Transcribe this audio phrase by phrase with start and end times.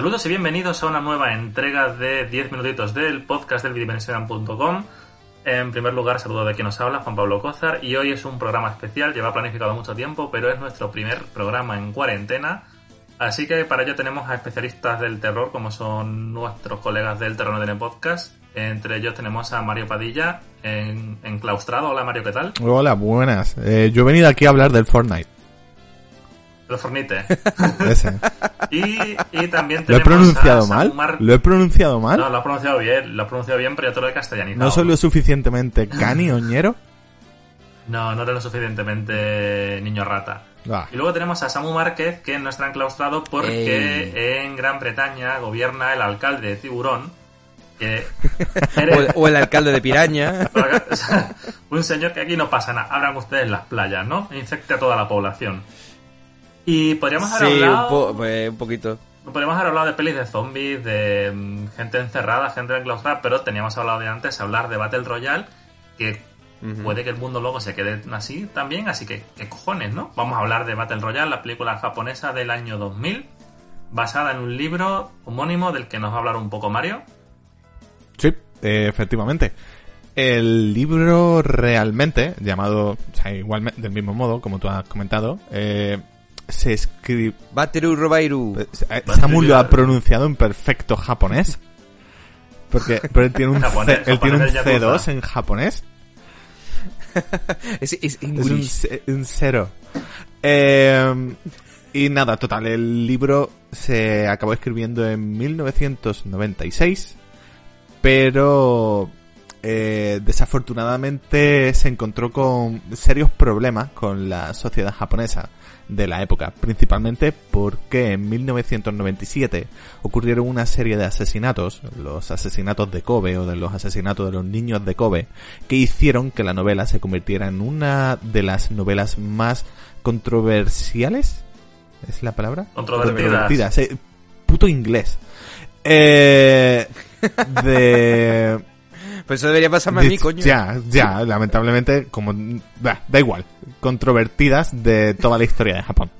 [0.00, 4.84] Saludos y bienvenidos a una nueva entrega de 10 minutitos del podcast del bidimensionan.com.
[5.44, 8.38] En primer lugar, saludo de quien nos habla, Juan Pablo Cózar, y hoy es un
[8.38, 12.62] programa especial, lleva planificado mucho tiempo, pero es nuestro primer programa en cuarentena,
[13.18, 17.58] así que para ello tenemos a especialistas del terror, como son nuestros colegas del Terror
[17.58, 21.90] Tiene Podcast, entre ellos tenemos a Mario Padilla, en, enclaustrado.
[21.90, 22.54] Hola Mario, ¿qué tal?
[22.62, 23.54] Hola, buenas.
[23.58, 25.39] Eh, yo he venido aquí a hablar del Fortnite.
[26.70, 27.24] El Fornite.
[27.90, 28.18] Ese.
[28.70, 30.82] Y, y también ¿Lo he tenemos pronunciado a mal?
[30.88, 32.18] Samu Mar- ¿Lo he pronunciado mal?
[32.20, 34.64] No, lo has pronunciado bien, lo has pronunciado bien, pero yo te lo he castellanizado.
[34.64, 36.76] ¿No soy lo suficientemente cani oñero?
[37.88, 40.42] No, no eres lo suficientemente niño rata.
[40.70, 45.38] Ah, Y luego tenemos a Samu Márquez, que no está enclaustrado porque en Gran Bretaña
[45.38, 47.10] gobierna el alcalde de Tiburón,
[47.78, 48.06] que
[48.76, 50.50] O el, o el alcalde de Piraña.
[50.90, 51.34] o sea,
[51.70, 52.88] un señor que aquí no pasa nada.
[52.94, 54.28] Abran ustedes las playas, ¿no?
[54.32, 55.62] Infecte a toda la población.
[56.70, 57.88] Y podríamos haber Sí, un, hablado...
[57.88, 58.98] po- un poquito.
[59.24, 63.76] Podríamos haber hablado de pelis de zombies, de mm, gente encerrada, gente enclaustrada, pero teníamos
[63.76, 65.46] hablado de antes hablar de Battle Royale,
[65.98, 66.22] que
[66.84, 70.10] puede que el mundo luego se quede así también, así que, ¿qué cojones, no?
[70.14, 73.26] Vamos a hablar de Battle Royale, la película japonesa del año 2000,
[73.92, 77.02] basada en un libro homónimo del que nos va a hablar un poco Mario.
[78.18, 78.28] sí,
[78.62, 79.52] eh, efectivamente.
[80.14, 85.98] El libro realmente, llamado, o sea, igualmente, del mismo modo, como tú has comentado, eh,
[86.50, 87.34] se escribe...
[87.52, 88.56] Bateru Robairu.
[88.90, 91.58] eh, Samu lo ha pronunciado en perfecto japonés.
[92.70, 95.08] Porque, pero él tiene un, Japonés, C- él tiene un japonés del Yakuza.
[95.08, 95.84] C2 en japonés.
[97.80, 99.68] Es, es Es un, un cero.
[100.42, 101.34] Eh,
[101.92, 107.16] y nada, total, el libro se acabó escribiendo en 1996,
[108.00, 109.10] pero
[109.62, 115.48] eh, desafortunadamente se encontró con serios problemas con la sociedad japonesa
[115.90, 119.66] de la época, principalmente porque en 1997
[120.02, 124.44] ocurrieron una serie de asesinatos, los asesinatos de Kobe o de los asesinatos de los
[124.44, 125.26] niños de Kobe,
[125.68, 129.64] que hicieron que la novela se convirtiera en una de las novelas más
[130.02, 131.44] controversiales.
[132.08, 132.66] ¿Es la palabra?
[132.74, 133.78] Controvertidas.
[134.46, 135.18] puto inglés.
[135.84, 136.86] Eh,
[137.62, 138.60] de
[139.26, 140.42] Pues eso debería pasarme a mí, coño.
[140.42, 142.32] Ya, ya, lamentablemente, como
[142.80, 143.44] bah, da igual,
[143.80, 146.10] controvertidas de toda la historia de Japón.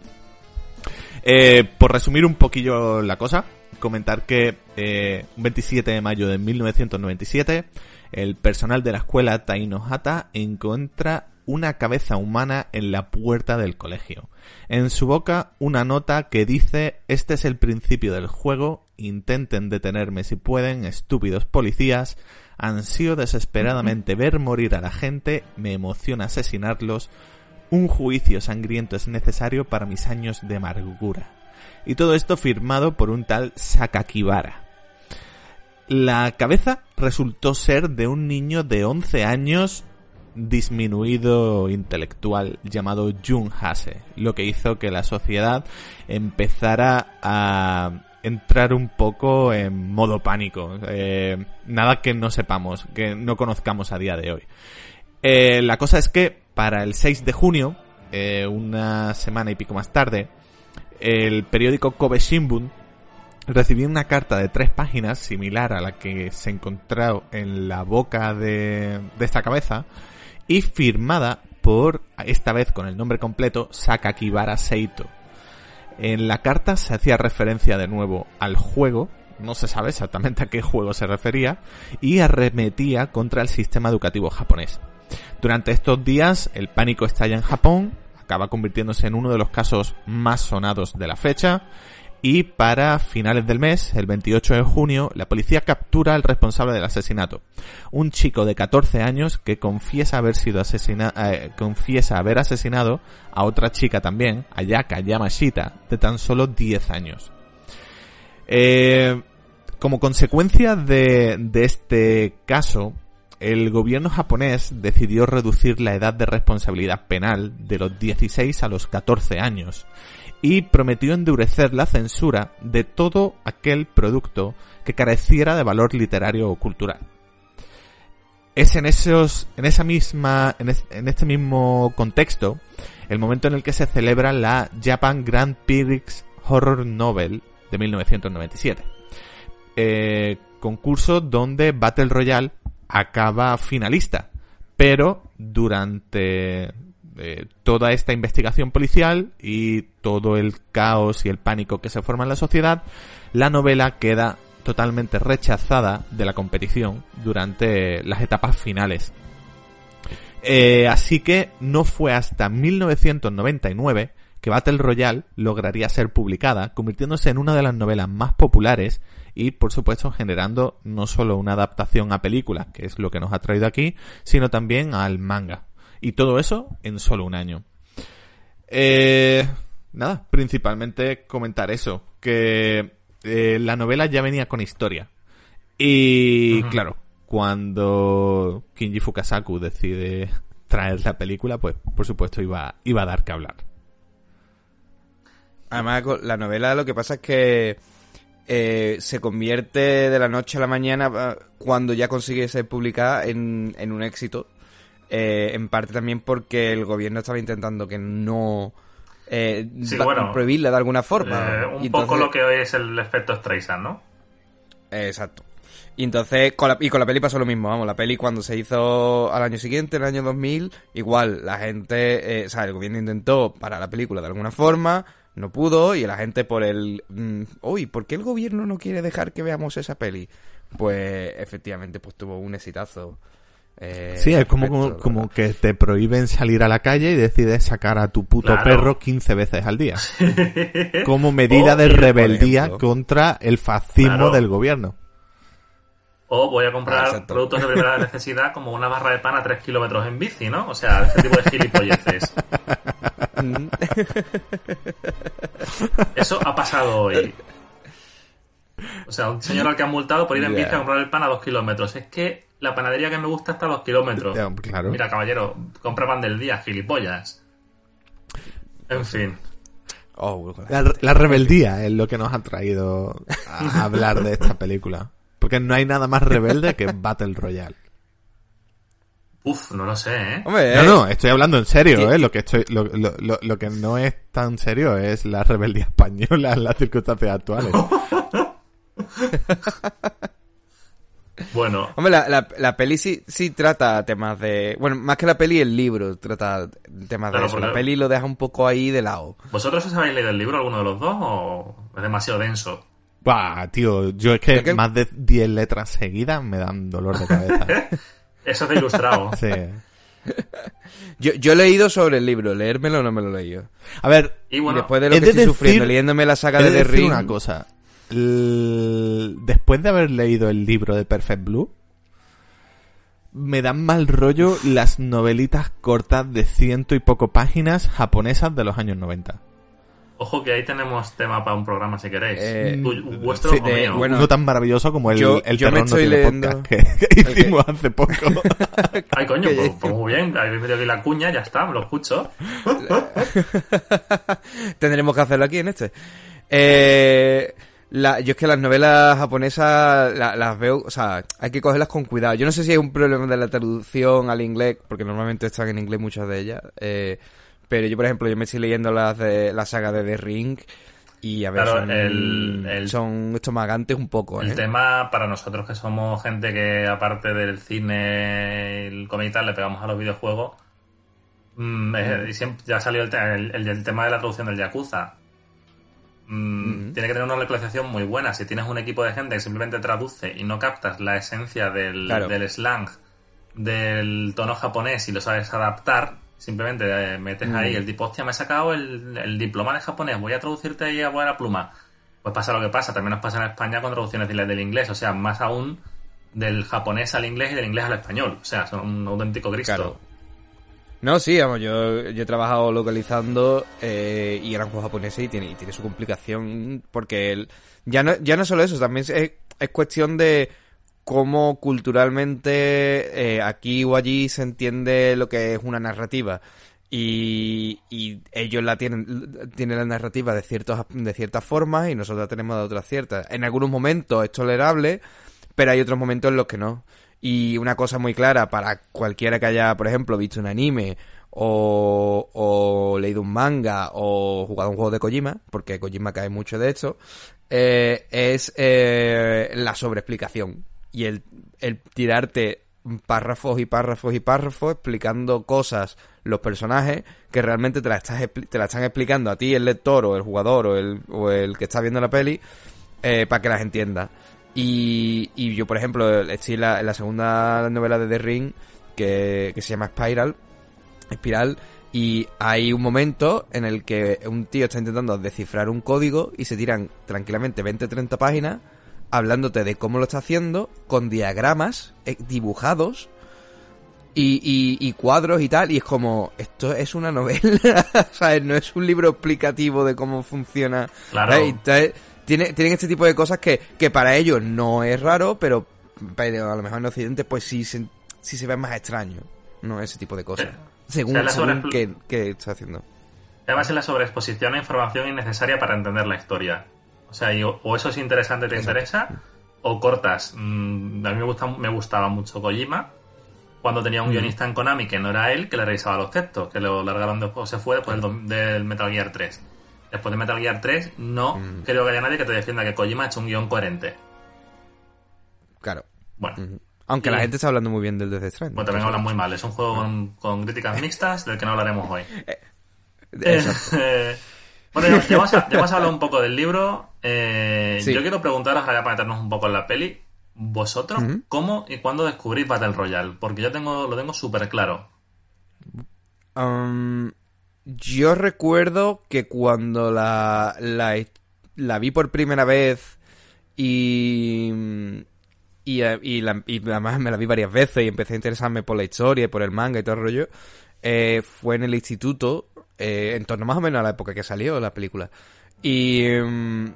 [1.23, 3.45] Eh, por resumir un poquillo la cosa,
[3.79, 7.65] comentar que eh, un 27 de mayo de 1997,
[8.13, 13.77] el personal de la escuela Taino Hata encuentra una cabeza humana en la puerta del
[13.77, 14.29] colegio.
[14.69, 20.23] En su boca una nota que dice este es el principio del juego, intenten detenerme
[20.23, 22.17] si pueden, estúpidos policías,
[22.61, 27.11] ansío desesperadamente ver morir a la gente, me emociona asesinarlos,
[27.71, 31.31] un juicio sangriento es necesario para mis años de amargura.
[31.87, 34.65] Y todo esto firmado por un tal Sakakibara.
[35.89, 39.85] La cabeza resultó ser de un niño de 11 años
[40.35, 45.65] disminuido intelectual llamado Jun Hase, lo que hizo que la sociedad
[46.07, 50.79] empezara a entrar un poco en modo pánico.
[50.89, 54.43] Eh, nada que no sepamos, que no conozcamos a día de hoy.
[55.23, 57.77] Eh, la cosa es que para el 6 de junio,
[58.13, 60.29] eh, una semana y pico más tarde,
[61.01, 62.71] el periódico Kobe Shimbun
[63.47, 68.35] recibió una carta de tres páginas similar a la que se encontró en la boca
[68.35, 69.87] de, de esta cabeza
[70.47, 75.07] y firmada por, esta vez con el nombre completo, Sakakibara Seito.
[76.01, 80.47] En la carta se hacía referencia de nuevo al juego, no se sabe exactamente a
[80.47, 81.59] qué juego se refería,
[82.01, 84.81] y arremetía contra el sistema educativo japonés.
[85.43, 89.95] Durante estos días el pánico estalla en Japón, acaba convirtiéndose en uno de los casos
[90.07, 91.65] más sonados de la fecha,
[92.23, 96.85] y para finales del mes, el 28 de junio, la policía captura al responsable del
[96.85, 97.41] asesinato.
[97.91, 103.01] Un chico de 14 años que confiesa haber sido asesina eh, confiesa haber asesinado
[103.33, 107.33] a otra chica también, Ayaka Yamashita, de tan solo 10 años.
[108.47, 109.23] Eh,
[109.79, 112.93] como consecuencia de, de este caso,
[113.39, 118.87] el gobierno japonés decidió reducir la edad de responsabilidad penal de los 16 a los
[118.87, 119.87] 14 años
[120.43, 124.55] y prometió endurecer la censura de todo aquel producto
[124.85, 127.01] que careciera de valor literario o cultural.
[128.55, 132.59] Es en esos, en esa misma, en, en este mismo contexto,
[133.09, 138.85] el momento en el que se celebra la Japan Grand Prix Horror Novel de 1997.
[139.77, 142.51] Eh, concurso donde Battle Royale
[142.89, 144.31] acaba finalista,
[144.77, 146.73] pero durante
[147.63, 152.31] toda esta investigación policial y todo el caos y el pánico que se forma en
[152.31, 152.83] la sociedad,
[153.33, 159.13] la novela queda totalmente rechazada de la competición durante las etapas finales.
[160.43, 167.39] Eh, así que no fue hasta 1999 que Battle Royale lograría ser publicada, convirtiéndose en
[167.39, 169.03] una de las novelas más populares
[169.35, 173.33] y, por supuesto, generando no solo una adaptación a película, que es lo que nos
[173.33, 175.65] ha traído aquí, sino también al manga.
[176.01, 177.65] Y todo eso en solo un año.
[178.69, 179.47] Eh,
[179.93, 182.93] nada, principalmente comentar eso, que
[183.23, 185.11] eh, la novela ya venía con historia.
[185.77, 190.31] Y claro, cuando Kinji Fukasaku decide
[190.69, 193.57] traer la película, pues por supuesto iba, iba a dar que hablar.
[195.71, 197.79] Además, la novela lo que pasa es que
[198.47, 203.25] eh, se convierte de la noche a la mañana ah, cuando ya consigue ser publicada
[203.27, 204.49] en, en un éxito.
[205.13, 208.73] Eh, en parte también porque el gobierno estaba intentando que no
[209.27, 209.69] eh,
[210.33, 211.67] prohibirla de alguna forma.
[211.67, 214.03] un poco lo que hoy es el efecto Streisand, ¿no?
[214.93, 215.45] exacto.
[215.97, 218.41] Y entonces, con la, y con la peli pasó lo mismo, vamos, la peli cuando
[218.41, 222.73] se hizo al año siguiente, en el año 2000, igual, la gente, o sea, el
[222.73, 225.05] gobierno intentó parar la película de alguna forma,
[225.35, 227.05] no pudo y la gente por el...
[227.09, 230.29] Mm, uy, ¿por qué el gobierno no quiere dejar que veamos esa peli?
[230.77, 233.19] Pues efectivamente pues tuvo un exitazo.
[233.83, 237.99] Eh, sí, es como, como, que te prohíben salir a la calle y decides sacar
[237.99, 239.97] a tu puto perro 15 veces al día.
[241.07, 244.97] como medida de rebeldía contra el fascismo del gobierno.
[246.29, 249.65] O voy a comprar productos de primera necesidad como una barra de pan a 3
[249.65, 250.69] kilómetros en bici, ¿no?
[250.69, 252.35] O sea, este tipo de gilipolleces.
[256.15, 257.35] Eso ha pasado hoy.
[259.07, 261.11] O sea, un señor al que han multado por ir en bici a comprar el
[261.11, 261.97] pan a 2 kilómetros.
[261.97, 264.37] Es que la panadería que me gusta está a 2 kilómetros.
[264.91, 267.43] Mira, caballero, compra pan del día, gilipollas.
[268.89, 269.39] En fin.
[270.17, 275.11] Oh, la, la, rebeldía es lo que nos ha traído a hablar de esta película.
[275.39, 277.77] Porque no hay nada más rebelde que Battle Royale.
[279.43, 280.43] Uf, no lo sé, ¿eh?
[280.45, 282.19] no, no, estoy hablando en serio, ¿eh?
[282.19, 286.53] Lo que, estoy, lo, lo, lo, que no es tan serio es la rebeldía española
[286.53, 287.73] en las circunstancias actuales.
[291.55, 291.91] bueno.
[291.97, 294.77] Hombre, la, la, la, peli sí, sí trata temas de...
[294.79, 296.69] Bueno, más que la peli, el libro trata
[297.09, 297.59] temas de eso.
[297.59, 299.37] La peli lo deja un poco ahí de lado.
[299.51, 302.87] ¿Vosotros os habéis leído el libro, alguno de los dos, o es demasiado denso?
[303.23, 307.67] Bah, tío, yo es que, más de 10 letras seguidas me dan dolor de cabeza.
[308.45, 309.31] Eso te ilustrado.
[309.37, 309.51] sí.
[311.19, 313.69] Yo, yo he leído sobre el libro, leérmelo no me lo he leído.
[314.03, 317.07] A ver, y después de lo que estoy sufriendo, leyéndome la saga de, The Ring.
[317.07, 317.67] una cosa.
[318.11, 321.71] Después de haber leído el libro de Perfect Blue,
[323.33, 328.79] me dan mal rollo las novelitas cortas de ciento y poco páginas japonesas de los
[328.79, 329.41] años 90.
[330.23, 332.39] Ojo que ahí tenemos tema para un programa si queréis.
[332.43, 332.79] Eh,
[333.23, 333.97] vuestro o mío.
[333.97, 336.87] Bueno, Uno tan maravilloso como el, el terror no tiene podcast que,
[337.17, 338.13] hicimos hace poco.
[339.17, 340.37] Ay, coño, pues, pues, muy bien.
[340.37, 342.31] Ahí medio aquí la cuña, ya está, me lo escucho.
[344.79, 345.91] Tendremos que hacerlo aquí en este.
[346.51, 347.55] Eh,
[347.91, 352.05] la, yo es que las novelas japonesas las veo, o sea, hay que cogerlas con
[352.05, 352.35] cuidado.
[352.35, 355.69] Yo no sé si hay un problema de la traducción al inglés, porque normalmente están
[355.69, 356.63] en inglés muchas de ellas.
[356.81, 357.19] Eh,
[357.69, 360.59] pero yo, por ejemplo, yo me estoy leyendo las de la saga de The Ring
[361.23, 364.41] y a ver, son, el, son estomagantes un poco.
[364.41, 364.55] El ¿eh?
[364.55, 369.53] tema para nosotros que somos gente que aparte del cine, el cómic y tal, le
[369.53, 370.53] pegamos a los videojuegos,
[371.57, 371.95] mm,
[372.29, 375.15] y siempre, ya salió el, el, tema de la traducción del Yakuza.
[376.33, 378.33] Mm, tiene que tener una localización muy buena.
[378.33, 382.07] Si tienes un equipo de gente que simplemente traduce y no captas la esencia del,
[382.07, 382.89] del slang,
[383.55, 387.77] del tono japonés y lo sabes adaptar, Simplemente eh, metes ahí mm.
[387.77, 391.11] el tipo, hostia, me he sacado el, diploma de japonés, voy a traducirte ahí a
[391.11, 391.71] buena pluma.
[392.23, 394.95] Pues pasa lo que pasa, también nos pasa en España con traducciones del inglés, o
[394.95, 395.79] sea, más aún
[396.33, 398.39] del japonés al inglés y del inglés al español.
[398.41, 400.01] O sea, son un auténtico Cristo.
[401.03, 405.51] No, sí, vamos, yo, yo he trabajado localizando eh, y eran juegos japoneses y tiene,
[405.51, 407.47] y tiene su complicación porque
[407.87, 410.51] ya, no, ya no solo eso, también es, es cuestión de
[411.05, 416.41] cómo culturalmente eh, aquí o allí se entiende lo que es una narrativa.
[416.93, 417.81] Y,
[418.33, 422.57] ellos la tienen, tienen la narrativa de, ciertos, de ciertas formas y nosotros la tenemos
[422.57, 423.27] de otras ciertas.
[423.31, 425.01] En algunos momentos es tolerable,
[425.55, 426.85] pero hay otros momentos en los que no.
[427.21, 430.97] Y una cosa muy clara para cualquiera que haya, por ejemplo, visto un anime
[431.31, 436.71] o, leído un manga o jugado un juego de Kojima, porque Kojima cae mucho de
[436.71, 436.97] esto,
[437.51, 441.23] eh, es eh, la sobreexplicación y el,
[441.61, 442.63] el tirarte
[443.07, 448.59] párrafos y párrafos y párrafos explicando cosas, los personajes, que realmente te la, estás, te
[448.59, 451.65] la están explicando a ti, el lector o el jugador o el, o el que
[451.65, 452.41] está viendo la peli,
[453.03, 454.11] eh, para que las entiendas.
[454.55, 458.53] Y, y yo, por ejemplo, estoy en la, en la segunda novela de The Ring,
[458.97, 460.35] que, que se llama Spiral,
[461.11, 461.57] Espiral,
[461.93, 466.45] y hay un momento en el que un tío está intentando descifrar un código y
[466.45, 468.59] se tiran tranquilamente 20-30 páginas
[469.13, 473.09] hablándote de cómo lo está haciendo, con diagramas eh, dibujados
[474.15, 478.43] y, y- y cuadros y tal, y es como, esto es una novela, ¿sabes?
[478.45, 480.89] No es un libro explicativo de cómo funciona.
[481.11, 481.33] Claro.
[481.65, 481.93] ¿sabes?
[482.31, 485.67] Tiene, tienen este tipo de cosas que, que para ellos no es raro, pero,
[486.15, 487.87] pero a lo mejor en Occidente pues sí se,
[488.21, 489.23] sí se ve más extraño,
[489.63, 489.81] ¿no?
[489.81, 490.47] Ese tipo de cosas.
[490.87, 492.85] Según, O sea, según qué, qué está haciendo.
[493.49, 496.67] Además, en la sobreexposición a información innecesaria para entender la historia.
[497.11, 499.09] O sea, y o, o eso es interesante, te interesa,
[499.63, 500.33] o cortas.
[500.37, 502.91] Mm, a mí me, gusta, me gustaba mucho Kojima,
[503.61, 506.49] cuando tenía un guionista en Konami que no era él, que le revisaba los textos,
[506.53, 509.50] que lo largaron después, se fue después del, del Metal Gear 3.
[509.91, 513.05] Después de Metal Gear 3, no creo que haya nadie que te defienda que Kojima
[513.05, 513.95] ha hecho un guion coherente.
[515.61, 515.85] Claro.
[516.17, 516.59] Bueno.
[516.87, 518.55] Aunque Y- la gente está hablando muy bien del Death Stranding.
[518.55, 519.33] pues también hablan muy mal.
[519.33, 522.03] Es un juego con, con críticas mixtas del que no hablaremos hoy.
[523.13, 523.77] Exacto.
[523.83, 524.17] Eh,
[524.73, 525.17] bueno, ya,
[525.51, 526.91] hemos hablado un poco del libro.
[527.03, 527.93] Eh, Sí.
[527.93, 530.01] Yo quiero preguntaros, ahora para meternos un poco en la peli,
[530.35, 531.03] vosotros.
[531.29, 533.17] ¿cómo y cuándo descubrís Battle Royale?
[533.19, 534.89] Porque yo tengo, lo tengo súper claro.
[536.37, 537.11] Um,
[537.77, 542.99] yo recuerdo que cuando la, la, vi por primera vez
[543.57, 544.53] y,
[545.65, 548.63] y, eh, y, la- y además me la vi varias veces y empecé a interesarme
[548.63, 550.29] por la historia y por el manga y todo el rollo,
[550.83, 554.23] eh, fue en el instituto, eh, en torno más o menos a la época que
[554.23, 555.11] salió la película.
[555.63, 556.67] Y, mm,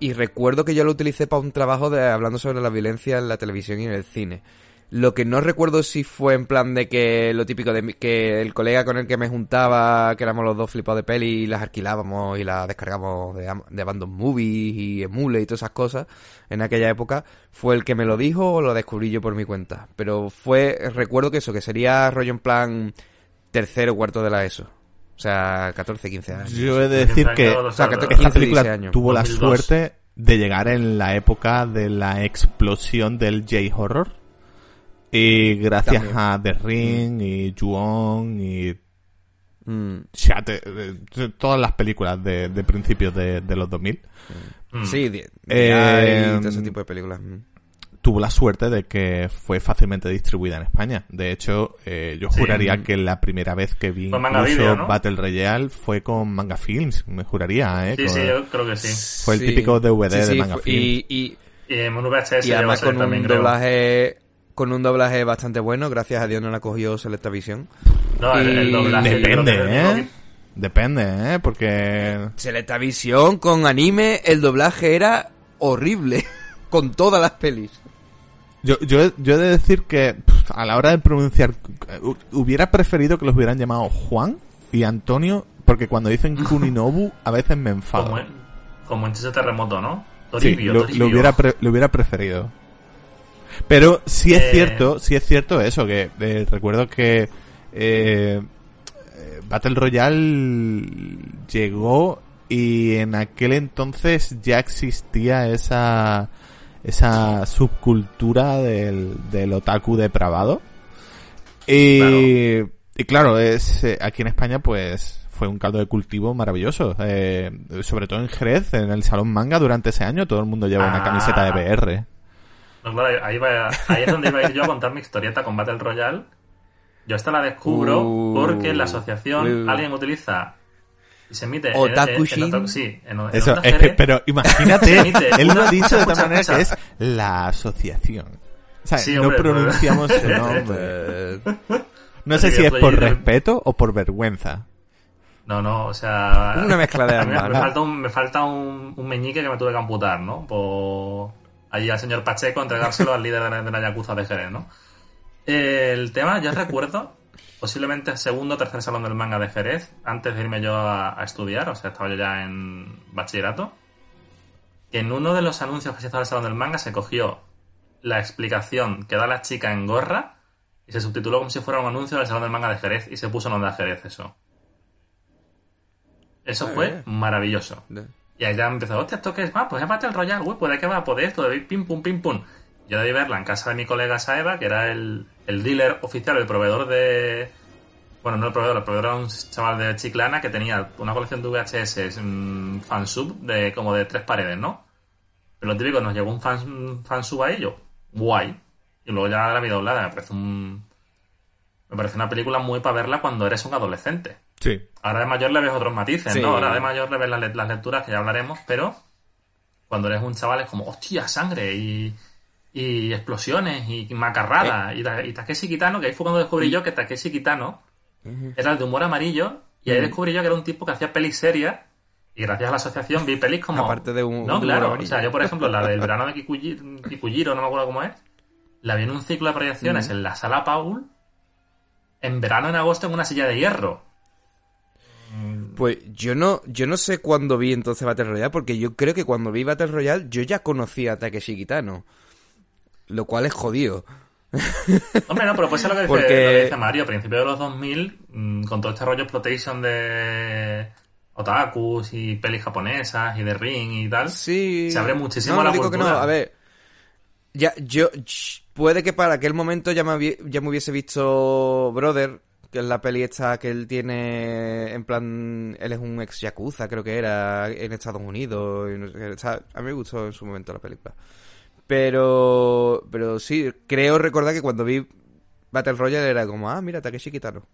[0.00, 3.28] y recuerdo que yo lo utilicé para un trabajo de hablando sobre la violencia en
[3.28, 4.42] la televisión y en el cine.
[4.90, 8.40] Lo que no recuerdo si fue en plan de que lo típico de mi- que
[8.40, 11.46] el colega con el que me juntaba, que éramos los dos flipados de peli, y
[11.46, 16.06] las alquilábamos y las descargamos de, de Abandon Movies y Emule y todas esas cosas
[16.48, 19.44] en aquella época, fue el que me lo dijo o lo descubrí yo por mi
[19.44, 19.88] cuenta.
[19.96, 22.94] Pero fue, recuerdo que eso, que sería rollo en plan
[23.50, 24.64] tercero o cuarto de la ESO.
[24.64, 26.50] O sea, 14, 15 años.
[26.52, 28.92] Yo he de decir que O sea, que te- esta 15, película 16 años.
[28.92, 29.60] tuvo la 2002.
[29.66, 34.22] suerte de llegar en la época de la explosión del J-horror.
[35.16, 36.16] Y gracias También.
[36.18, 38.74] a The Ring y Ju-On y
[39.66, 43.98] Mm, eh, todas las películas de, de principios de, de los 2000,
[44.72, 44.84] Mm.
[44.84, 47.20] Sí, di- Eh, y todo ese tipo de películas.
[47.20, 47.36] mm.
[48.02, 51.06] tuvo la suerte de que fue fácilmente distribuida en España.
[51.08, 52.40] De hecho, eh, yo Sí.
[52.40, 54.86] juraría que la primera vez que vi incluso Video, ¿no?
[54.86, 57.96] Battle Royale fue con Manga Films, me juraría, ¿eh?
[57.96, 59.22] Sí, Con- sí, yo creo que sí.
[59.24, 60.82] Fue el típico DVD de Manga fue- Film.
[60.82, 63.38] y, y, Y en un VHS y llegó a además con también, un creo.
[63.38, 64.18] doblaje
[64.54, 67.68] con un doblaje bastante bueno, gracias a Dios no la cogió Selecta Visión.
[68.20, 69.16] No, el, doblaje.
[69.18, 70.08] Depende, ¿eh?
[70.54, 71.38] Depende, ¿eh?
[71.40, 72.28] Porque...
[72.36, 76.24] Selecta Visión con anime, el doblaje era horrible
[76.70, 77.70] con todas las pelis.
[78.62, 80.16] Yo, yo, yo he de decir que
[80.48, 81.50] a la hora de pronunciar
[81.88, 84.38] eh, hu- hubiera preferido que los hubieran llamado Juan
[84.72, 88.04] y Antonio porque cuando dicen Kuninobu a veces me enfado.
[88.04, 88.26] Como, en-
[88.86, 90.04] como en ese terremoto, ¿no?
[90.38, 91.04] Sí, Toribio, lo, Toribio.
[91.04, 92.50] lo hubiera pre- lo hubiera preferido.
[93.68, 94.50] Pero sí es Eh.
[94.52, 97.28] cierto, sí es cierto eso, que eh, recuerdo que
[97.72, 98.40] eh,
[99.48, 100.86] Battle Royale
[101.50, 106.28] llegó y en aquel entonces ya existía esa
[106.82, 110.60] esa subcultura del, del otaku depravado.
[111.66, 112.70] Y Claro.
[112.96, 116.94] y claro, es eh, aquí en España pues fue un caldo de cultivo maravilloso.
[117.00, 117.50] Eh,
[117.82, 120.86] sobre todo en Jerez, en el Salón Manga durante ese año todo el mundo lleva
[120.88, 121.04] una Ah.
[121.04, 122.04] camiseta de BR.
[122.84, 125.42] No, claro, ahí, va- ahí es donde iba a ir yo a contar mi historieta
[125.42, 126.22] con Battle Royale.
[127.06, 129.70] Yo esta la descubro Uh, porque en la asociación uh.
[129.70, 130.54] alguien utiliza
[131.30, 131.68] y se emite...
[131.70, 132.54] en- Otakushin.
[132.54, 136.16] en- sí, en, en Eso, es que, pero imagínate, él lo ha dicho de tal
[136.16, 138.26] manera que es la asociación.
[138.84, 140.76] O sea, Sí, no hombre, pronunciamos su Eh, nombre.
[140.78, 141.38] Eh,
[142.26, 144.66] No sé si es por respeto o por vergüenza.
[145.46, 146.54] No, no, o sea...
[146.64, 149.58] Una mezcla de me, ambas, me falta, un, me falta un, un meñique que me
[149.58, 150.46] tuve que amputar, ¿no?
[150.46, 151.32] Por
[151.74, 154.68] allí al señor Pacheco entregárselo al líder de la, de la Yakuza de Jerez, ¿no?
[155.44, 157.16] El tema, yo recuerdo,
[157.58, 161.20] posiblemente el segundo o tercer salón del manga de Jerez, antes de irme yo a,
[161.20, 163.72] a estudiar, o sea, estaba yo ya en bachillerato,
[164.92, 167.40] que en uno de los anuncios que se hizo del salón del manga se cogió
[168.02, 170.36] la explicación que da la chica en gorra
[170.86, 173.16] y se subtituló como si fuera un anuncio del salón del manga de Jerez y
[173.16, 174.36] se puso en onda Jerez eso.
[176.44, 177.82] Eso fue maravilloso.
[178.38, 179.52] Y ahí ya empezó, hostia, ¿esto qué es?
[179.54, 182.02] Ah, pues es Battle Royale, uy, pues de qué va, pues esto, de pim pum,
[182.02, 182.42] pim pum.
[182.88, 186.36] Yo debí verla en casa de mi colega Saeva, que era el, el dealer oficial,
[186.36, 187.50] el proveedor de...
[188.22, 191.42] Bueno, no el proveedor, el proveedor era un chaval de Chiclana que tenía una colección
[191.42, 194.84] de VHS mm, fansub de como de tres paredes, ¿no?
[195.58, 197.76] Pero lo típico, nos llegó un fan, fansub a ello.
[198.12, 198.60] Guay.
[199.04, 200.02] Y luego ya la vida doblada.
[200.02, 200.84] Me parece un...
[201.90, 204.38] Me parece una película muy para verla cuando eres un adolescente.
[204.64, 204.88] Sí.
[205.02, 206.40] Ahora de mayor le ves otros matices, Sí.
[206.40, 206.54] ¿no?
[206.54, 208.96] Ahora de mayor le ves las, le- las lecturas que ya hablaremos, pero
[209.88, 212.14] cuando eres un chaval es como, hostia, sangre y,
[212.72, 214.96] y explosiones y macarradas.
[214.96, 217.82] Y, Ta- y Takeshi Kitano, que ahí fue cuando descubrí yo que Takeshi Kitano
[218.56, 221.12] era el de humor amarillo y ahí descubrí yo que era un tipo que hacía
[221.12, 221.80] pelis serias
[222.34, 223.84] y gracias a la asociación vi pelis como...
[223.84, 224.96] Aparte de un- No, un claro.
[224.98, 228.02] O sea, yo por ejemplo la del verano de Kikuyi- Kikujiro, no me acuerdo cómo
[228.02, 228.12] es,
[228.80, 231.04] la vi en un ciclo de proyecciones en la sala Paul
[232.22, 234.02] en verano, en agosto, en una silla de hierro.
[235.76, 239.24] Pues yo no, yo no sé cuándo vi entonces Battle Royale, porque yo creo que
[239.24, 242.04] cuando vi Battle Royale yo ya conocía a Takeshi Kitano.
[243.08, 244.04] Lo cual es jodido.
[245.28, 247.02] Hombre, no, pero pues es lo que dice, Porque- lo que dice Mario.
[247.02, 250.88] A principios de los 2000, mm, con todo este rollo exploitation de
[251.34, 254.88] otakus y pelis japonesas y de ring y tal, Sí.
[254.90, 256.12] se abre muchísimo no, la digo que cultura.
[256.12, 256.54] no, a ver.
[257.52, 258.10] Ya, yo,
[258.72, 262.40] puede que para aquel momento ya me, ya me hubiese visto Brother,
[262.74, 266.88] que es la peli esta que él tiene, en plan, él es un ex yakuza,
[266.88, 268.90] creo que era, en Estados Unidos.
[268.92, 271.14] y no sé a mí me gustó en su momento la película.
[271.86, 275.06] Pero, pero sí, creo recordar que cuando vi
[275.70, 277.64] Battle Royale era como, ah, mira, Takeshi Kitano.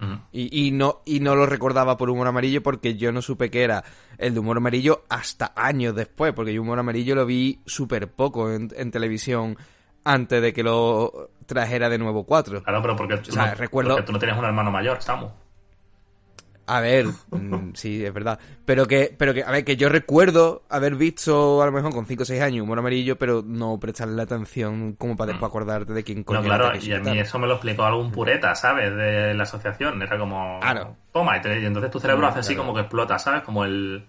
[0.00, 0.18] Ujú.
[0.32, 3.62] Y, y no, y no lo recordaba por humor amarillo porque yo no supe que
[3.62, 3.84] era
[4.18, 8.50] el de humor amarillo hasta años después, porque yo humor amarillo lo vi súper poco
[8.50, 9.56] en, en televisión
[10.04, 12.62] antes de que lo trajera de nuevo 4.
[12.62, 15.28] Claro, pero porque, tú sea, no, recuerdo- porque tú no tienes un hermano mayor, Samu.
[16.64, 18.38] A ver, mm, sí, es verdad.
[18.64, 22.06] Pero que, pero que, a ver, que yo recuerdo haber visto a lo mejor con
[22.06, 25.92] 5 o 6 años humor amarillo, pero no prestarle la atención como para después acordarte
[25.92, 28.94] de quién coño No, claro, y a mí eso me lo explicó algún pureta, ¿sabes?
[28.94, 30.00] De la asociación.
[30.02, 30.60] Era como.
[30.60, 30.96] Claro.
[31.12, 33.42] Toma, y, te- y entonces tu cerebro Mm, hace así como que explota, ¿sabes?
[33.42, 34.06] Como el,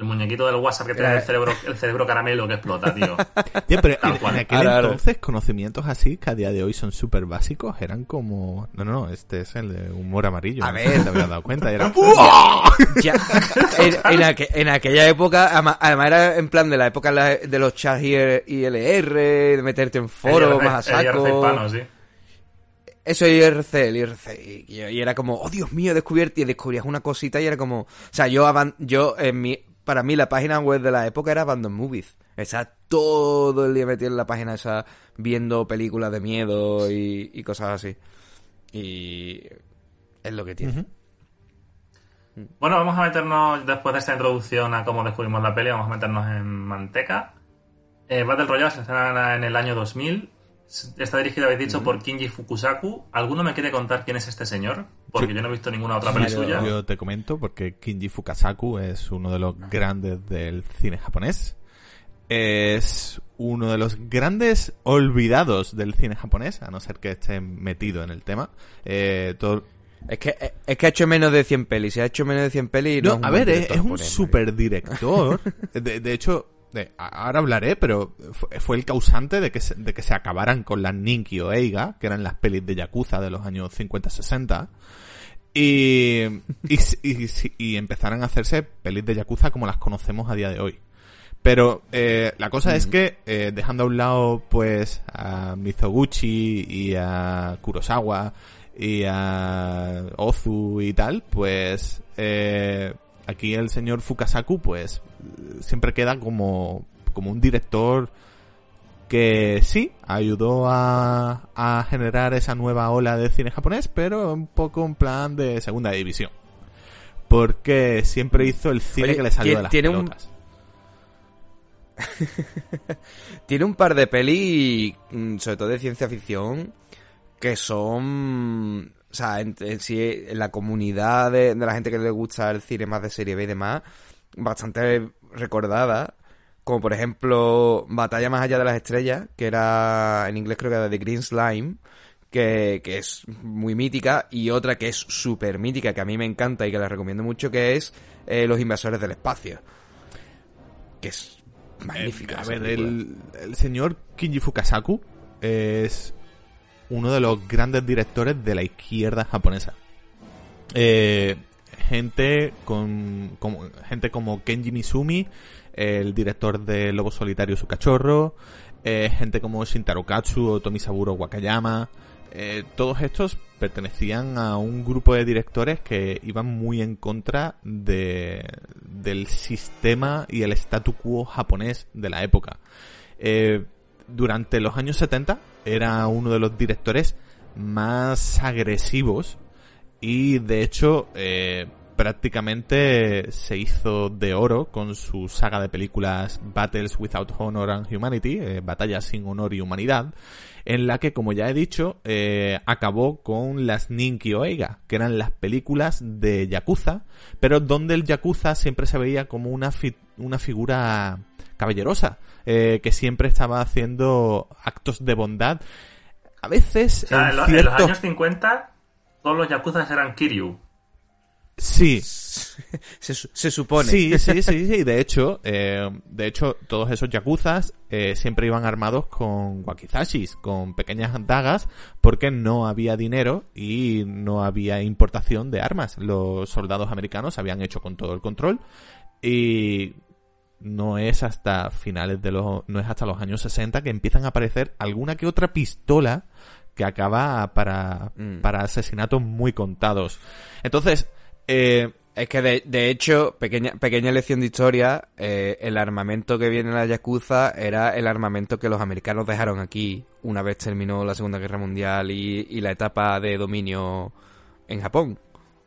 [0.00, 1.16] el muñequito del WhatsApp que tiene Eh.
[1.18, 3.16] el cerebro, el cerebro caramelo que explota, tío.
[3.66, 7.26] Tío, pero en, aquel Ahora, entonces, conocimientos así, que a día de hoy son súper
[7.26, 8.68] básicos, eran como...
[8.72, 10.64] No, no, no, este es el de humor amarillo.
[10.64, 11.02] A no ver.
[11.02, 11.70] te habías dado cuenta.
[11.72, 11.92] Era...
[13.02, 13.12] Ya,
[13.78, 17.74] en, en aqu- en aquella época, además era en plan de la época de los
[17.74, 19.14] chats IR- ILR,
[19.56, 21.28] de meterte en foros El más a IRC saco.
[21.28, 21.78] hispano, sí.
[23.04, 24.64] Eso IRC, el IRC.
[24.68, 27.80] Y, era como, oh Dios mío, he descubierto y descubrías una cosita y era como,
[27.80, 29.58] o sea, yo, yo en mi,
[29.90, 32.16] para mí la página web de la época era Abandon Movies.
[32.36, 37.42] Estaba todo el día metido en la página esa viendo películas de miedo y, y
[37.42, 37.96] cosas así.
[38.70, 39.42] Y
[40.22, 40.86] es lo que tiene.
[42.60, 45.94] Bueno, vamos a meternos, después de esta introducción a cómo descubrimos la peli, vamos a
[45.96, 47.34] meternos en manteca.
[48.08, 50.30] Eh, Battle Royale se estrena en el año 2000.
[50.98, 53.06] Está dirigida, habéis dicho, por Kinji Fukusaku.
[53.10, 54.86] ¿Alguno me quiere contar quién es este señor?
[55.10, 55.34] Porque Sí.
[55.34, 56.62] yo no he visto ninguna otra peli Pero- suya.
[56.64, 61.56] Yo te comento porque Kinji Fukasaku es uno de los grandes del cine japonés.
[62.28, 68.04] Es uno de los grandes olvidados del cine japonés, a no ser que esté metido
[68.04, 68.50] en el tema.
[68.84, 69.64] Eh, todo-
[70.08, 71.96] Es que, es que ha hecho menos de 100 pelis.
[71.98, 74.54] Ha hecho menos de 100 pelis, no, No, es un a ver, es, un super
[74.54, 75.40] director.
[75.74, 78.14] De, de hecho, de- ahora hablaré, pero
[78.60, 82.06] fue, el causante de que, se, de que se acabaran con las Ninkyo Eiga, que
[82.06, 84.68] eran las pelis de Yakuza de los años 50-60.
[85.52, 86.22] Y,
[86.68, 90.48] y, y, y- y empezaran a hacerse pelis de Yakuza como las conocemos a día
[90.50, 90.78] de hoy.
[91.42, 96.94] Pero eh, la cosa es que, eh, dejando a un lado pues a Mizoguchi y
[96.96, 98.34] a Kurosawa
[98.78, 102.92] y a Ozu y tal, pues eh,
[103.30, 105.02] aquí el señor Fukasaku pues
[105.60, 108.10] siempre queda como, como un director
[109.08, 114.86] que sí, ayudó a, a generar esa nueva ola de cine japonés, pero un poco
[114.86, 116.30] en plan de segunda división.
[117.26, 120.10] Porque siempre hizo el cine Oye, que le salió de las tiene un-.
[123.46, 126.72] Tiene un par de pelis, mm, sobre todo de ciencia ficción,
[127.38, 128.92] que son...
[129.10, 132.50] O sea, en, en sí, en la comunidad de, de la gente que le gusta
[132.50, 133.82] el cine más de serie B y demás,
[134.36, 136.14] bastante recordada.
[136.62, 140.76] Como por ejemplo, Batalla más allá de las estrellas, que era en inglés creo que
[140.76, 141.76] era The Green Slime,
[142.30, 146.26] que, que es muy mítica, y otra que es súper mítica, que a mí me
[146.26, 147.92] encanta y que la recomiendo mucho, que es
[148.26, 149.60] eh, Los Invasores del Espacio.
[151.00, 151.42] Que es
[151.84, 152.34] magnífica.
[152.34, 155.00] Eh, a esa ver, el, el señor Kinji Fukasaku
[155.40, 156.14] es
[156.90, 159.74] uno de los grandes directores de la izquierda japonesa.
[160.74, 161.36] Eh,
[161.88, 165.26] gente con, como, gente como Kenji Mizumi,
[165.72, 168.34] el director de Lobo Solitario su cachorro,
[168.84, 171.88] eh, gente como Shintaro Katsu o Tomisaburo Wakayama,
[172.32, 178.42] eh, todos estos pertenecían a un grupo de directores que iban muy en contra de,
[178.82, 182.58] del sistema y el statu quo japonés de la época.
[183.18, 183.64] Eh,
[184.08, 187.16] durante los años 70 era uno de los directores
[187.56, 189.38] más agresivos
[190.00, 191.66] y de hecho eh,
[192.00, 198.38] prácticamente se hizo de oro con su saga de películas Battles Without Honor and Humanity,
[198.40, 200.14] eh, Batallas sin honor y humanidad,
[200.64, 205.18] en la que, como ya he dicho, eh, acabó con las Ninki Oiga, que eran
[205.18, 207.04] las películas de Yakuza,
[207.38, 209.70] pero donde el Yakuza siempre se veía como una,
[210.16, 211.18] una figura
[211.58, 215.60] caballerosa, eh, que siempre estaba haciendo actos de bondad.
[216.42, 217.10] A veces.
[217.10, 218.70] en, los años 50,
[219.22, 220.58] todos los Yakuza eran Kiryu.
[221.60, 222.00] Sí.
[223.00, 223.90] Se, supone.
[223.90, 224.82] Sí, sí, sí, sí.
[224.82, 230.74] De hecho, eh, de hecho, todos esos yakuzas eh, siempre iban armados con wakizashis, con
[230.74, 231.68] pequeñas dagas,
[232.00, 235.98] porque no había dinero y no había importación de armas.
[235.98, 238.60] Los soldados americanos habían hecho con todo el control
[239.20, 239.96] y
[240.60, 244.28] no es hasta finales de los, no es hasta los años 60 que empiezan a
[244.28, 246.26] aparecer alguna que otra pistola
[246.74, 248.40] que acaba para, mm.
[248.40, 250.18] para asesinatos muy contados.
[250.62, 251.08] Entonces,
[251.46, 256.70] eh, es que de, hecho, pequeña, pequeña lección de historia, eh, el armamento que viene
[256.70, 261.14] en la Yakuza era el armamento que los americanos dejaron aquí una vez terminó la
[261.14, 264.12] Segunda Guerra Mundial y, la etapa de dominio
[264.68, 265.18] en Japón.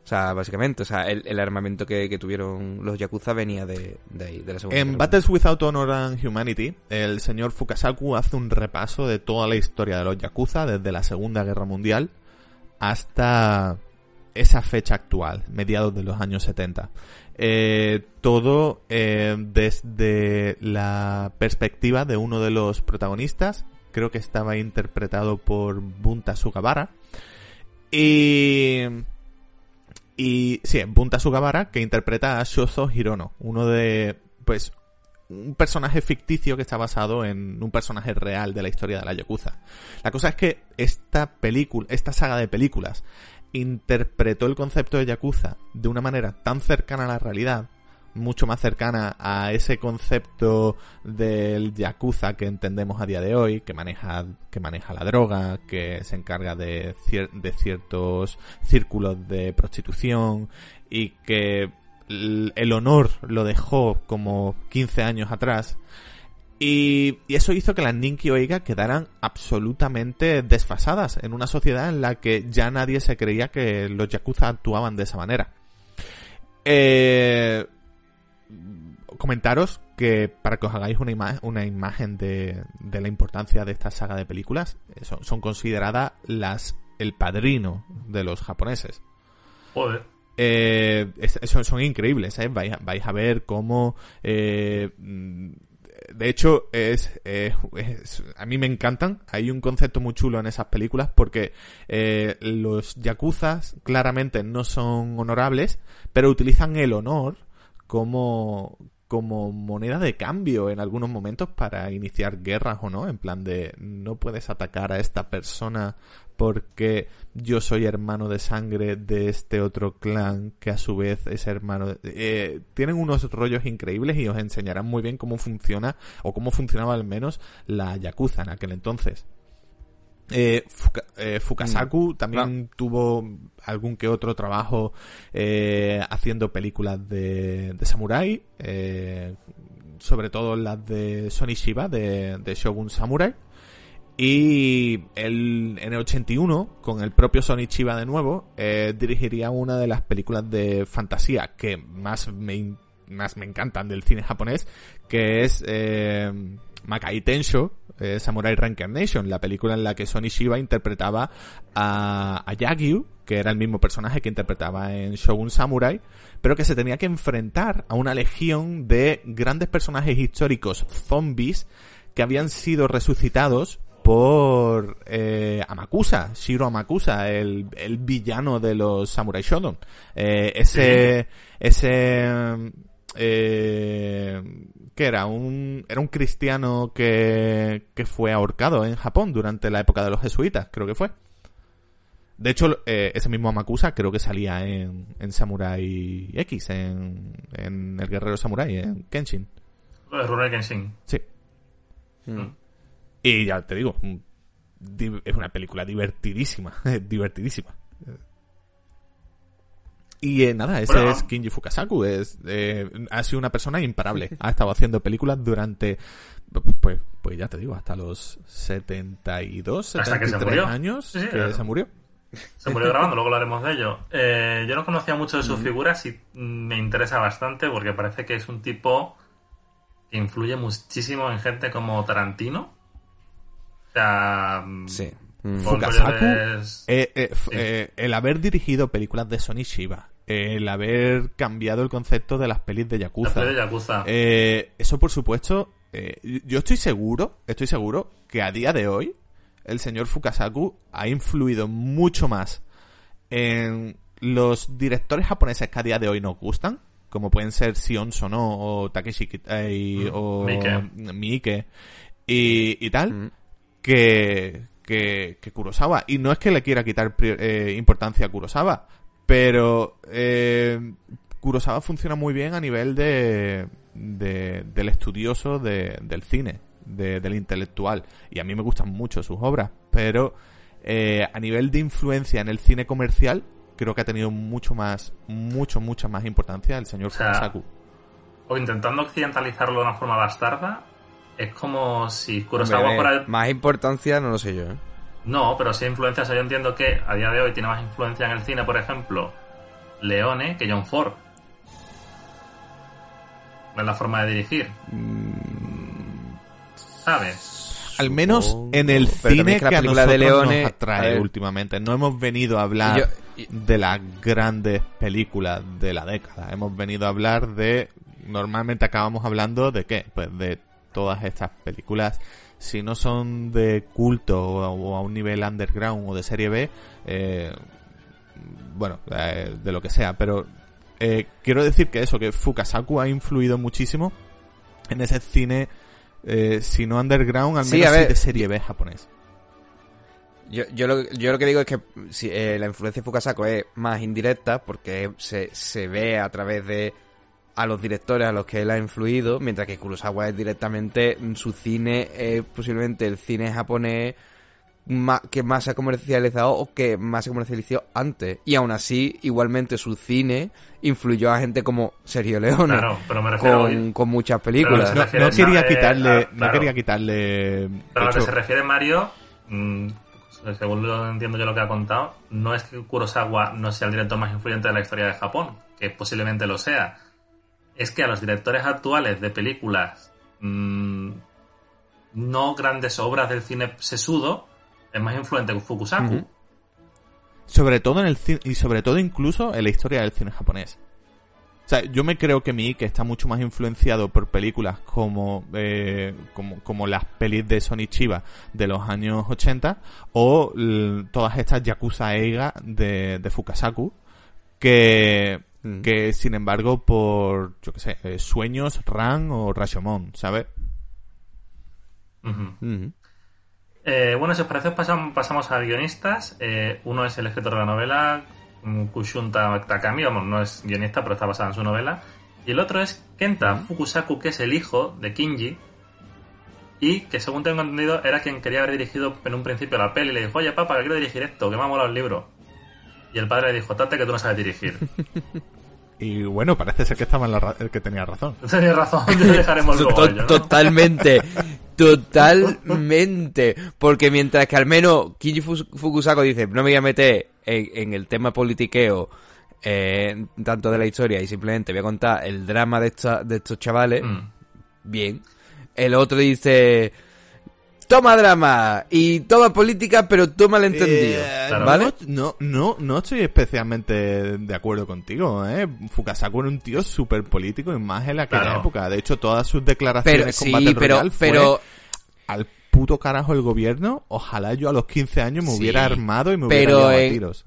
[0.04, 4.52] O sea, básicamente, o sea, el, armamento que, tuvieron los Yakuza venía de, ahí, de
[4.52, 9.18] la Segunda En Battles Without Honor and Humanity, el señor Fukasaku hace un repaso de
[9.18, 12.10] toda la historia de los Yakuza desde la Segunda Guerra Mundial
[12.80, 13.78] hasta
[14.34, 16.90] esa fecha actual, mediados de los años 70.
[17.38, 25.38] Eh, todo eh, desde la perspectiva de uno de los protagonistas, creo que estaba interpretado
[25.38, 26.90] por Bunta Sugabara.
[27.90, 28.82] Y.
[30.16, 30.60] Y.
[30.64, 34.20] Sí, Bunta Sugabara, que interpreta a Shozo Hirono, uno de.
[34.44, 34.72] Pues.
[35.26, 39.14] Un personaje ficticio que está basado en un personaje real de la historia de la
[39.14, 39.58] Yakuza.
[40.02, 43.04] La cosa es que esta película, esta saga de películas,
[43.52, 47.70] interpretó el concepto de Yakuza de una manera tan cercana a la realidad,
[48.14, 53.74] mucho más cercana a ese concepto del Yakuza que entendemos a día de hoy, que
[53.74, 56.94] maneja, que maneja la droga, que se encarga de,
[57.56, 60.48] ciertos círculos de prostitución
[60.90, 61.70] y que
[62.08, 65.78] el honor lo dejó como 15 años atrás
[66.58, 72.16] y, eso hizo que las Ninki Oiga quedaran absolutamente desfasadas en una sociedad en la
[72.16, 75.52] que ya nadie se creía que los Yakuza actuaban de esa manera.
[76.64, 77.66] Eh,
[79.18, 83.90] comentaros que para que os hagáis una, una imagen de, de, la importancia de esta
[83.90, 89.02] saga de películas, eh, son, consideradas las el padrino de los japoneses.
[89.72, 90.02] Joder.
[90.36, 91.12] Eh,
[91.44, 92.48] son, son, increíbles, ¿eh?
[92.48, 94.90] vais, vais, a ver cómo eh,
[96.12, 97.20] de hecho, es,
[98.36, 99.22] a mí me encantan.
[99.28, 101.52] Hay un concepto muy chulo en esas películas porque
[102.40, 105.78] los yakuzas claramente no son honorables,
[106.12, 107.38] pero utilizan el honor
[107.86, 113.44] como, como moneda de cambio en algunos momentos para iniciar guerras o no, en plan
[113.44, 115.96] de no puedes atacar a esta persona
[116.36, 121.46] porque yo soy hermano de sangre de este otro clan que a su vez es
[121.46, 121.96] hermano.
[122.02, 126.94] Eh, tienen unos rollos increíbles y os enseñarán muy bien cómo funciona o cómo funcionaba
[126.94, 129.26] al menos la Yakuza en aquel entonces.
[130.30, 130.64] Eh,
[131.16, 132.16] eh Fukasaku mm.
[132.16, 133.28] también tuvo
[133.64, 134.92] algún que otro trabajo
[135.32, 138.42] eh, haciendo películas de, de samurai,
[139.98, 143.34] sobre todo las de Sony Shiba de, de Shogun Samurai.
[144.16, 149.76] Y el, en el 81, con el propio Sony Chiba de nuevo, eh, dirigiría una
[149.76, 152.76] de las películas de fantasía que más me,
[153.08, 154.68] más me encantan del cine japonés,
[155.08, 156.32] que es eh,
[156.86, 161.30] Makai Tensho, eh, Samurai Reincarnation, la película en la que Sony Shiba interpretaba
[161.74, 166.00] a, a Yagyu, que era el mismo personaje que interpretaba en Shogun Samurai,
[166.40, 171.66] pero que se tenía que enfrentar a una legión de grandes personajes históricos zombies
[172.14, 179.42] que habían sido resucitados por eh, Amakusa, Shiro Amakusa, el, el villano de los Samurai
[179.42, 179.78] Shodown.
[180.14, 181.26] Eh, ese,
[181.58, 182.72] ese,
[183.16, 184.42] eh,
[184.94, 185.26] ¿qué era?
[185.26, 190.20] Un, era un cristiano que, que fue ahorcado en Japón durante la época de los
[190.20, 191.10] jesuitas, creo que fue.
[192.36, 197.98] De hecho, eh, ese mismo Amakusa creo que salía en, en Samurai X, en, en
[198.00, 199.46] El Guerrero Samurai, en Kenshin.
[200.44, 200.92] El Kenshin.
[201.06, 201.20] Sí.
[202.26, 202.46] Mm.
[203.22, 203.94] Y ya te digo,
[204.80, 206.74] di- es una película divertidísima,
[207.08, 207.74] divertidísima.
[210.26, 211.10] Y eh, nada, ese Bueno.
[211.10, 215.98] es Kinji Fukasaku, es, eh, ha sido una persona imparable, ha estado haciendo películas durante,
[216.80, 220.66] pues, pues ya te digo, hasta los 72, Hasta que se 73 murió.
[220.66, 221.52] años Sí, sí, que claro.
[221.52, 221.88] se murió.
[222.56, 223.98] Se murió grabando, luego hablaremos de ello.
[224.10, 225.46] Eh, yo no conocía mucho de Mm.
[225.46, 229.16] sus figuras y mm, me interesa bastante porque parece que es un tipo
[230.10, 232.72] que influye muchísimo en gente como Tarantino.
[233.88, 235.10] O sea, mm, Sí.
[235.42, 235.62] Mm.
[235.62, 237.50] con Fukasaku, de- Eh, eh, Sí.
[237.52, 242.60] eh, el haber dirigido películas de Sony Shiba, el haber cambiado el concepto de las
[242.60, 244.04] pelis de Yakuza, peli de Yakuza.
[244.06, 249.14] eh, eso por supuesto, eh, yo estoy seguro, estoy seguro que a día de hoy
[249.64, 252.62] el señor Fukasaku ha influido mucho más
[253.30, 258.10] en los directores japoneses que a día de hoy nos gustan, como pueden ser Sion
[258.12, 260.90] Sono o Takeshi Kitai Mm, o Miike.
[261.12, 261.66] Miike
[262.26, 263.30] y, y tal, Mm.
[263.82, 266.04] que, que, que Kurosawa.
[266.06, 268.88] Y no es que le quiera quitar eh, importancia a Kurosawa,
[269.34, 270.92] pero eh,
[271.40, 277.34] Kurosawa funciona muy bien a nivel de, de- del estudioso de- del cine, de- del
[277.34, 278.04] intelectual.
[278.30, 280.34] Y a mí me gustan mucho sus obras, pero
[280.84, 283.42] eh, a nivel de influencia en el cine comercial,
[283.76, 287.52] creo que ha tenido mucho más, mucho, mucha más importancia el señor O sea.
[288.46, 290.84] O intentando occidentalizarlo de una forma bastarda,
[291.36, 293.24] es como si Kurosawa Hombre, fuera...
[293.26, 294.76] Más importancia no lo sé yo, ¿eh?
[295.24, 296.22] No, pero sí influencia.
[296.22, 298.64] O sea, yo entiendo que a día de hoy tiene más influencia en el cine,
[298.64, 299.32] por ejemplo,
[300.02, 301.12] Leone que John Ford.
[303.76, 304.68] En la forma de dirigir.
[307.04, 307.94] ¿Sabes?
[307.98, 308.70] Al menos Supongo.
[308.72, 311.80] en el cine es que la que a película de Leone- nos atrae últimamente.
[311.80, 312.96] No hemos venido a hablar
[313.36, 316.48] Y yo- y- de las grandes películas de la década.
[316.52, 317.88] Hemos venido a hablar de...
[318.26, 320.06] Normalmente acabamos hablando de qué?
[320.14, 320.58] Pues de
[320.92, 322.20] todas estas películas.
[322.64, 326.70] Si no son de culto o, o a un nivel underground o de serie B,
[327.06, 327.52] eh,
[328.74, 330.16] bueno, eh, de lo que sea.
[330.16, 330.46] Pero
[330.98, 334.12] eh, quiero decir que eso, que Fukasaku ha influido muchísimo
[334.88, 335.68] en ese cine,
[336.24, 339.08] eh, si no underground, al menos sí de serie B japonés.
[340.50, 343.44] Yo, yo, lo, yo lo que digo es que si, eh, la influencia de Fukasaku
[343.44, 346.94] es más indirecta porque se, se ve a través de
[347.56, 351.34] a los directores a los que él ha influido, mientras que Kurosawa es directamente mm,
[351.34, 354.14] su cine, es posiblemente el cine japonés
[354.86, 358.38] ma- que más se ha comercializado o que más se comercializó antes.
[358.44, 360.50] Y aún así, igualmente su cine
[360.82, 364.90] influyó a gente como Sergio Leone Claro, pero me refiero con, con muchas películas.
[365.10, 367.68] se No, quería quitarle, a- no quería quitarle.
[367.94, 369.10] Pero a lo que se refiere Mario,
[369.48, 369.88] mm,
[370.58, 373.92] según lo entiendo yo lo que ha contado, no es que Kurosawa no sea el
[373.92, 376.98] director más influyente de la historia de Japón, que posiblemente lo sea.
[377.76, 381.10] Es que a los directores actuales de películas mm,
[382.14, 384.46] no grandes obras del cine sesudo
[384.92, 386.24] es más influente que Fukusaku.
[387.46, 390.78] Sobre todo en el cine, y sobre todo incluso en la historia del cine japonés.
[391.64, 395.44] O sea, yo me creo que mi que está mucho más influenciado por películas como,
[395.54, 399.78] eh, como, como las pelis de Sony Chiba de los años 80
[400.12, 400.52] o
[401.10, 403.32] todas estas Yakuza Eiga de, de
[404.58, 405.80] que, Mm.
[405.80, 410.46] que sin embargo por, yo qué sé, eh, Sueños, Ran o Rashomon, ¿sabes?
[413.84, 416.36] Eh, bueno, si os parece, pasam- pasamos a guionistas.
[416.40, 418.24] Eh, uno es el escritor de la novela,
[418.62, 422.02] mm, Kushunta Takami, vamos, no es guionista, pero está basada en su novela.
[422.46, 425.56] Y el otro es Kenta Fukusaku, que es el hijo de Kinji.
[426.80, 430.10] Y que, según tengo entendido, era quien quería haber dirigido en un principio la peli.
[430.10, 432.28] Y le dijo, oye, papá, que quiero dirigir esto, que me ha molado el libro.
[433.14, 434.76] Y el padre le dijo, tate que tú no sabes dirigir.
[435.96, 438.34] Y bueno, parece ser que estaba en la ra- que tenía razón.
[438.50, 440.26] Tenías razón, ya dejaremos luego To- ello, ¿no?
[440.26, 441.22] Totalmente,
[441.76, 443.54] totalmente.
[443.78, 447.94] Porque mientras que al menos Kinji Fukusaku dice, no me voy a meter en, en
[447.94, 449.08] el tema politiqueo
[449.62, 453.36] eh, tanto de la historia y simplemente voy a contar el drama de, esta- de
[453.36, 454.18] estos chavales, Mm.
[454.84, 455.22] bien.
[455.74, 456.92] El otro dice,
[457.86, 461.22] toma drama y toma política, pero toma el entendido.
[461.22, 461.48] Eh.
[461.64, 461.92] ¿Vale?
[462.06, 463.94] No, no, no estoy especialmente
[464.38, 465.68] de acuerdo contigo, ¿eh?
[465.90, 468.60] Fukasaku era un tío súper político y más en aquella Claro.
[468.60, 468.88] época.
[468.88, 471.60] De hecho, todas sus declaraciones Pero con sí, pero, fue pero,
[472.26, 474.04] al puto carajo el gobierno.
[474.08, 477.12] Ojalá yo a los 15 años me Sí, hubiera armado y me hubiera a en-
[477.12, 477.44] tiros.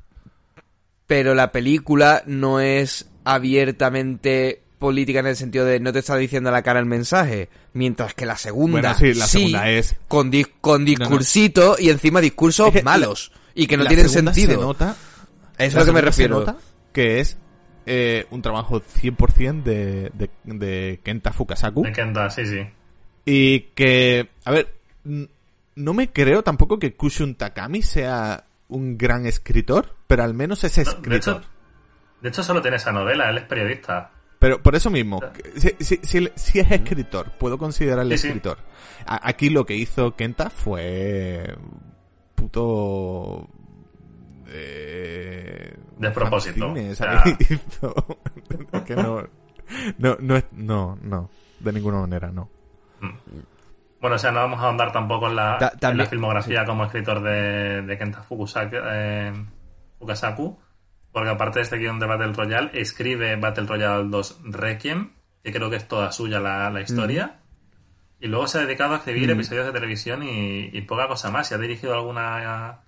[1.06, 6.50] pero la película no es abiertamente política en el sentido de no te está diciendo
[6.50, 10.32] a la cara el mensaje, mientras que la segunda Bueno, sí, la segunda es- con
[10.32, 14.52] dis- con discursito y encima discursos malos y que no La tienen sentido.
[14.52, 14.96] Se nota,
[15.58, 16.40] Eso es a lo que me se refiero.
[16.40, 16.58] nota
[16.94, 17.38] que es
[17.86, 21.84] eh, un trabajo 100% de, de, de Kenta Fukasaku.
[21.84, 22.60] De Kenta, sí, sí.
[23.26, 24.74] Y que, a ver,
[25.76, 30.78] no me creo tampoco que Kushun Takami sea un gran escritor, pero al menos es
[30.78, 31.10] escritor.
[31.10, 31.42] De hecho,
[32.22, 34.12] de hecho, solo tiene esa novela, él es periodista.
[34.40, 35.20] Pero por eso mismo,
[35.56, 38.28] si, si, si, si es escritor, puedo considerarle Sí, sí.
[38.28, 38.60] escritor.
[39.08, 41.56] A- aquí lo que hizo Kenta fue
[42.36, 43.48] puto
[44.48, 46.68] eh, Despropósito.
[46.68, 47.22] fanzine, O ¿sabes?
[47.24, 48.18] sea- Hizo-
[48.86, 49.24] que no,
[49.98, 52.50] no, no, es- no, no, de ninguna manera, no.
[54.00, 56.66] Bueno, o sea, no vamos a ahondar tampoco en la, Ta- en también- la filmografía
[56.66, 59.34] como escritor de, de Kenta Fukusaki, eh,
[60.00, 60.58] Fukasaku,
[61.18, 65.68] porque aparte de este guion de Battle Royale, escribe Battle Royale 2 Requiem, que creo
[65.68, 67.40] que es toda suya la, la historia,
[68.20, 71.50] y luego se ha dedicado a escribir episodios de televisión y, y poca cosa más,
[71.50, 72.82] y ha dirigido alguna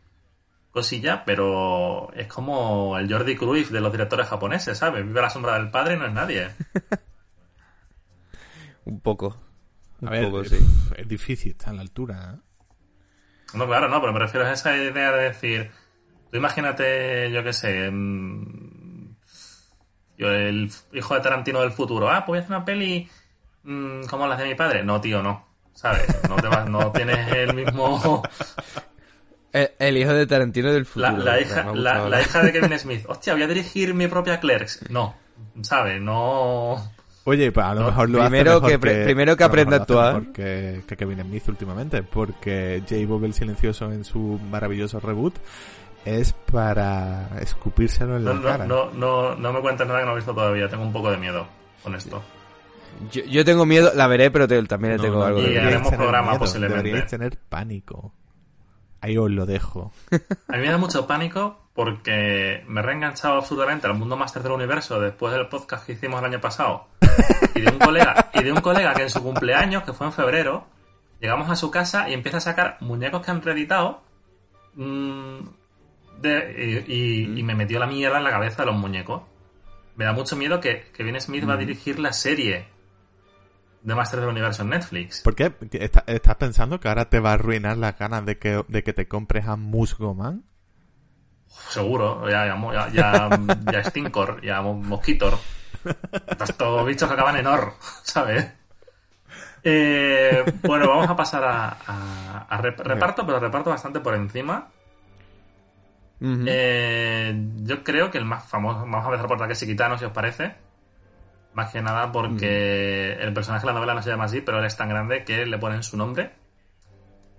[0.70, 5.04] cosilla, pero es como el Jordi Cruyff de los directores japoneses, ¿sabes?
[5.04, 6.50] Vive a la sombra del padre y no es nadie.
[8.86, 9.42] Un poco.
[10.02, 10.60] Un A ver, poco, sí.
[10.98, 12.36] es difícil, está en la altura.
[12.36, 12.40] ¿eh?
[13.56, 15.72] No, claro, no, pero me refiero a esa idea de decir,
[16.32, 19.16] tú imagínate, yo qué sé, mm,
[20.18, 23.10] yo, el hijo de Tarantino del futuro, ah, pues voy a hacer una peli
[23.64, 24.84] mm, como las de mi padre.
[24.84, 26.06] No, tío, no, ¿sabes?
[26.28, 28.22] No, te vas, no tienes el mismo...
[29.52, 31.18] El, el hijo de Tarantino del futuro.
[31.18, 34.92] la hija, la, hija de Kevin Smith, hostia, voy a dirigir mi propia Clerks.
[34.92, 35.16] No,
[35.64, 36.00] ¿sabes?
[36.00, 36.76] No...
[37.24, 39.78] Oye, pues a lo No, mejor lo primero hace mejor que pre- primero que aprenda
[39.78, 40.32] a actuar.
[40.34, 45.34] que, que Kevin Smith últimamente, porque Jay Bob el Silencioso en su maravilloso reboot
[46.18, 48.66] es para escupírselo en No, la no, cara.
[48.66, 50.68] no, no, no me cuentes nada que no he visto todavía.
[50.70, 51.48] Tengo un poco de miedo
[51.84, 52.22] con esto.
[53.12, 55.44] Yo, yo tengo miedo, la veré, pero te- también le No, tengo no, algo y
[55.44, 55.68] de miedo.
[55.68, 56.84] haremos programa miedo, posiblemente.
[56.84, 58.14] Deberíais tener pánico.
[59.02, 59.94] Ahí os lo dejo.
[60.50, 64.52] A mí me da mucho pánico porque me he reenganchado absolutamente al mundo máster del
[64.52, 66.88] universo después del podcast que hicimos el año pasado.
[67.56, 70.12] Y de un colega, y de un colega que en su cumpleaños, que fue en
[70.14, 70.66] febrero,
[71.22, 74.02] llegamos a su casa y empieza a sacar muñecos que han reeditado.
[74.76, 75.40] mm,
[76.22, 76.94] de- y,
[77.36, 79.24] y- y me metió la mierda en la cabeza de los muñecos.
[79.96, 82.68] Me da mucho miedo que Kevin Smith va a dirigir la serie
[83.82, 85.22] de Master del Universo en Netflix.
[85.22, 85.54] ¿Por qué?
[85.74, 88.94] ¿Está- ¿Estás pensando que ahora te va a arruinar las ganas de que, de que
[88.94, 90.44] te compres a Musgoman?
[91.48, 93.30] Seguro, ya, ya, ya,
[93.72, 95.38] ya Stinkor, ya Mo- Mosquitor.
[96.40, 98.54] Estos bichos que acaban en or, ¿sabes?
[99.64, 104.68] Eh, bueno, vamos a pasar a, a- a rep- reparto, pero reparto bastante por encima.
[106.22, 110.12] Eh, yo creo que el más famoso, vamos a empezar por Takeshi Kitano, si os
[110.12, 110.56] parece.
[111.54, 114.66] Más que nada porque el personaje de la novela no se llama así, pero él
[114.66, 116.32] es tan grande que le ponen su nombre.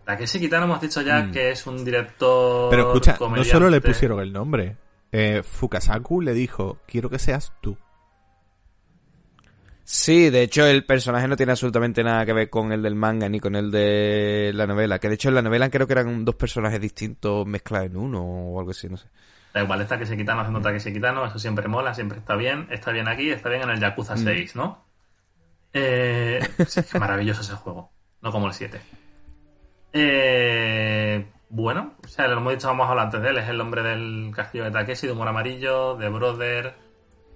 [0.05, 1.31] Takeshi Kitano hemos dicho ya Mm.
[1.33, 2.71] que es un director.
[2.71, 4.77] Pero escucha, no solo le pusieron el nombre.
[5.13, 7.77] Eh, Fukasaku le dijo, quiero que seas tú.
[9.93, 13.29] Sí, de hecho el personaje no tiene absolutamente nada que ver con el del manga
[13.29, 15.01] ni con el de la novela.
[15.01, 18.23] Que de hecho en la novela creo que eran dos personajes distintos mezclados en uno
[18.23, 19.09] o algo así, no sé.
[19.53, 22.69] Da igual, está que se quitano haciendo Takeshi Kitano, eso siempre mola, siempre está bien.
[22.71, 24.85] Está bien aquí, está bien en el Yakuza 6, ¿no?
[25.73, 27.91] Eh, sí, qué maravilloso ese juego,
[28.23, 28.81] no como el 7.
[29.93, 33.61] Eh, bueno, o sea, lo hemos dicho, vamos a hablar antes de él, es el
[33.61, 36.90] hombre del castillo de Takeshi, de humor amarillo, de Brother,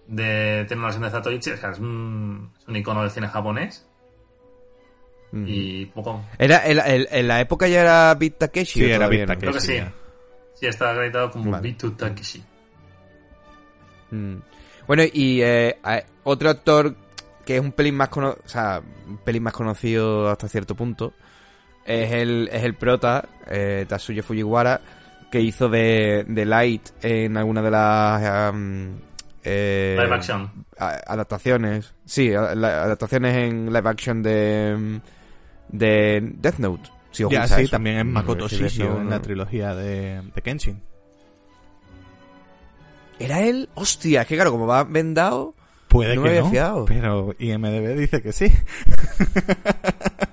[0.07, 3.29] de tiene una versión de Zatoichi, o sea, es un, es un icono del cine
[3.29, 3.87] japonés
[5.33, 5.45] Ujú.
[5.47, 6.23] y poco...
[6.39, 8.81] Era, el- el- en la época ya era Beat Takeshi.
[8.81, 9.41] Sí, era todavía Beat no?
[9.41, 9.77] Creo que sí, sí.
[9.77, 9.93] ya.
[10.55, 11.69] Sí, está acreditado como Vale.
[11.69, 12.45] Bitu Takeshi.
[14.11, 14.37] Mm.
[14.87, 16.95] Bueno, y eh, a- otro actor
[17.45, 21.13] que es un pelín más cono- o sea, un pelín más conocido hasta cierto punto
[21.85, 24.81] es el, es el prota, eh, Tatsuya Fujiwara,
[25.31, 28.97] que hizo de, de Light en alguna de las um,
[29.45, 30.51] eh, Live action.
[30.79, 31.95] adaptaciones.
[32.05, 35.01] Sí, adaptaciones en live action de,
[35.69, 36.91] de Death Note.
[37.11, 37.71] Si Ya, sí, eso.
[37.71, 40.83] también es Mm, Makoto Shishio en la trilogía de, de Kenshin.
[43.19, 43.69] ¿Era él?
[43.75, 45.55] Hostia, es que claro, como va vendado...
[45.89, 46.85] Puede No me que había no, fiado.
[46.87, 48.51] pero IMDB dice que sí.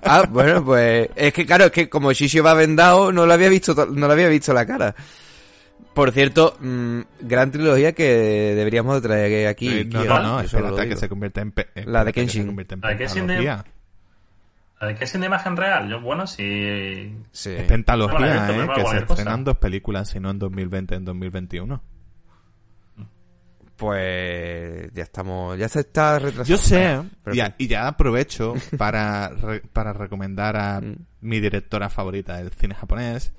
[0.01, 3.49] Ah, bueno, pues es que claro, es que como Shishio va vendado, no lo había
[3.49, 4.95] visto, to- no le había visto la cara.
[5.93, 9.67] Por cierto, mm, gran trilogía que deberíamos de traer aquí.
[9.79, 11.51] Eh, no, no, no, solo espérate que se convierta en...
[11.51, 12.43] pe- La de Kenshin.
[12.43, 13.65] se convierta en La de Kenshin de- pentalogía.
[14.79, 15.89] ¿La de Kenshin de imagen real?
[15.89, 17.13] Yo, bueno, sí...
[17.31, 17.51] Sí.
[17.51, 18.75] Es pentalogía, Bueno, esto, ¿eh?
[18.75, 21.83] Que se estrenan dos películas, si no en 2020, en 2021.
[23.75, 26.47] Pues ya estamos, ya se está retrasando.
[26.49, 30.95] Yo sé, Pero y, a- y ya aprovecho para, re- para recomendar a Mm.
[31.21, 33.33] mi directora favorita del cine japonés,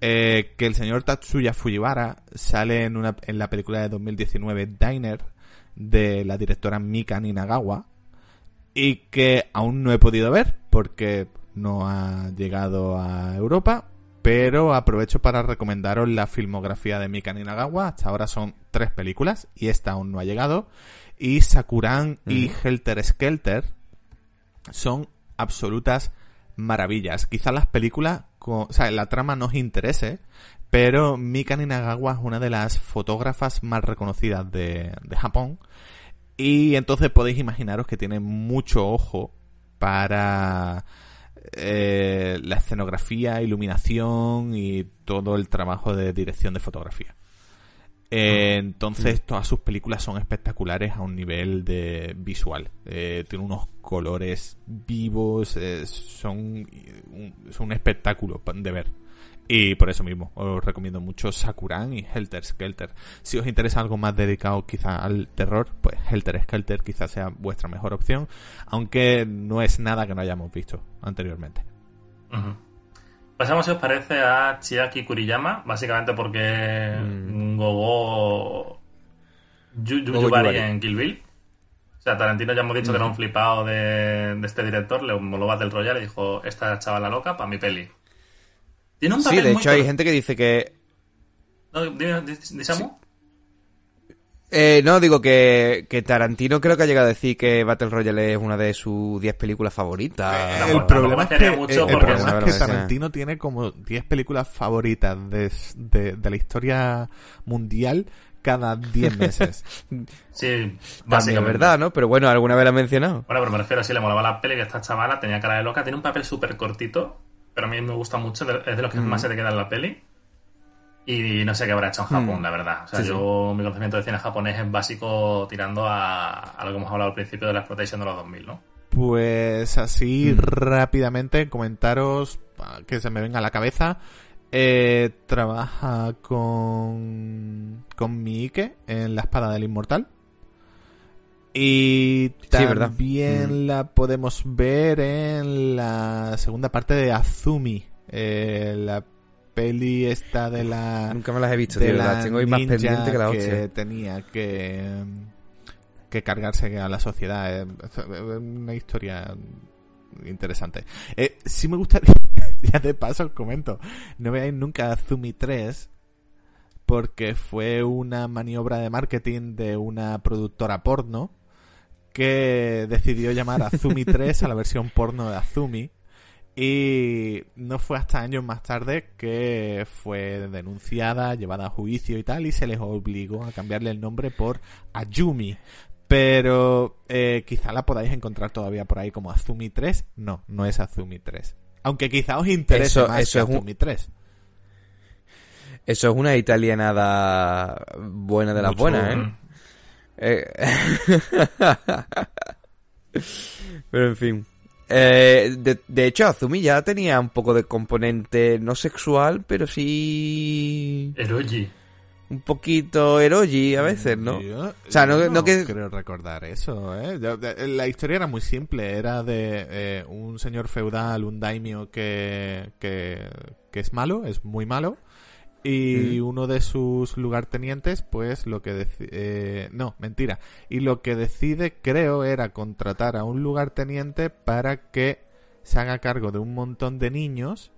[0.00, 5.24] eh, que el señor Tatsuya Fujiwara sale en, una, en la película de 2019 Diner
[5.74, 7.86] de la directora Mika Ninagawa
[8.74, 13.88] y que aún no he podido ver porque no ha llegado a Europa,
[14.22, 17.88] pero aprovecho para recomendaros la filmografía de Mika Ninagawa.
[17.88, 20.68] Hasta ahora son tres películas y esta aún no ha llegado.
[21.18, 23.64] Y Sakuran y Helter Skelter
[24.70, 26.12] son absolutas
[26.56, 27.26] maravillas.
[27.26, 28.24] Quizás las películas,
[28.90, 30.20] la trama no os interese,
[30.70, 35.58] pero Mika Ninagawa es una de las fotógrafas más reconocidas de, de Japón.
[36.36, 39.32] Y entonces podéis imaginaros que tiene mucho ojo
[39.78, 40.84] para
[41.52, 47.14] eh, la escenografía, iluminación y todo el trabajo de dirección de fotografía.
[48.10, 52.70] Eh, entonces todas sus películas son espectaculares a un nivel de visual.
[52.86, 58.90] Eh, tiene unos colores vivos, eh, son un, son un espectáculo de ver.
[59.50, 62.90] Y por eso mismo os recomiendo mucho Sakuran y Helter Skelter.
[63.22, 67.66] Si os interesa algo más dedicado quizá al terror, pues Helter Skelter quizás sea vuestra
[67.68, 68.28] mejor opción,
[68.66, 71.64] aunque no es nada que no hayamos visto anteriormente.
[73.38, 77.56] Pasamos, si os parece, a Chiaki Kuriyama, básicamente porque Mm.
[77.56, 78.80] Gogo
[79.82, 80.56] Yu- Yubari Yubari.
[80.58, 81.22] en Kill Bill.
[81.98, 85.14] O sea, Tarantino ya hemos dicho que era un flipado de, de este director, le
[85.20, 87.88] moló Battle Royale y dijo, esta chavala loca para mi peli.
[88.98, 90.72] Tiene un Sí, papel de muy hecho hay cor- gente que dice que...
[91.72, 92.98] No, dime, di- di- Samu.
[94.50, 98.32] Eh, no, digo que, que Tarantino creo que ha llegado a decir que Battle Royale
[98.32, 100.34] es una de sus 10 películas favoritas.
[100.68, 103.10] Eh, el problema es que, haría mucho el porque- problema es Bueno, que bueno, Tarantino
[103.10, 107.10] tiene como 10 películas favoritas de, de- de la historia
[107.44, 108.06] mundial
[108.40, 109.64] cada 10 meses.
[110.32, 111.50] Sí, básicamente.
[111.54, 111.92] es verdad, ¿no?
[111.92, 113.24] Pero bueno, alguna vez la ha mencionado.
[113.26, 115.64] Bueno, pero me refiero, sí, le molaba la peli que esta chavala tenía cara de
[115.64, 117.20] loca, tiene un papel súper cortito,
[117.52, 119.56] pero a mí me gusta mucho, es de los que más se te queda en
[119.56, 120.00] la peli.
[121.10, 122.42] Y no sé qué habrá hecho en Japón, Mm.
[122.42, 122.84] la verdad.
[122.84, 123.10] O sea, Sí, sí.
[123.10, 127.08] yo, mi conocimiento de cine japonés es básico tirando a, a lo que hemos hablado
[127.08, 128.60] al principio de la explotación de los 2000, ¿no?
[128.90, 132.38] Pues así rápidamente comentaros
[132.86, 133.98] que se me venga a la cabeza.
[134.52, 140.08] Eh, trabaja con con Miike en La Espada del Inmortal.
[141.54, 142.88] Y Sí, ¿verdad?
[142.88, 147.84] también la podemos ver en la segunda parte de Azumi.
[148.08, 149.04] Eh, la
[149.58, 151.96] peli esta de la Nunca me las he visto, de tío.
[151.96, 153.68] la Las tengo más pendiente que la que hostia.
[153.72, 155.04] tenía que
[156.08, 159.34] que cargarse a la sociedad Eh, es una historia
[160.24, 160.84] interesante
[161.16, 162.12] eh, sí me gustaría
[162.62, 163.78] ya de paso os comento
[164.18, 165.90] no veáis nunca Zumi 3
[166.86, 171.30] porque fue una maniobra de marketing de una productora porno
[172.12, 175.90] que decidió llamar Azumi 3 a la versión porno de Azumi
[176.60, 182.46] y no fue hasta años más tarde que fue denunciada, llevada a juicio y tal,
[182.46, 184.60] y se les obligó a cambiarle el nombre por
[184.92, 185.56] Ayumi.
[186.08, 190.04] Pero eh, quizá la podáis encontrar todavía por ahí como Azumi 3.
[190.16, 191.54] No, no es Azumi 3.
[191.84, 194.10] Aunque quizá os interese Eso- más eso que es un- Azumi 3.
[195.86, 199.32] Eso es una italianada buena de las Mucho, buenas, ¿eh?
[200.16, 200.44] Eh,
[203.90, 204.46] Pero en fin.
[204.88, 211.12] Eh, de, de hecho, Azumi ya tenía un poco de componente no sexual, pero sí
[211.16, 211.68] Eroji.
[212.30, 214.40] un poquito eroji a veces, ¿no?
[214.40, 217.18] Yo- O sea, no- no que- creo recordar eso, ¿eh?
[217.68, 218.92] La historia era muy simple.
[218.98, 223.28] Era de eh, un señor feudal, un daimio que, que,
[223.70, 224.96] que es malo, es muy malo.
[225.64, 229.68] Y uno de sus lugartenientes, pues lo que decide...
[229.72, 230.38] no, mentira.
[230.68, 235.20] Y lo que decide, creo, era contratar a un lugarteniente para que
[235.62, 237.72] se haga cargo de un montón de niños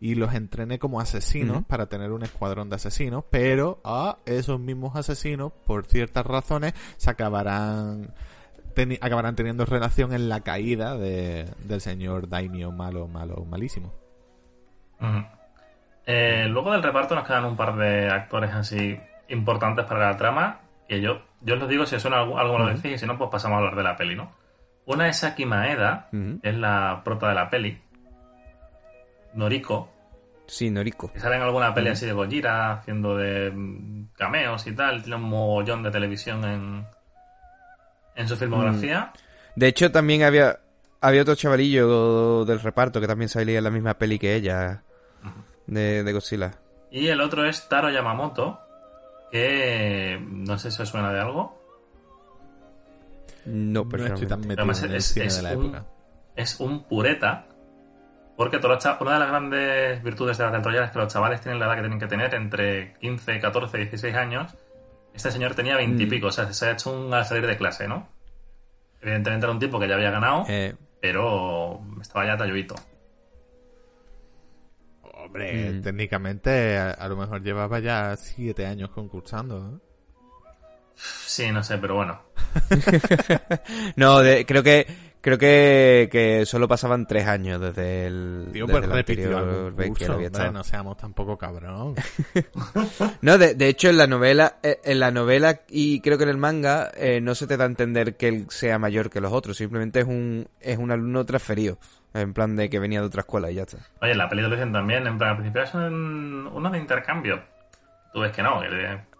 [0.00, 4.96] y los entrene como asesinos para tener un escuadrón de asesinos, pero a esos mismos
[4.96, 8.14] asesinos, por ciertas razones, se acabarán
[8.74, 13.92] teni- acabarán teniendo relación en la caída de, del señor Daimyo malo, malo, malísimo.
[16.10, 18.98] Eh, luego del reparto nos quedan un par de actores así
[19.28, 22.58] importantes para la trama, que yo, yo os lo digo, si os suena algo, algo
[22.58, 24.32] lo decís, y si no, pues pasamos a hablar de la peli, ¿no?
[24.86, 27.78] Una es Aki Maeda, que es la prota de la peli.
[29.34, 29.90] Noriko,
[30.46, 31.12] Sí, Noriko.
[31.12, 35.16] que sale en alguna peli así de Gojira, haciendo de mm, cameos y tal, tiene
[35.16, 36.86] un mogollón de televisión en,
[38.16, 39.12] en su filmografía.
[39.56, 40.60] De hecho, también había
[41.02, 44.82] había otro chavalillo del reparto que también salía en la misma peli que ella
[45.68, 46.50] de, de Godzilla.
[46.90, 48.58] Y el otro es Taro Yamamoto,
[49.30, 51.56] que no sé si os suena de algo.
[53.44, 54.24] No, No personalmente.
[54.24, 55.84] estoy tan metido Además, en el es- cine es de la un- época.
[56.36, 57.44] es un pureta.
[58.36, 61.40] Porque todos los una de las grandes virtudes de la Royale es que los chavales
[61.40, 64.54] tienen la edad que tienen que tener, entre 15, 14, 16 años.
[65.12, 66.08] Este señor tenía 20 y Mm.
[66.10, 68.08] pico, o sea, se ha hecho un al salir de clase, ¿no?
[69.00, 72.76] Evidentemente era un tipo que ya había ganado, Eh, pero estaba ya talluito.
[75.28, 75.82] Hombre, Mm.
[75.82, 79.76] técnicamente a, a lo mejor llevaba ya siete años concursando.
[79.76, 79.78] ¿eh?
[80.96, 82.20] Sí, no sé, pero bueno.
[83.96, 84.86] No, de- creo que
[85.20, 89.30] creo que, que solo pasaban tres años desde el, Tío, desde pues repitió
[90.26, 90.52] estado.
[90.52, 91.94] no seamos tampoco cabrón.
[93.22, 96.30] No, de, de hecho en la novela, eh, en la novela y creo que en
[96.30, 99.32] el manga eh, no se te da a entender que él sea mayor que los
[99.32, 101.78] otros, simplemente es un es un alumno transferido,
[102.14, 103.78] en plan de que venía de otra escuela y ya está.
[104.00, 106.78] Oye, en la peli lo dicen también, en plan, al principio es un- uno de
[106.78, 107.40] intercambio.
[108.12, 108.68] Tú ves que no, que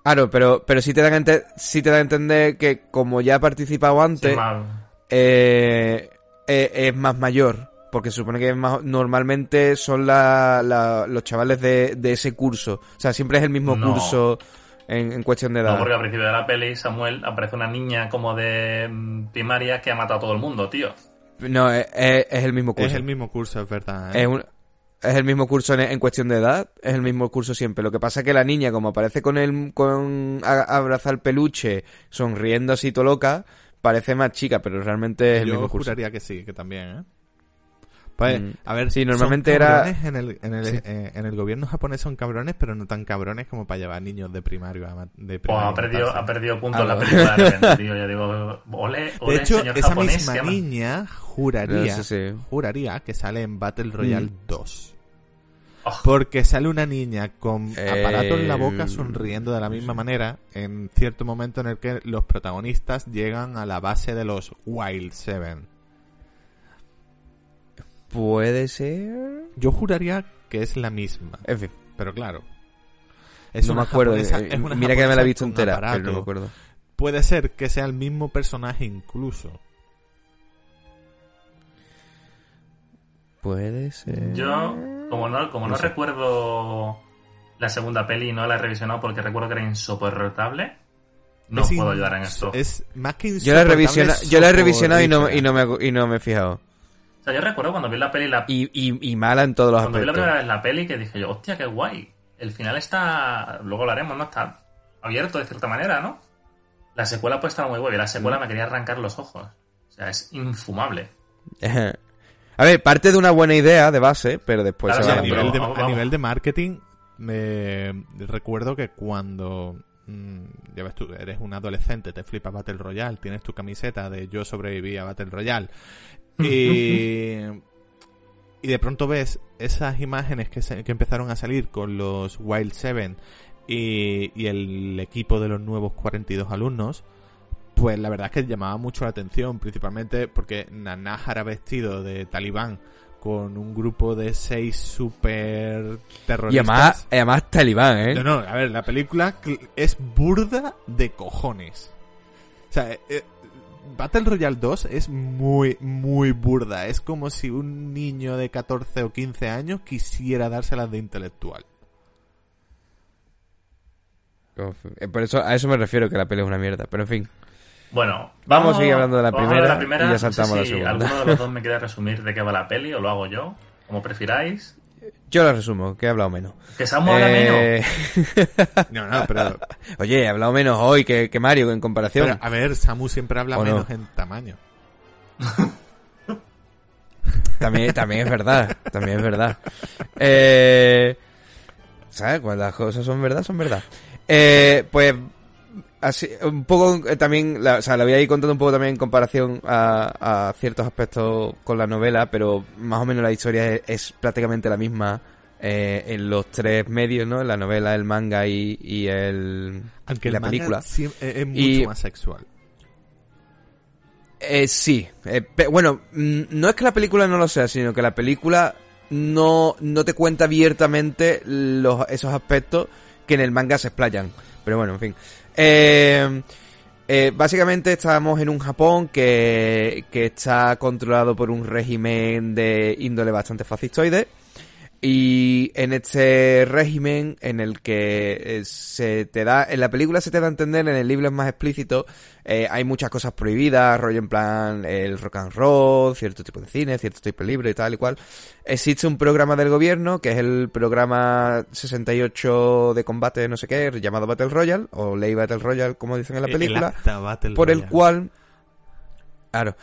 [0.03, 3.20] Claro, pero pero sí te dan a ente- sí te da a entender que como
[3.20, 4.64] ya ha participado antes, más-
[5.09, 6.11] eh,
[6.46, 7.70] eh, es más mayor.
[7.90, 12.32] Porque se supone que es más, normalmente son la, la- los chavales de, de ese
[12.32, 12.74] curso.
[12.82, 13.94] O sea, siempre es el mismo No.
[13.94, 14.38] curso
[14.86, 15.72] en, en cuestión de edad.
[15.72, 19.80] No, porque al principio de la peli, Samuel, aparece una niña como de mm, primaria
[19.80, 20.90] que ha matado a todo el mundo, tío.
[21.38, 22.88] No, es, es- es el mismo curso.
[22.88, 24.14] es el mismo curso, es verdad.
[24.14, 24.20] ¿eh?
[24.22, 24.44] Es, un-
[25.00, 27.82] es el mismo curso en, en cuestión de edad, es el mismo curso siempre.
[27.82, 31.84] Lo que pasa es que la niña, como aparece con el con a- abrazar peluche,
[32.11, 33.46] sonriendo así todo loca,
[33.81, 35.91] parece más chica, pero realmente es el Yo mismo curso.
[35.91, 37.03] juraría que sí, que también, ¿eh?
[38.16, 38.51] Pues, Mm.
[38.64, 40.76] a ver, Sí, son normalmente era- cabrones En el, en, el, Sí.
[40.85, 44.33] eh, en el gobierno japonés son cabrones, pero no tan cabrones como para llevar niños
[44.33, 47.45] de primario a, de Pues primaria ha perdido, ha perdido puntos Ah, la película de
[47.51, 47.95] repente, tío.
[47.97, 48.24] Ya digo,
[48.72, 50.16] ole, ole, De hecho, señor esa japonés.
[50.29, 52.37] misma niña juraría, No, sí, sí.
[52.51, 54.47] juraría que sale en Battle Royale Mm.
[54.49, 54.97] 2.
[55.91, 59.95] Oh, Porque sale una niña con aparato en la boca Eh, sonriendo de la misma
[59.95, 64.53] manera en cierto momento en el que los protagonistas llegan a la base de los
[64.66, 65.66] Wild Seven.
[68.11, 69.45] Puede ser.
[69.57, 72.43] Yo juraría que es la misma, En fin, pero claro.
[73.53, 74.12] Es no me acuerdo.
[74.16, 75.99] japonesa- eh, es una Mira que me la he visto entera, aparato.
[75.99, 76.51] pero no me acuerdo.
[76.97, 79.61] Puede ser que sea el mismo personaje incluso.
[83.41, 84.32] Puede ser.
[84.34, 84.74] Yo,
[85.09, 85.88] como no, como no, No sé.
[85.88, 86.98] recuerdo
[87.59, 90.76] la segunda peli y no la he revisionado porque recuerdo que era insoportable,
[91.48, 92.50] no Es puedo ayudar en esto.
[92.54, 95.30] Es más que Yo la he, insoportable, revisiona- es yo la he revisionado y no,
[95.30, 96.61] y, no me, y no me he fijado.
[97.20, 99.72] O sea, yo recuerdo cuando vi la peli, la, Y, y, y mala en todos
[99.72, 100.48] los cuando vi la primera aspectos.
[100.48, 102.12] vez la peli, que dije yo, hostia, qué guay.
[102.38, 104.24] El final está, luego lo haremos, ¿no?
[104.24, 104.61] Está
[105.02, 106.20] abierto de cierta manera, ¿no?
[106.94, 107.94] La secuela pues estaba muy guay.
[107.94, 109.46] y La secuela me quería arrancar los ojos.
[109.88, 111.09] O sea, es infumable.
[112.59, 115.40] A ver, parte de una buena idea de base, pero después Claro, se Sí, va
[115.40, 116.78] a, nivel de, a nivel de marketing,
[117.16, 120.44] me recuerdo que cuando mm,
[120.76, 124.44] ya ves tú, eres un adolescente, te flipa Battle Royale, tienes tu camiseta de yo
[124.44, 125.68] sobreviví a Battle Royale
[126.38, 127.38] y,
[128.62, 132.72] y de pronto ves esas imágenes que, se- que empezaron a salir con los Wild
[132.72, 133.16] Seven
[133.66, 137.04] y, y el equipo de los nuevos 42 alumnos,
[137.79, 142.79] pues la verdad es que llamaba mucho la atención, principalmente porque Nanahara vestido de talibán
[143.20, 146.55] con un grupo de seis super terroristas.
[146.55, 148.14] Y además, además talibán, ¿eh?
[148.14, 149.37] No, no, a ver, la película
[149.76, 151.93] es burda de cojones.
[152.70, 153.22] O sea, eh, eh,
[153.97, 156.87] Battle Royale 2 es muy, muy burda.
[156.87, 161.64] Es como si un niño de 14 o 15 años quisiera dárselas de intelectual.
[164.57, 166.87] Eh, Por eso, a eso me refiero, que la peli es una mierda.
[166.89, 167.29] Pero en fin.
[167.91, 170.59] Bueno, Vamos a seguir hablando de la hablar de primera y ya saltamos no sé
[170.59, 170.91] a la si segunda.
[170.91, 173.26] alguno de los dos me quiere resumir de qué va la peli o lo hago
[173.26, 173.55] yo,
[173.86, 174.76] como prefiráis.
[175.30, 176.53] Yo lo resumo, que he hablado menos.
[176.76, 177.57] Que Samu habla menos.
[177.57, 177.84] Eh,
[178.91, 179.59] No, no, pero,
[179.99, 182.26] Oye, he hablado menos hoy que, que Mario en comparación.
[182.26, 184.57] pero, a ver, Samu siempre habla menos en tamaño.
[187.59, 189.59] También, también es verdad, también es verdad.
[190.18, 191.16] Eh,
[192.09, 192.41] ¿Sabes?
[192.41, 193.82] Cuando las cosas son verdad, son verdad.
[194.28, 195.14] Eh, pues,
[196.01, 198.72] así, un poco eh, también, la, o sea, la voy a ir contando un poco
[198.72, 203.32] también en comparación a, a ciertos aspectos con la novela, pero más o menos la
[203.32, 205.20] historia es, es prácticamente la misma
[205.61, 207.40] eh, en los tres medios, ¿no?
[207.40, 210.78] En la novela, el manga y, y el, Aunque la el película.
[210.80, 212.46] siem- es, es mucho Y- más sexual.
[214.40, 215.07] Eh, sí.
[215.24, 218.74] Eh, bueno, mm, no es que la película no lo sea, sino que la película
[219.11, 222.86] no, no te cuenta abiertamente los, esos aspectos
[223.26, 224.30] que en el manga se explayan.
[224.64, 225.14] Pero bueno, en fin.
[225.61, 226.42] Eh,
[227.09, 233.32] eh, básicamente estamos en un Japón que, que está controlado por un régimen de índole
[233.32, 234.28] bastante fascistoide.
[235.01, 240.32] Y en este régimen en el que eh, se te da, en la película se
[240.32, 242.05] te da a entender, en el libro es más explícito,
[242.44, 246.66] eh, hay muchas cosas prohibidas, rollo en plan el rock and roll, cierto tipo de
[246.66, 248.18] cine, cierto tipo de libro y tal y cual.
[248.64, 253.92] Existe un programa del gobierno, que es el programa 68 de combate, no sé qué,
[254.01, 256.94] llamado Battle Royale, o Ley Battle Royale, como dicen en la el película
[257.55, 258.30] por el cual
[259.51, 259.76] Claro.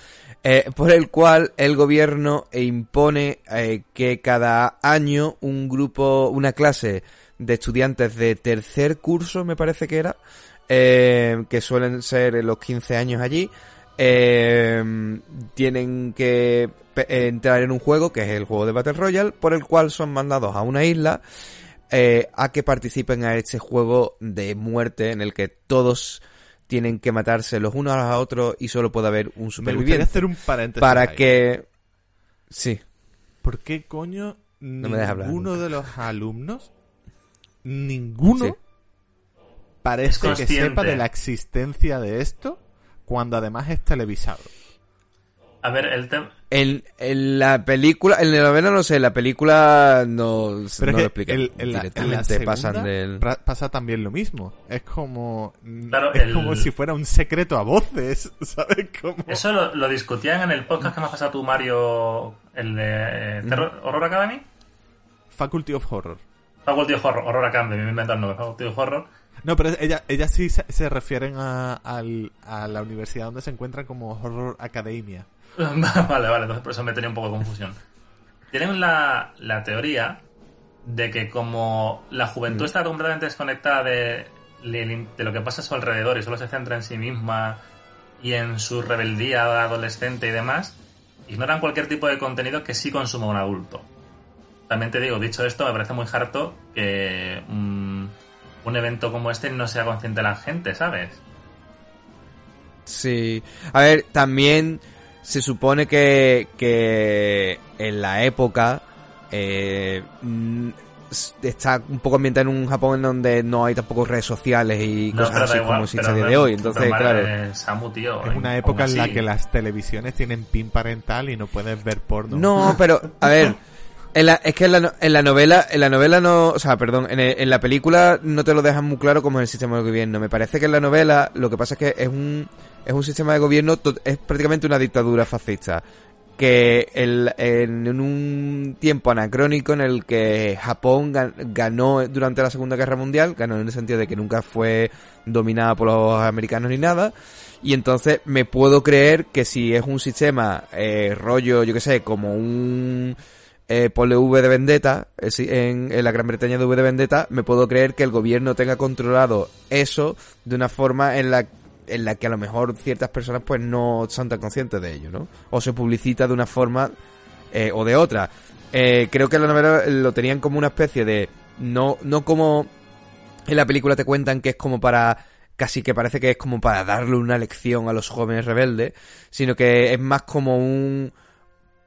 [0.48, 7.02] Eh, por el cual el gobierno impone eh, que cada año un grupo, una clase
[7.40, 10.18] de estudiantes de tercer curso, me parece que era,
[10.70, 13.50] eh, que suelen ser los 15 años allí,
[13.98, 14.84] eh,
[15.56, 19.66] tienen que entrar en un juego que es el juego de Battle Royale, por el
[19.66, 21.22] cual son mandados a una isla
[21.92, 26.22] eh, a que participen a este juego de muerte en el que todos
[26.68, 30.04] tienen que matarse los unos a los otros y solo puede haber un Me superviviente.
[30.04, 30.82] hacer un paréntesis.
[30.82, 31.16] Para ahí.
[31.16, 31.68] que...
[32.50, 32.80] Sí.
[33.42, 35.64] ¿Por qué coño me hablar ninguno nunca.
[35.64, 36.72] de los alumnos,
[37.64, 38.54] ninguno, Sí.
[39.84, 42.60] parece que sepa de la existencia de esto
[43.06, 44.40] cuando además es televisado?
[45.66, 46.30] A ver, el tema...
[46.52, 51.04] En, en la película, en la novela no sé, la película no, Pero no lo
[51.06, 51.34] explica.
[51.34, 53.20] el- la, la Directamente segunda pasan del...
[53.20, 54.54] pasa también lo mismo.
[54.70, 55.54] Es como
[55.90, 58.88] Claro, es el- como si fuera un secreto a voces, ¿sabes?
[59.02, 59.18] Como...
[59.28, 62.84] Eso lo, lo discutían en el podcast que me has pasado tú, Mario, el de
[63.40, 64.42] eh, Terror- Horror Academy.
[65.30, 66.18] Faculty of Horror.
[66.64, 69.06] Faculty of Horror, Horror Academy, me el nombre, Faculty of Horror.
[69.44, 73.50] No, pero ella, ellas sí se, se refieren a, al- a la universidad donde se
[73.52, 75.26] encuentran como Horror Academia.
[75.58, 77.74] vale, vale, entonces por eso me tenía un poco de confusión.
[78.52, 80.20] Tienen la, la teoría
[80.86, 84.28] de que como la juventud está completamente desconectada de,
[84.64, 87.58] de- de lo que pasa a su alrededor y solo se centra en sí misma
[88.22, 90.76] y en su rebeldía adolescente y demás,
[91.28, 93.82] ignoran cualquier tipo de contenido que sí consuma un adulto.
[94.68, 98.06] También te digo, dicho esto, me parece muy harto que mm,
[98.66, 101.10] un evento como este no sea consciente de la gente, ¿sabes?
[102.86, 103.44] Sí.
[103.74, 104.80] A ver, también
[105.26, 108.82] se supone que, que en la época
[109.32, 110.70] eh, mm,
[111.42, 115.12] está un poco ambientada en un Japón en donde no hay tampoco redes sociales y
[115.14, 116.54] No, cosas así igual, como existe pero a día de hoy.
[116.54, 117.24] Entonces, claro.
[117.24, 121.38] madre, Samu, tío, Es una época en la que las televisiones tienen pin parental y
[121.38, 122.38] no puedes ver porno.
[122.38, 123.56] No, pero, a ver,
[124.14, 126.60] en la- es que en la, no- en la novela, en la novela no, o
[126.60, 129.44] sea, perdón, en, el- en la película no te lo dejan muy claro cómo es
[129.44, 130.20] el sistema de gobierno.
[130.20, 132.48] Me parece que en la novela lo que pasa es que es un,
[132.86, 135.84] es un sistema de gobierno, es prácticamente una dictadura fascista.
[136.38, 142.76] Que el, en, un tiempo anacrónico en el que Japón gan- ganó durante la Segunda
[142.76, 144.92] Guerra Mundial, ganó en el sentido de que nunca fue
[145.26, 147.14] dominada por los americanos ni nada,
[147.64, 152.02] y entonces me puedo creer que si es un sistema eh, rollo, yo que sé,
[152.02, 153.16] como un
[153.70, 157.28] eh, ponle V de Vendetta, eh, en, en la Gran Bretaña de V de Vendetta,
[157.30, 161.48] me puedo creer que el gobierno tenga controlado eso de una forma en la
[161.88, 165.12] en la que a lo mejor ciertas personas pues no son tan conscientes de ello,
[165.12, 165.28] ¿no?
[165.52, 166.92] O se publicita de una forma
[167.54, 168.30] eh, o de otra.
[168.74, 171.30] Eh, creo que la novela lo tenían como una especie de
[171.60, 172.66] no no como
[173.48, 175.26] en la película te cuentan que es como para
[175.56, 178.94] casi que parece que es como para darle una lección a los jóvenes rebeldes,
[179.30, 181.14] sino que es más como un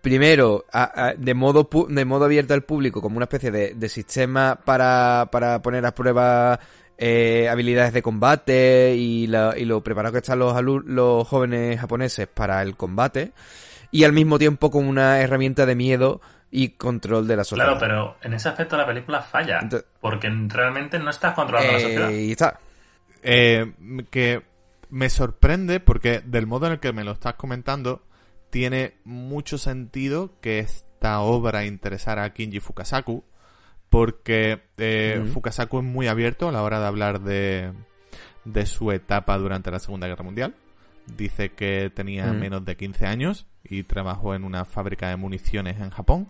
[0.00, 3.88] primero a- de modo pu- de modo abierto al público como una especie de, de
[3.88, 6.58] sistema para, para poner a prueba
[6.98, 12.60] eh, habilidades de combate y, la- y lo preparados que están los, jóvenes japoneses para
[12.62, 13.32] el combate
[13.92, 16.20] y al mismo tiempo como una herramienta de miedo
[16.50, 17.78] y control de la sociedad.
[17.78, 19.60] Claro, pero en ese aspecto la película falla.
[20.00, 22.10] Porque realmente no estás controlando la sociedad.
[22.10, 22.58] Eh, y está.
[23.22, 23.72] Eh,
[24.10, 24.42] que
[24.90, 28.02] me sorprende porque del modo en el que me lo estás comentando
[28.50, 33.22] tiene mucho sentido que esta obra interesara a Kinji Fukasaku
[33.98, 35.24] porque eh.
[35.32, 37.72] Fukasaku es muy abierto a la hora de hablar de,
[38.44, 40.54] de su etapa durante la Segunda Guerra Mundial.
[41.16, 45.90] Dice que tenía menos de 15 años y trabajó en una fábrica de municiones en
[45.90, 46.28] Japón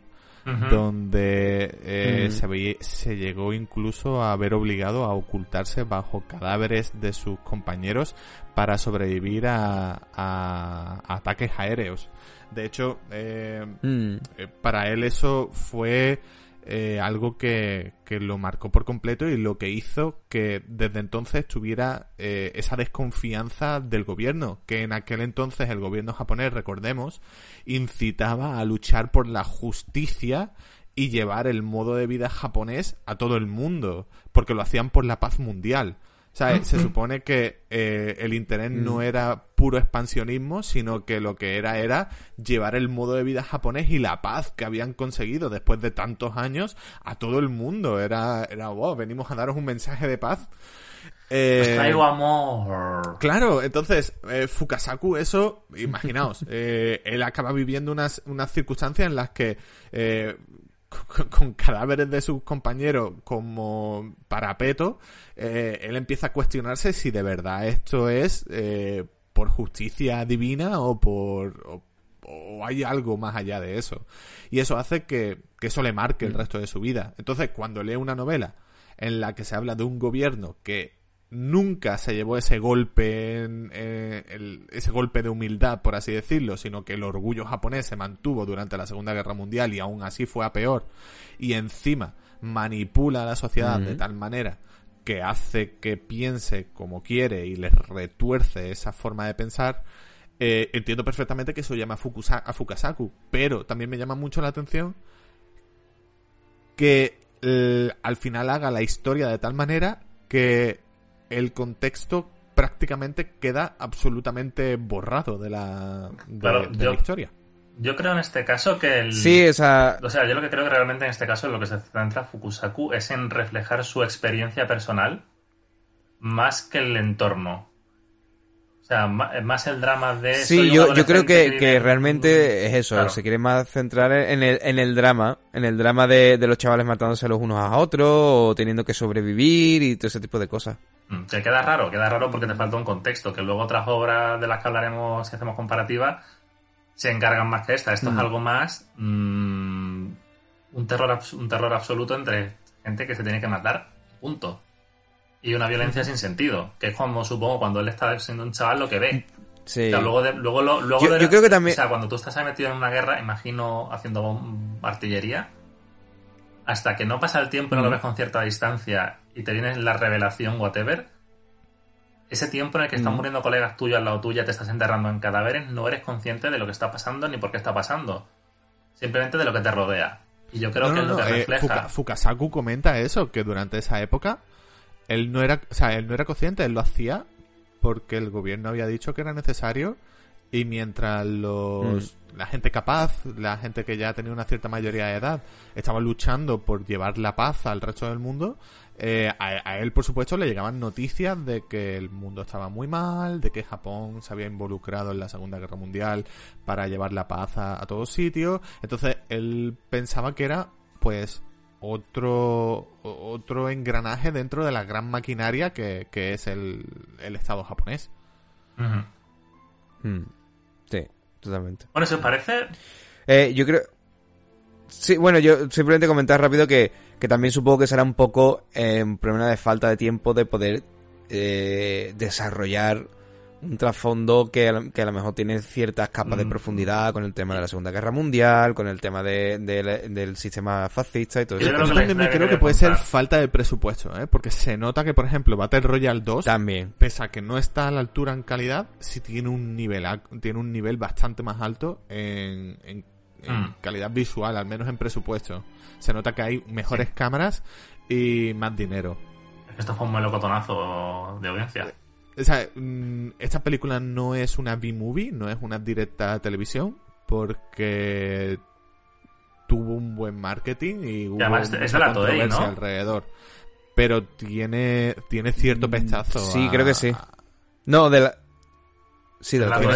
[0.71, 2.77] donde eh, Mm.
[2.81, 8.15] se, llegó incluso a ver obligado a ocultarse bajo cadáveres de sus compañeros
[8.55, 12.09] para sobrevivir a, a- a ataques aéreos.
[12.51, 14.15] De hecho, eh, Mm.
[14.39, 16.21] eh, para él eso fue
[16.65, 21.47] eh, algo que, que lo marcó por completo y lo que hizo que desde entonces
[21.47, 27.23] tuviera eh, esa desconfianza del gobierno, que en aquel entonces el gobierno japonés, recordemos,
[27.65, 30.53] incitaba a luchar por la justicia
[30.95, 35.05] y llevar el modo de vida japonés a todo el mundo, porque lo hacían por
[35.05, 35.97] la paz mundial.
[36.39, 41.35] O sea, se supone que eh, el interés no era puro expansionismo, sino que lo
[41.35, 45.51] que era era llevar el modo de vida japonés y la paz que habían conseguido
[45.51, 47.99] después de tantos años a todo el mundo.
[47.99, 50.49] Era, era wow, venimos a daros un mensaje de paz.
[51.29, 53.19] Eh, Os traigo amor.
[53.19, 59.31] Claro, entonces, eh, Fukasaku, eso, imaginaos, eh, él acaba viviendo unas, unas circunstancias en las
[59.31, 59.59] que
[59.91, 60.37] eh,
[60.89, 64.99] con, con cadáveres de sus compañeros como parapeto,
[65.37, 70.99] eh, él empieza a cuestionarse si de verdad esto es eh, por justicia divina o
[71.01, 71.63] por...
[71.67, 71.83] o-
[72.31, 74.05] o hay algo más allá de eso.
[74.51, 77.15] Y eso hace que, que eso le marque el resto de su vida.
[77.17, 78.55] Entonces, cuando lee una novela
[78.99, 80.98] en la que se habla de un gobierno que
[81.31, 86.57] nunca se llevó ese golpe, en, eh, el- ese golpe de humildad, por así decirlo,
[86.57, 90.25] sino que el orgullo japonés se mantuvo durante la Segunda Guerra Mundial y aún así
[90.27, 90.87] fue a peor,
[91.39, 94.59] y encima manipula a la sociedad de tal manera
[95.05, 99.85] que hace que piense como quiere y les retuerce esa forma de pensar,
[100.41, 104.41] eh, entiendo perfectamente que eso llama a, Fukusa- a Fukasaku, pero también me llama mucho
[104.41, 104.95] la atención
[106.77, 110.81] que eh, al final haga la historia de tal manera que
[111.31, 117.31] el contexto prácticamente queda absolutamente borrado de la, de, Claro, de yo- la historia.
[117.81, 119.13] Yo creo en este caso que el...
[119.13, 121.53] Sí, o sea, O sea, yo lo que creo que realmente en este caso en
[121.53, 125.25] lo que se centra Fukusaku es en reflejar su experiencia personal
[126.19, 127.68] más que el entorno.
[128.89, 130.35] O sea, ma- más el drama de...
[130.35, 133.11] Sí, yo, yo creo que, que en- realmente es eso, Claro.
[133.11, 136.57] se quiere más centrar en el, en el drama, en el drama de, de los
[136.57, 140.49] chavales matándose los unos a otros, o teniendo que sobrevivir y todo ese tipo de
[140.49, 140.79] cosas.
[141.11, 144.41] Mm, Que queda raro, queda raro porque te falta un contexto, que luego otras obras
[144.41, 146.23] de las que hablaremos si hacemos comparativa
[146.95, 147.93] se encargan más que esta.
[147.93, 148.15] Esto Mm.
[148.15, 150.07] es algo más mm,
[150.73, 154.63] un, terror, un terror absoluto entre gente que se tiene que matar, punto.
[155.43, 158.81] Y una violencia sin sentido, que es como supongo cuando él está siendo un chaval
[158.81, 159.27] lo que ve.
[159.65, 159.87] Sí.
[159.89, 161.89] O sea, luego de- luego lo- luego Yo- de- yo creo que también- O sea,
[161.89, 164.41] cuando tú estás ahí metido en una guerra, imagino haciendo
[164.83, 165.51] artillería,
[166.67, 169.53] hasta que no pasa el tiempo y no lo ves con cierta distancia y te
[169.53, 171.09] viene la revelación, whatever,
[172.31, 175.09] ese tiempo en el que están muriendo colegas tuyos al lado tuya, te estás enterrando
[175.09, 178.27] en cadáveres, no eres consciente de lo que está pasando ni por qué está pasando.
[178.95, 180.21] Simplemente de lo que te rodea.
[180.53, 181.61] Y yo creo No, que no, es lo no, que eh, refleja.
[181.67, 184.39] Fuka- Fukasaku comenta eso, que durante esa época
[185.09, 187.25] él no era, o sea, él no era consciente, él lo hacía
[187.81, 189.97] porque el gobierno había dicho que era necesario
[190.51, 195.17] y mientras los la gente capaz, la gente que ya tenía una cierta mayoría de
[195.17, 195.43] edad,
[195.75, 198.59] estaba luchando por llevar la paz al resto del mundo,
[198.97, 202.87] eh, a, a él por supuesto le llegaban noticias de que el mundo estaba muy
[202.87, 206.27] mal, de que Japón se había involucrado en la Segunda Guerra Mundial
[206.65, 210.69] para llevar la paz a, a todos sitios, entonces él pensaba que era
[211.01, 211.43] pues
[211.81, 216.85] otro otro engranaje dentro de la gran maquinaria que, que es el,
[217.21, 218.11] el Estado japonés.
[218.79, 220.09] Ujú.
[220.09, 220.27] Mm.
[220.91, 221.07] Sí,
[221.41, 221.87] totalmente.
[221.93, 222.67] Bueno, si os parece,
[223.27, 223.83] Eh, yo creo...
[224.89, 229.03] Sí, bueno, yo simplemente comentar rápido que, que también supongo que será un poco eh,
[229.03, 230.83] un problema de falta de tiempo de poder
[231.29, 233.07] eh, desarrollar
[233.61, 236.49] un trasfondo que, a lo- que a lo mejor tiene ciertas capas de Mm.
[236.49, 240.37] profundidad con el tema de la Segunda Guerra Mundial, con el tema de, de- del
[240.37, 241.71] sistema fascista y todo eso.
[241.73, 244.27] Yo también creo que que puede ser falta de presupuesto, ¿eh?
[244.29, 246.95] porque se nota que, por ejemplo, Battle Royale 2, También.
[246.99, 250.05] pese a que no está a la altura en calidad, sí tiene un nivel,
[250.41, 253.05] tiene un nivel bastante más alto en, en-
[253.43, 253.75] en Mm.
[253.81, 255.65] calidad visual, al menos en presupuesto.
[255.99, 257.63] Se nota que hay mejores cámaras
[258.09, 259.17] y más dinero.
[259.77, 261.93] esto fue un melocotonazo de audiencia.
[262.39, 266.97] O sea, mm, esta película no es una B-movie, no es una directa a televisión,
[267.27, 268.59] porque
[269.67, 272.67] tuvo un buen marketing y hubo además es de mucha Toei, controversia ¿no?
[272.67, 273.25] alrededor.
[273.95, 276.39] Pero tiene, tiene cierto Mm, pechazo.
[276.39, 277.13] sí, a- creo que sí.
[277.87, 278.35] No, de la...
[279.41, 279.79] Sí, de De la.
[279.79, 279.95] Tiene,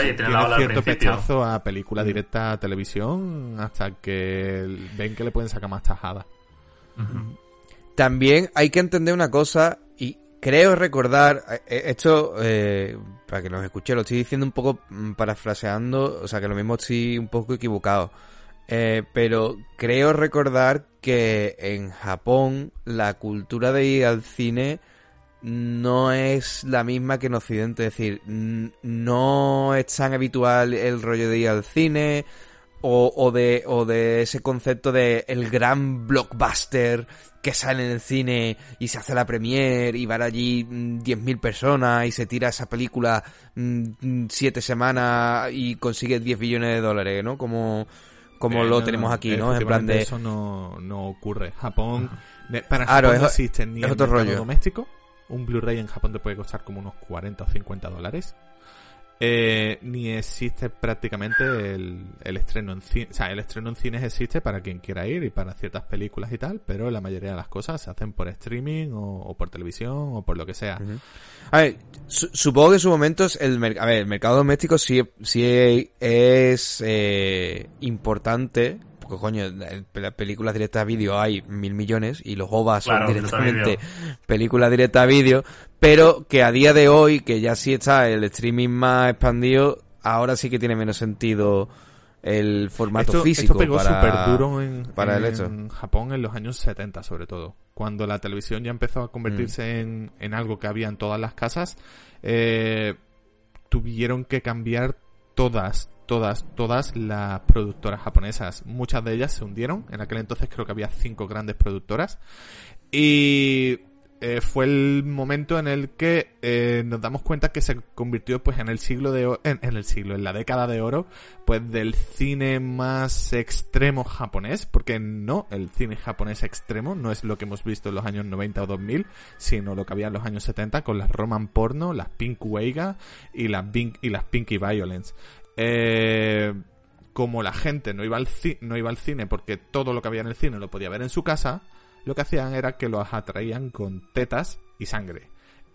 [0.57, 2.07] cierto pechazo a película Mm.
[2.07, 6.27] directa a televisión hasta que ven que le pueden sacar más tajada.
[6.97, 7.37] Ujú.
[7.97, 9.79] También hay que entender una cosa
[10.43, 14.81] creo recordar, eh, eh, esto, eh, para que nos escuche, lo estoy diciendo un poco
[14.91, 18.11] mm, parafraseando, o sea que lo mismo estoy un poco equivocado.
[18.67, 24.81] Eh, pero creo recordar que en Japón la cultura de ir al cine
[25.43, 31.29] no es la misma que en Occidente, es decir, no es tan habitual el rollo
[31.29, 32.25] de ir al cine
[32.81, 37.07] o, o de, o de ese concepto de el gran blockbuster
[37.43, 41.41] que sale en el cine y se hace la premiere y van allí mm, 10.000
[41.41, 43.23] personas y se tira esa película
[43.57, 47.37] mm, mm, siete semanas y consigue 10 billones de dólares, ¿no?
[47.37, 47.87] Como,
[48.39, 49.55] como Eh, lo no, tenemos aquí, ¿no?
[49.57, 50.03] En plan de...
[50.03, 51.53] Eso no, no ocurre.
[51.59, 52.09] Japón.
[52.49, 54.37] de- para Claro, Japón no es- existe ni es el otro rollo.
[54.37, 54.89] doméstico.
[55.29, 58.35] Un Blu-ray en Japón te puede costar como unos 40 o 50 dólares.
[59.25, 63.07] Eh, ni existe prácticamente el, el estreno en cine.
[63.09, 66.33] O sea, el estreno en cines existe para quien quiera ir y para ciertas películas
[66.33, 69.93] y tal, pero la mayoría de las cosas se hacen por streaming o, por televisión
[70.15, 70.81] o por lo que sea.
[71.53, 71.77] A ver,
[72.09, 76.83] su- supongo que en su momento el, a ver, el mercado doméstico sí, sí es
[76.85, 78.81] eh, importante
[79.13, 79.45] porque coño,
[79.95, 83.79] las películas directas a vídeo hay mil millones y los OVAs Claro, son directamente
[84.27, 85.45] películas directas a vídeo,
[85.79, 90.37] pero que a día de hoy, que ya sí está el streaming más expandido, ahora
[90.37, 91.69] sí que tiene menos sentido
[92.23, 95.51] el formato esto, físico esto pegó para, súper duro en, para el en hecho.
[95.75, 97.57] Japón en los años 70 sobre todo.
[97.75, 99.79] Cuando la televisión ya empezó a convertirse Mm.
[99.81, 101.77] en, en algo que había en todas las casas,
[102.23, 102.95] eh,
[103.69, 104.97] tuvieron que cambiar
[105.35, 108.67] todas, todas, todas las productoras japonesas.
[108.67, 109.87] Muchas de ellas se hundieron.
[109.91, 112.19] En aquel entonces creo que había cinco grandes productoras.
[112.91, 113.79] Y
[114.21, 118.59] eh, fue el momento en el que eh, nos damos cuenta que se convirtió pues
[118.59, 121.07] en el siglo de en, en el siglo, en la década de oro,
[121.45, 127.39] pues del cine más extremo japonés, porque no, el cine japonés extremo no es lo
[127.39, 129.07] que hemos visto en los años 90 o 2000,
[129.39, 132.99] sino lo que había en los años 70 con las roman porno, las pink weiga
[133.33, 135.15] y las y las pinky violence.
[135.57, 136.55] Eh,
[137.13, 138.29] como la gente no iba al
[138.63, 141.03] no iba al cine porque todo lo que había en el cine lo podía ver
[141.03, 141.63] en su casa,
[142.05, 145.29] lo que hacían era que los atraían con tetas y sangre.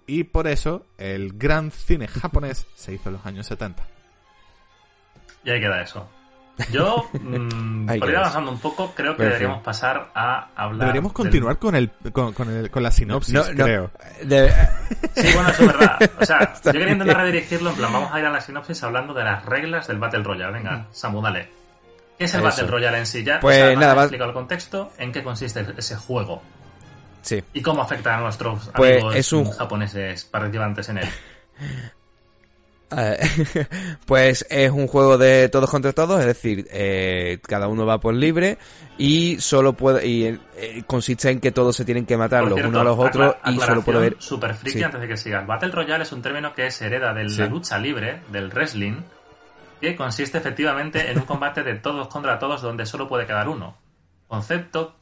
[0.08, 3.86] Y por eso el gran cine japonés se hizo en los años 70.
[5.44, 6.10] Y ahí queda eso.
[6.72, 9.24] Yo, mm, Ahí por ir avanzando un poco, creo que Perfecto.
[9.24, 10.80] deberíamos pasar a hablar.
[10.88, 13.64] Deberíamos del- continuar con el con, con el- con la sinopsis, No, no.
[13.64, 13.92] creo.
[14.24, 14.52] De-
[15.16, 16.12] Sí, bueno, eso es verdad.
[16.20, 19.14] O sea, yo quería intentar redirigirlo en plan, vamos a ir a la sinopsis hablando
[19.14, 20.54] de las reglas del Battle Royale.
[20.54, 21.50] Venga, Samu, dale.
[22.18, 22.50] ¿Qué es el Eso.
[22.50, 23.40] Battle Royale en sí ya?
[23.40, 26.42] Pues O sea, nada, explicado el contexto, en qué consiste ese juego
[27.22, 27.44] sí.
[27.54, 31.10] y cómo afecta a nuestros Pues amigos es un- japoneses participantes en él.
[32.96, 33.18] Eh,
[34.06, 38.14] pues es un juego de todos contra todos, es decir, eh, cada uno va por
[38.14, 38.58] libre
[38.98, 42.82] y solo puede y eh, consiste en que todos se tienen que matar los unos
[42.82, 44.84] a los otros y solo puede haber Super friki Sí.
[44.84, 45.46] antes de que sigas.
[45.46, 49.02] Battle Royale es un término que se hereda de la lucha libre, del wrestling,
[49.82, 53.76] que consiste efectivamente en un combate de todos contra todos donde solo puede quedar uno.
[54.28, 54.96] Concepto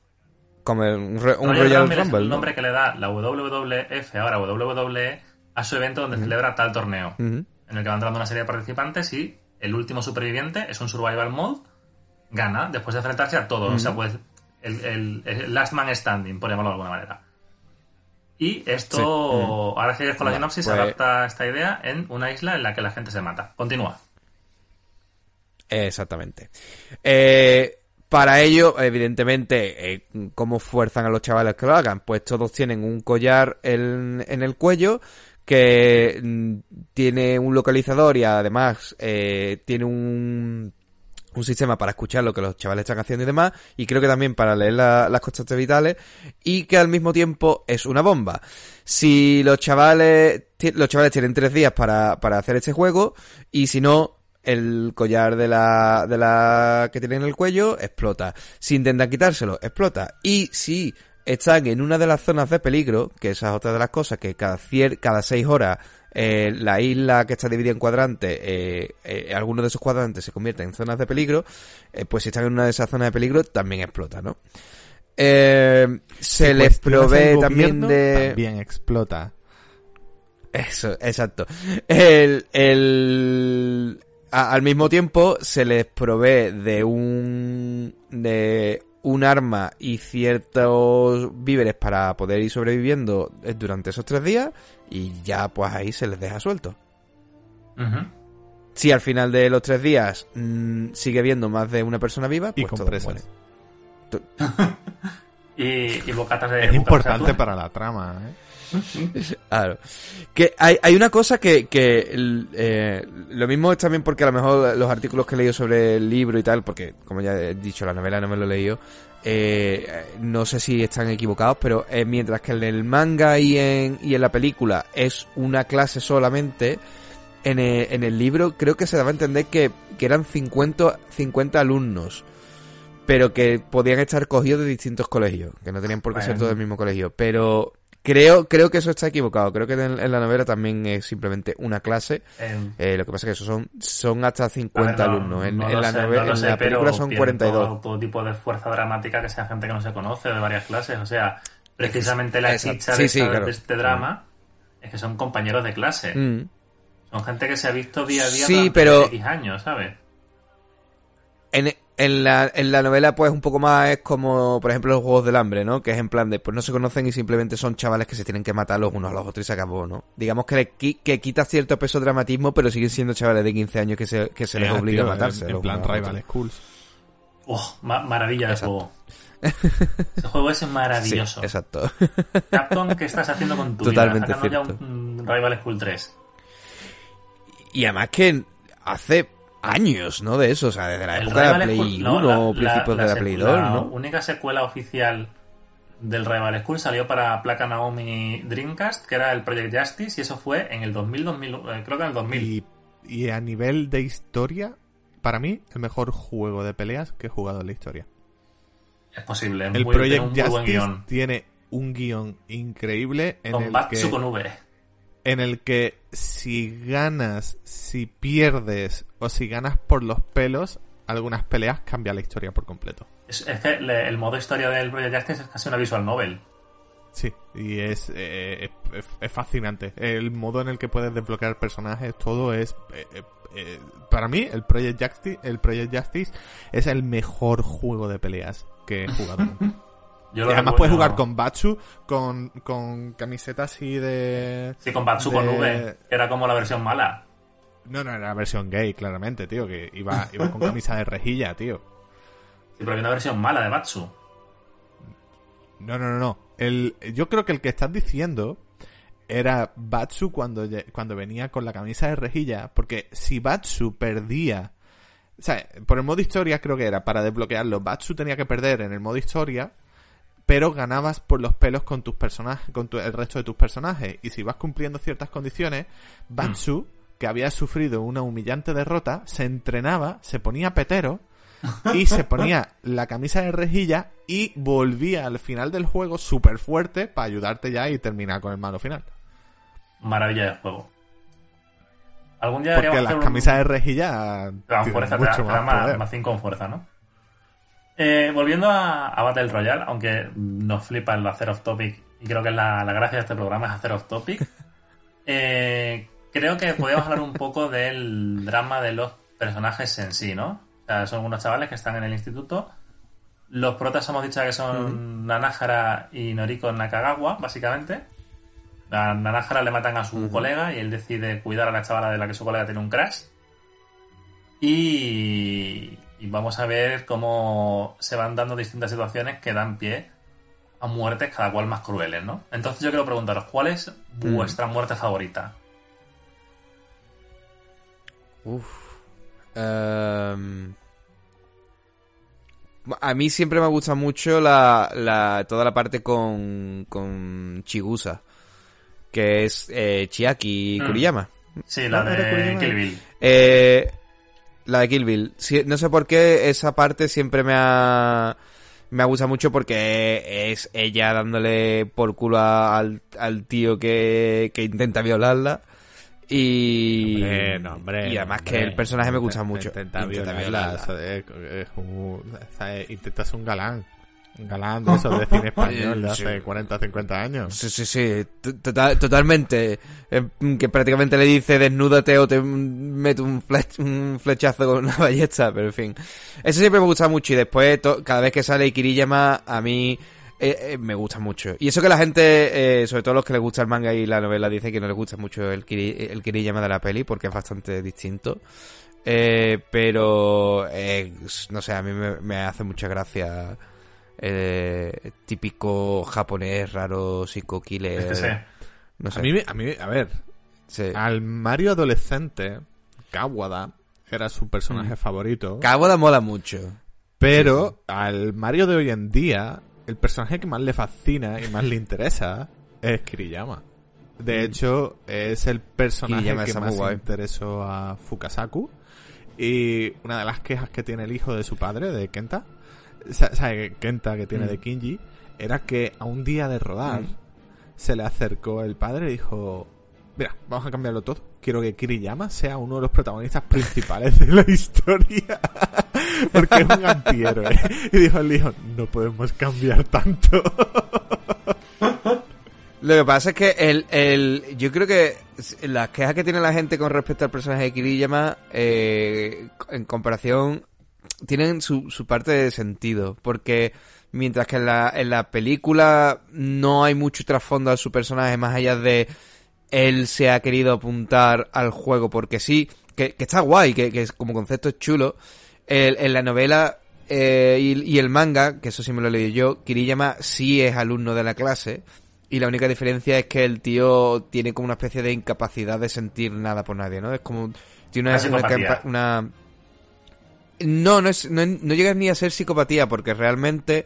[0.63, 2.19] como un, re- un Royal Rumble es el ¿no?
[2.35, 5.21] nombre que le da la WWF, ahora WWE,
[5.53, 7.15] a su evento donde celebra tal torneo.
[7.69, 10.89] En el que van entrando una serie de participantes y el último superviviente es un
[10.89, 11.61] survival mode,
[12.31, 14.13] gana después de enfrentarse a todos, o sea, pues
[14.61, 17.21] el, el- el last man standing, por llamarlo de alguna manera.
[18.37, 19.03] Y esto, Sí.
[19.79, 22.81] ahora sigues con la sinopsis, pues- adapta esta idea en una isla en la que
[22.81, 23.53] la gente se mata.
[23.55, 23.97] Continúa.
[25.69, 26.49] Exactamente.
[27.03, 32.01] Eh, para ello, evidentemente, eh, ¿cómo fuerzan a los chavales que lo hagan?
[32.01, 35.01] Pues todos tienen un collar en, en el cuello
[35.45, 36.55] que mm,
[36.93, 40.73] tiene un localizador y además eh, tiene un,
[41.35, 44.07] un sistema para escuchar lo que los chavales están haciendo y demás, y creo que
[44.07, 45.97] también para leer la- las constantes vitales,
[46.43, 48.41] y que al mismo tiempo es una bomba.
[48.83, 50.43] Si los chavales,
[50.73, 53.13] los chavales tienen tres días para, para hacer este juego,
[53.51, 58.33] y si no, el collar de la, de la que tienen en el cuello explota.
[58.59, 60.15] Si intentan quitárselo, explota.
[60.21, 60.93] Y si
[61.25, 64.17] están en una de las zonas de peligro, que esa es otra de las cosas,
[64.19, 65.77] que cada, cier- cada seis horas
[66.13, 70.31] eh, la isla que está dividida en cuadrantes, eh, eh, algunos de esos cuadrantes se
[70.31, 71.43] convierten en zonas de peligro,
[72.07, 74.37] pues si están en una de esas zonas de peligro también explota, ¿no?
[75.17, 78.27] Eh, se Si les provee también gobierno, de...
[78.29, 79.33] También explota.
[80.53, 81.45] Eso, exacto.
[81.87, 83.99] El, el,
[84.31, 91.75] a- al mismo tiempo se les provee de un, de un arma y ciertos víveres
[91.75, 94.49] para poder ir sobreviviendo eh, durante esos tres días
[94.89, 96.75] y ya pues ahí se les deja suelto.
[98.73, 102.49] Si al final de los tres días mm, sigue viendo más de una persona viva,
[102.55, 103.27] Y pues todos compresas.
[104.41, 104.75] mueren.
[105.57, 106.65] Y, y bocatas de...
[106.65, 108.33] Es bocatas importante para la trama, ¿eh?
[109.49, 109.77] Claro.
[110.33, 112.09] Que hay, hay una cosa que, que
[112.53, 115.95] eh, lo mismo es también porque a lo mejor los artículos que he leído sobre
[115.95, 118.47] el libro y tal, porque como ya he dicho, la novela no me lo he
[118.47, 118.79] leído,
[119.27, 123.97] eh, no sé si están equivocados, pero eh, mientras que en el manga y en,
[124.03, 126.77] y en la película es una clase solamente,
[127.43, 130.99] en el, en el libro creo que se daba a entender que, que eran 50,
[131.09, 132.23] 50 alumnos.
[133.07, 136.49] Pero que podían estar cogidos de distintos colegios, que no tenían por qué ser todos
[136.49, 137.11] del mismo colegio.
[137.11, 137.73] Pero
[138.05, 139.51] Creo, creo que eso está equivocado.
[139.51, 142.21] Creo que en, en la novela también es simplemente una clase.
[142.39, 145.03] En- Eh, lo que pasa es que eso son, son hasta A 50 ver, no-
[145.17, 145.45] alumnos.
[145.45, 147.67] En, no en la, sé, novela, no en sé, la película pero son tiene 42.
[147.67, 150.65] Todo, todo tipo de fuerza dramática que sea gente que no se conoce de varias
[150.65, 150.97] clases.
[150.99, 151.41] O sea,
[151.75, 152.77] precisamente la Exacto.
[152.79, 153.45] chicha Sí, de, sí, esta- claro.
[153.45, 154.23] de este drama
[154.81, 156.13] es que son compañeros de clase.
[156.15, 156.47] Mm.
[157.11, 159.93] Son gente que se ha visto día a día Sí, durante pero- X años, ¿sabes?
[161.51, 165.01] En, en, la, en la novela, pues un poco más es como, por ejemplo, los
[165.03, 165.81] Juegos del Hambre, ¿no?
[165.81, 168.23] Que es en plan de, pues no se conocen y simplemente son chavales que se
[168.25, 170.03] tienen que matar los unos a los otros y se acabó, ¿no?
[170.15, 173.79] Digamos que, le que quita cierto peso de dramatismo, pero siguen siendo chavales de 15
[173.79, 175.45] años que se, que se les Eh, obliga tío, a matarse.
[175.45, 176.21] En, en plan Rival.
[176.23, 176.61] Schools.
[177.47, 178.91] Oh, ma- maravilla de juego.
[179.41, 181.39] Ese juego es maravilloso.
[181.41, 181.91] Sí, exacto.
[182.49, 184.41] Capcom, ¿qué estás haciendo con tu Totalmente vida?
[184.49, 184.83] Ya cierto.
[184.83, 186.15] un, Rival School 3.
[187.73, 188.43] y además que
[188.83, 189.29] hace
[189.69, 190.37] años, ¿no?
[190.37, 192.53] De eso, o sea, desde la El época de la Play School- 1 no, o
[192.53, 193.81] principios de la Play 2, la ¿no?
[193.83, 195.29] única secuela oficial
[196.01, 200.37] del Rival School salió para Placa Naomi Dreamcast, que era el Project Justice, y eso
[200.37, 202.41] fue en el 2000, 2000 eh, creo que en el 2000.
[202.43, 202.63] Y,
[203.07, 204.75] y a nivel de historia,
[205.21, 208.05] para mí, el mejor juego de peleas que he jugado en la historia.
[209.15, 211.05] Es posible, El muy, tiene Project un muy buen Justice guion.
[211.05, 214.51] tiene un guion increíble en Con el, Batsu que, con V.
[215.25, 221.81] en el que si ganas, si pierdes o si ganas por los pelos, algunas peleas
[221.81, 223.05] cambia la historia por completo.
[223.27, 226.39] Es, es que le- el modo historia del Project Justice es casi una visual novel.
[227.11, 229.93] Sí, y es, eh, es, es fascinante.
[229.97, 232.75] El modo en el que puedes desbloquear personajes, todo es...
[232.93, 233.23] eh, eh,
[233.55, 233.79] eh,
[234.11, 236.31] para mí, el Project, Justice, el Project Justice
[236.73, 239.45] es el mejor juego de peleas que he jugado.
[239.45, 239.75] nunca.
[240.35, 244.75] Yo y además recuerdo- puedes jugar con Batsu, con, con camisetas así de...
[244.79, 245.97] Sí, con Batsu con V.
[246.09, 247.25] que Era como la versión mala.
[247.85, 251.55] No, no, era la versión gay, claramente, tío, que iba, iba con camisa de rejilla,
[251.55, 251.77] tío.
[251.77, 254.09] Sí, pero había una versión mala de Batsu.
[255.79, 256.37] No, no, no, no.
[256.57, 258.57] El, yo creo que el que estás diciendo
[259.27, 264.71] era Batsu cuando, cuando venía con la camisa de rejilla, porque si Batsu perdía...
[265.37, 268.81] O sea, por el modo historia creo que era, para desbloquearlo, Batsu tenía que perder
[268.81, 269.73] en el modo historia,
[270.45, 274.17] pero ganabas por los pelos con tus personajes, con tu- el resto de tus personajes.
[274.21, 275.87] Y si vas cumpliendo ciertas condiciones,
[276.29, 276.87] Batsu,
[277.17, 281.19] que había sufrido una humillante derrota, se entrenaba, se ponía petero
[281.93, 287.07] y se ponía la camisa de rejilla y volvía al final del juego súper fuerte
[287.07, 289.03] para ayudarte ya y terminar con el malo final.
[290.01, 290.89] Maravilla de juego.
[292.39, 295.31] Algún día Porque las hacer un- camisas de rejilla Te dan tienen fuerza, te da-
[295.31, 295.97] mucho te da más más, poder.
[295.97, 296.85] más 5 en fuerza, ¿no?
[297.97, 302.43] Eh, volviendo a, a Battle Royale, aunque nos flipa el hacer off topic, y creo
[302.43, 304.45] que la, la gracia de este programa es hacer off topic,
[305.25, 310.61] eh, creo que podríamos hablar un poco del drama de los personajes en sí, ¿no?
[310.83, 312.69] O sea, son unos chavales que están en el instituto.
[313.49, 318.03] Los protas hemos dicho que son Nanahara y Noriko Nakagawa, básicamente.
[318.91, 322.17] A Nanahara le matan a su colega y él decide cuidar a la chavala de
[322.17, 323.21] la que su colega tiene un crash.
[324.61, 330.09] Y, y vamos a ver cómo se van dando distintas situaciones que dan pie
[330.79, 332.43] a muertes cada cual más crueles, ¿no?
[332.51, 335.55] Entonces yo quiero preguntaros, ¿cuál es vuestra muerte favorita?
[338.43, 338.65] Uf.
[339.55, 340.73] Ehm,
[343.01, 348.21] a mí siempre me gusta mucho la, la- toda la parte con, con Chigusa,
[349.11, 350.85] que es eh, Chiaki Mm.
[350.85, 351.29] Kuriyama.
[351.65, 352.59] Sí, la ¿No era de Kuriyama?
[352.59, 352.99] Kill Bill.
[353.21, 353.91] Eh,
[354.65, 355.33] la de Kill Bill.
[355.65, 358.35] No sé por qué esa parte siempre me ha,
[358.89, 364.63] me gustado mucho porque es ella dándole por culo a- al, al tío que, que
[364.63, 365.61] intenta violarla.
[366.27, 369.67] Y, Hombre, no, hombre, y además que el personaje me gusta mucho.
[369.69, 370.81] Intenta, Intenta violarla, violarla.
[370.83, 373.85] eso es- es un- o sea, intenta ser un galán.
[374.37, 376.41] Galán de esos de cine español de hace Sí.
[376.43, 377.53] 40 o 50 años.
[377.55, 378.25] Sí, sí, sí,
[378.61, 379.79] total- totalmente.
[380.11, 380.23] Eh,
[380.59, 385.53] que prácticamente le dice desnúdate o te meto un, flech- un flechazo con una ballesta,
[385.53, 385.95] pero en fin.
[386.43, 389.97] Eso siempre me gusta mucho y después cada vez que sale Kiriyama a mí
[390.37, 391.55] eh, eh, me gusta mucho.
[391.59, 394.05] Y eso que la gente, eh, sobre todo los que les gusta el manga y
[394.05, 397.05] la novela, dicen que no les gusta mucho el, Kiri- el Kiriyama de la peli
[397.05, 398.41] porque es bastante distinto.
[399.05, 401.13] Eh, pero, eh,
[401.51, 403.57] no sé, a mí me, me hace mucha gracia
[404.19, 407.99] eh, típico japonés raro, psico-killer.
[407.99, 408.27] Es que sí.
[408.99, 409.19] No sé.
[409.19, 410.09] A mí, me- a mí, a ver,
[410.67, 410.83] sí.
[410.93, 412.59] al Mario adolescente,
[413.11, 413.71] Kawada
[414.09, 414.97] era su personaje Mm.
[414.97, 415.59] favorito.
[415.59, 416.59] Kabuda mola mucho.
[417.17, 421.63] Pero al Mario de hoy en día, el personaje que más le fascina y más
[421.63, 422.49] le interesa
[422.81, 423.63] es Kiriyama.
[424.19, 426.93] De hecho, es el personaje Kiriyama que más guay.
[426.95, 428.69] interesó a Fukasaku.
[429.37, 432.45] Y una de las quejas que tiene el hijo de su padre, de Kenta,
[433.11, 434.49] sa- sabe Kenta que tiene Mm.
[434.49, 434.99] de Kinji,
[435.37, 437.15] era que a un día de rodar Mm.
[437.75, 439.67] se le acercó el padre y dijo,
[440.17, 441.17] mira, vamos a cambiarlo todo.
[441.41, 445.39] Quiero que Kiriyama sea uno de los protagonistas principales de la historia.
[446.31, 447.49] Porque es un antihéroe.
[447.91, 450.41] Y dijo el hijo, no podemos cambiar tanto.
[452.81, 455.17] Lo que pasa es que el, el, yo creo que
[455.63, 460.63] las quejas que tiene la gente con respecto al personaje de Kiriyama, eh, en comparación,
[461.25, 463.15] tienen su, su parte de sentido.
[463.21, 463.73] Porque
[464.11, 468.55] mientras que en la, en la película no hay mucho trasfondo a su personaje, más
[468.55, 469.07] allá de
[469.71, 474.01] él se ha querido apuntar al juego porque sí, que, que está guay, que, que
[474.03, 475.15] es- como concepto es chulo.
[475.67, 476.77] El- en la novela
[477.09, 480.61] eh, y, y el manga, que eso sí me lo he leído yo, Kiriyama sí
[480.61, 481.83] es alumno de la clase.
[482.29, 485.89] Y la única diferencia es que el tío tiene como una especie de incapacidad de
[485.89, 487.13] sentir nada por nadie, ¿no?
[487.13, 487.51] Es como...
[487.91, 488.39] Tiene una...
[488.83, 489.29] Una-
[490.59, 491.43] No, no, es, no,
[491.73, 493.85] llega ni a ser psicopatía, porque realmente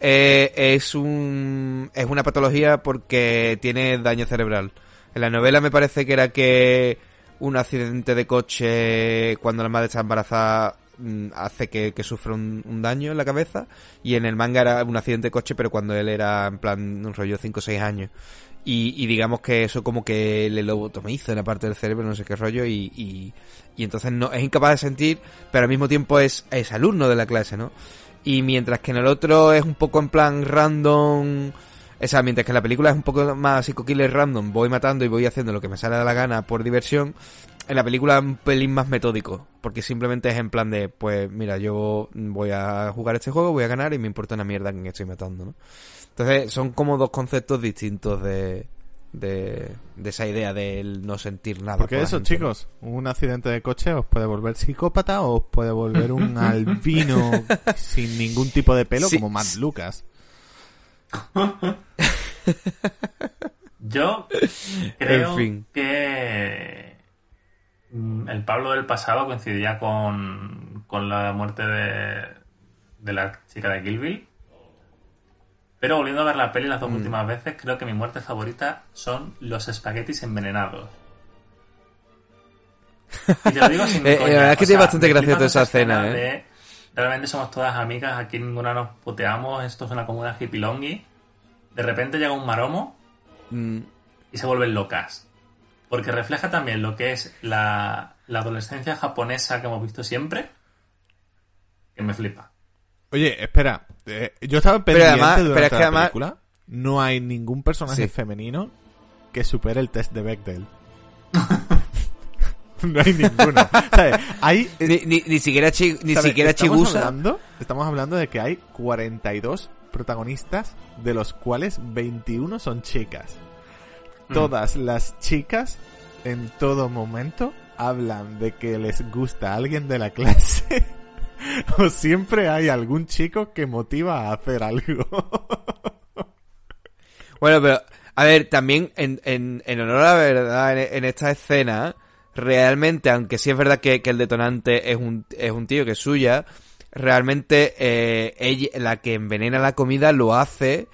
[0.00, 4.72] eh, es un es una patología porque tiene daño cerebral.
[5.14, 6.98] En la novela me parece que era que
[7.40, 12.62] un accidente de coche cuando la madre está embarazada mm, hace que, que sufra un,
[12.66, 13.66] un daño en la cabeza
[14.02, 17.04] y en el manga era un accidente de coche pero cuando él era en plan
[17.04, 18.10] un rollo 5 o 6 años
[18.64, 22.14] y, y digamos que eso como que le lobotomiza en la parte del cerebro no
[22.14, 23.32] sé qué rollo y, y,
[23.76, 25.18] y entonces no es incapaz de sentir
[25.52, 27.72] pero al mismo tiempo es, es alumno de la clase ¿no?
[28.24, 31.52] y mientras que en el otro es un poco en plan random
[32.02, 35.04] o sea, mientras que en la película es un poco más psico-killer random, voy matando
[35.04, 37.14] y voy haciendo lo que me sale de la gana por diversión,
[37.66, 41.30] en la película es un pelín más metódico, porque simplemente es en plan de, pues
[41.30, 44.70] mira, yo voy a jugar este juego, voy a ganar y me importa una mierda
[44.70, 45.54] a quien estoy matando, ¿no?
[46.16, 48.66] Entonces son como dos conceptos distintos de,
[49.12, 51.78] de, de esa idea del no sentir nada.
[51.78, 52.36] Porque por eso, gente, ¿no?
[52.52, 57.32] chicos, un accidente de coche os puede volver psicópata o os puede volver un albino
[57.74, 59.16] sin ningún tipo de pelo Sí.
[59.16, 60.04] como Matt Lucas.
[63.80, 64.28] Yo
[64.98, 65.66] creo En fin.
[65.72, 66.96] que
[67.90, 72.24] mm, el Pablo del pasado coincidía con, con la muerte de,
[73.00, 74.28] de la chica de Kill Bill.
[75.84, 76.80] Pero volviendo a ver la peli las Mm.
[76.80, 80.88] dos últimas veces, creo que mi muerte favorita son los espaguetis envenenados.
[83.44, 85.36] Y te lo digo sin Eh, coña, la verdad es que tiene sea, bastante gracioso
[85.36, 86.12] flipa esa escena ¿eh?
[86.12, 86.44] de,
[86.94, 91.04] realmente somos todas amigas, aquí ninguna nos puteamos, esto es una comuna hippilongi.
[91.74, 92.96] De repente llega un maromo
[93.50, 93.80] Mm,
[94.32, 95.28] y se vuelven locas.
[95.90, 100.48] Porque refleja también lo que es la, la adolescencia japonesa que hemos visto siempre.
[101.94, 102.53] Que me flipa.
[103.14, 106.36] Oye, espera, eh, yo estaba Pero pendiente además- durante pero es que la además- película.
[106.66, 108.08] No hay ningún personaje Sí.
[108.08, 108.70] femenino
[109.32, 110.66] que supere el test de Bechdel.
[112.82, 113.68] no hay ninguno.
[113.94, 114.16] ¿Sabes?
[114.40, 116.30] Hay Ni, ni, ni siquiera, chi- ni ¿sabes?
[116.30, 116.98] siquiera estamos Chigusa.
[117.06, 123.36] Hablando, estamos hablando de que hay 42 protagonistas, de los cuales 21 son chicas.
[124.28, 124.34] Mm.
[124.34, 125.78] Todas las chicas,
[126.24, 130.84] en todo momento, hablan de que les gusta alguien de la clase.
[131.78, 135.06] o siempre hay algún chico que motiva a hacer algo.
[137.40, 137.82] Bueno, pero,
[138.14, 141.94] a ver, también en, en, en honor a la verdad, en, esta escena,
[142.34, 145.90] realmente, aunque sí es verdad que, que el detonante es un, es un tío que
[145.90, 146.46] es suya,
[146.90, 150.88] realmente eh, ella, la que envenena la comida lo hace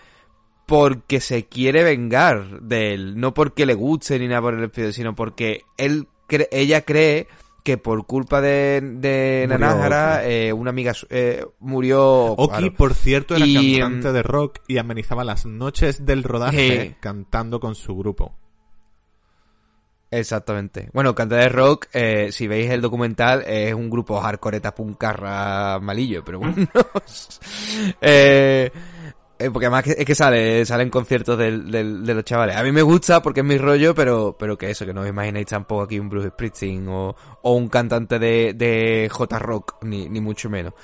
[0.66, 4.90] porque se quiere vengar de él, no porque le guste ni nada por el estilo,
[4.92, 6.09] sino porque él
[6.51, 7.28] ella cree
[7.62, 10.20] que por culpa de, de Oki.
[10.24, 12.32] eh, una amiga eh, murió...
[12.32, 12.74] Oki, claro.
[12.74, 17.74] por cierto, era Y, cantante de rock y amenizaba las noches del rodaje cantando con
[17.74, 18.34] su grupo.
[20.11, 20.90] Exactamente.
[20.92, 26.24] Bueno, Canta de Rock, eh, si veis el documental, es un grupo hardcore puncarra malillo,
[26.24, 26.56] pero bueno.
[28.00, 28.72] eh,
[29.41, 32.57] eh, porque además es que sale, salen conciertos del, del- de los chavales.
[32.57, 35.09] A mí me gusta porque es mi rollo, pero, pero que eso, que no os
[35.09, 40.20] imaginéis tampoco aquí un Bruce Springsteen o, o un cantante de, de J-Rock, ni, ni
[40.20, 40.74] mucho menos.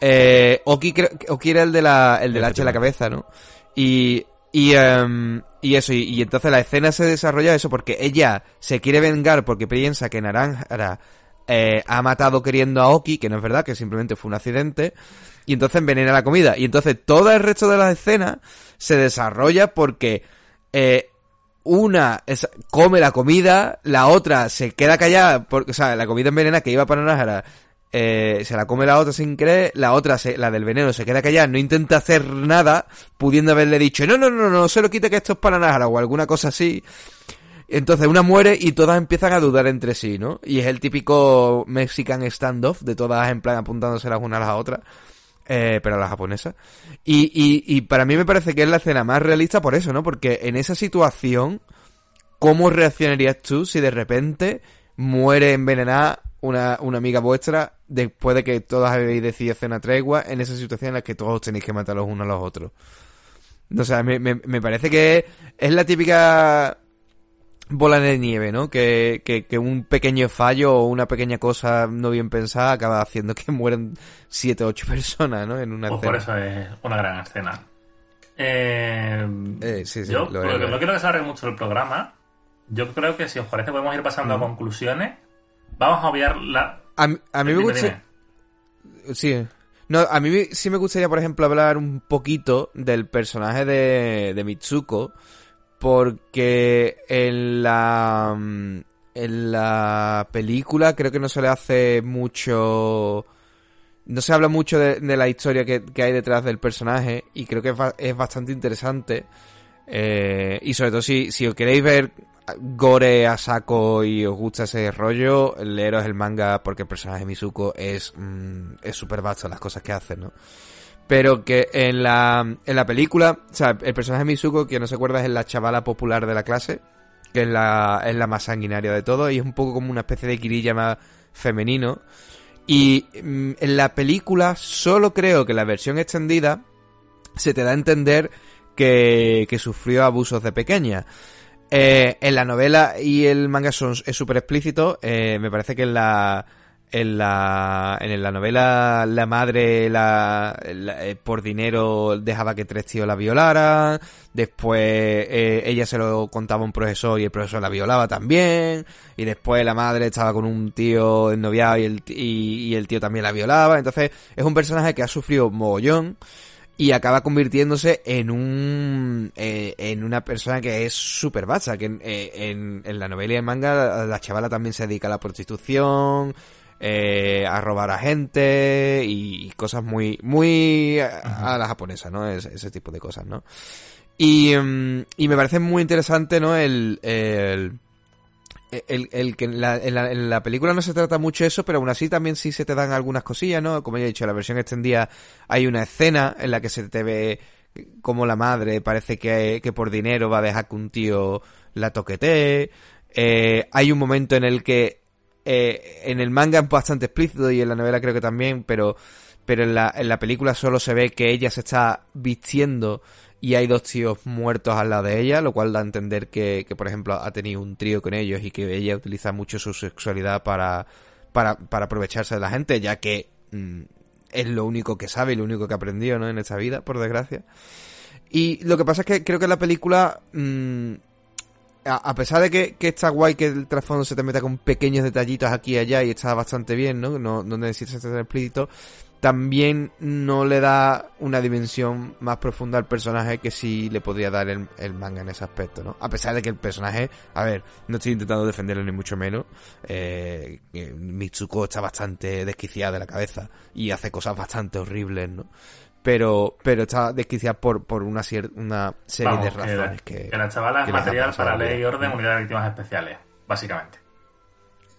[0.00, 3.26] Eh, Oki, creo- Oki era el de la, el del H en la cabeza, ¿no?
[3.74, 8.44] Y, y, em, y eso, y, y entonces la escena se desarrolla eso porque ella
[8.60, 10.98] se quiere vengar porque piensa que Naranja
[11.46, 14.94] eh, ha matado queriendo a Oki, que no es verdad, que simplemente fue un accidente,
[15.48, 16.56] y entonces envenena la comida.
[16.56, 18.38] Y entonces todo el resto de la escena
[18.76, 20.22] se desarrolla porque
[20.72, 21.08] eh,
[21.64, 26.28] una es- come la comida, la otra se queda callada, porque, o sea, la comida
[26.28, 27.44] envenenada que iba para Nájara,
[27.90, 31.04] eh, se la come la otra sin querer, la otra, se- la del veneno, se
[31.06, 34.90] queda callada, no intenta hacer nada, pudiendo haberle dicho, no, no, no, no, se lo
[34.90, 36.82] quite que esto es para Nájara, o alguna cosa así.
[37.70, 40.40] Entonces una muere y todas empiezan a dudar entre sí, ¿no?
[40.42, 44.54] Y es el típico Mexican standoff de todas en plan apuntándose las unas a las
[44.54, 44.80] otras.
[45.50, 46.54] Eh, pero la japonesa.
[47.04, 49.94] Y, y, y para mí me parece que es la escena más realista por eso,
[49.94, 50.02] ¿no?
[50.02, 51.62] Porque en esa situación,
[52.38, 54.60] ¿cómo reaccionarías tú si de repente
[54.96, 60.22] muere envenenada una, una amiga vuestra después de que todas habéis decidido hacer una tregua
[60.26, 62.72] en esa situación en la que todos tenéis que matar los unos a los otros?
[63.76, 65.24] O sea, me, me, me parece que
[65.56, 66.78] es la típica
[67.70, 68.70] bola de nieve, ¿no?
[68.70, 73.34] Que, que, que un pequeño fallo o una pequeña cosa no bien pensada acaba haciendo
[73.34, 73.94] que mueran
[74.28, 75.58] siete o ocho personas, ¿no?
[75.58, 76.38] En una Pues por escena.
[76.38, 77.62] eso es una gran escena.
[78.36, 79.26] Eh,
[79.60, 82.14] Eh, sí, sí, yo lo porque no quiero que se alargue mucho el programa.
[82.68, 85.16] Yo creo que si os parece podemos ir pasando a conclusiones.
[85.78, 86.80] Vamos a obviar la...
[86.96, 88.02] A, mí- a mí me gusta...
[89.14, 89.46] Sí.
[89.88, 94.44] No, a mí sí me gustaría, por ejemplo, hablar un poquito del personaje de, de
[94.44, 95.12] Mitsuko,
[95.78, 98.80] porque en la, mm,
[99.14, 103.26] en la película creo que no se le hace mucho...
[104.06, 107.60] No se habla mucho de, la historia que, que, hay detrás del personaje y creo
[107.60, 109.26] que es, es bastante interesante.
[109.86, 112.12] Eh, y sobre todo si, si os queréis ver
[112.56, 117.26] gore a saco y os gusta ese rollo, leeros el manga porque el personaje de
[117.26, 120.32] Mizuko es mm, es súper vasto las cosas que hace, ¿no?
[121.08, 124.86] Pero que en la, en la película, o sea, el personaje de Mizuko, que no
[124.86, 126.80] se acuerda, es la chavala popular de la clase,
[127.32, 130.00] que es la, es la más sanguinaria de todo, y es un poco como una
[130.02, 130.98] especie de Kirilla más
[131.32, 132.02] femenino.
[132.66, 136.62] Y mm, en la película, solo creo que la versión extendida
[137.34, 138.30] se te da a entender
[138.76, 141.06] que, que sufrió abusos de pequeña.
[141.70, 144.98] Eh, en la novela y el manga son, es súper explícito.
[145.02, 146.46] Eh, me parece que en la,
[146.90, 153.06] en la, en la novela la madre la, eh, por dinero dejaba que tres tíos
[153.06, 154.00] la violaran.
[154.32, 158.86] Después eh, ella se lo contaba a un profesor y el profesor la violaba también.
[159.16, 163.00] Y después la madre estaba con un tío ennoviado y el, y, y el tío
[163.00, 163.78] también la violaba.
[163.78, 166.16] Entonces es un personaje que ha sufrido mogollón
[166.80, 172.00] y acaba convirtiéndose en un eh, en una persona que es súper bacha que en,
[172.04, 176.34] en, en, la novela y en manga la chavala también se dedica a la prostitución
[176.80, 182.70] eh, a robar a gente y cosas muy muy a, la japonesa no ese, ese,
[182.70, 183.44] tipo de cosas no
[184.16, 187.78] y, um, y me parece muy interesante no el, el
[188.70, 191.64] el, el, que en la, en, la, en la, película no se trata mucho eso,
[191.64, 193.82] pero aún así también sí se te dan algunas cosillas, ¿no?
[193.82, 195.08] Como ya he dicho, en la versión extendida
[195.48, 197.40] hay una escena en la que se te ve
[198.02, 201.42] como la madre parece que, que por dinero va a dejar que un tío
[201.74, 202.70] la toquetee.
[203.10, 204.97] Eh, hay un momento en el que
[205.50, 208.96] eh, en el manga es bastante explícito y en la novela creo que también, pero,
[209.46, 213.00] pero en, la, en la película solo se ve que ella se está vistiendo
[213.40, 216.66] y hay dos tíos muertos al lado de ella, lo cual da a entender que,
[216.68, 219.72] que, por ejemplo, ha tenido un trío con ellos y que ella utiliza mucho su
[219.72, 220.86] sexualidad para,
[221.32, 223.84] para, para aprovecharse de la gente, ya que mmm,
[224.30, 226.28] es lo único que sabe y lo único que ha aprendido ¿no?
[226.28, 227.46] en esta vida, por desgracia.
[228.28, 230.92] Y lo que pasa es que creo que la película, mmm,
[231.88, 235.04] a, pesar de que, que, está guay que el trasfondo se te meta con pequeños
[235.04, 237.18] detallitos aquí y allá y está bastante bien, ¿no?
[237.18, 238.68] No, no necesitas ser explícito
[239.20, 244.48] también no le da una dimensión más profunda al personaje que sí le podría dar
[244.48, 245.96] el, el, manga en ese aspecto, ¿no?
[246.00, 249.46] A pesar de que el personaje, a ver, no estoy intentando defenderlo ni mucho menos,
[249.84, 255.46] eh, Mitsuko está bastante desquiciada de la cabeza y hace cosas bastante horribles, ¿no?
[256.08, 258.22] Pero, pero está desquiciada por, por una,
[258.56, 261.84] una serie Vamos, de razones que, que, que la chavala es material para ley y
[261.84, 263.98] orden, unidad de víctimas especiales, básicamente.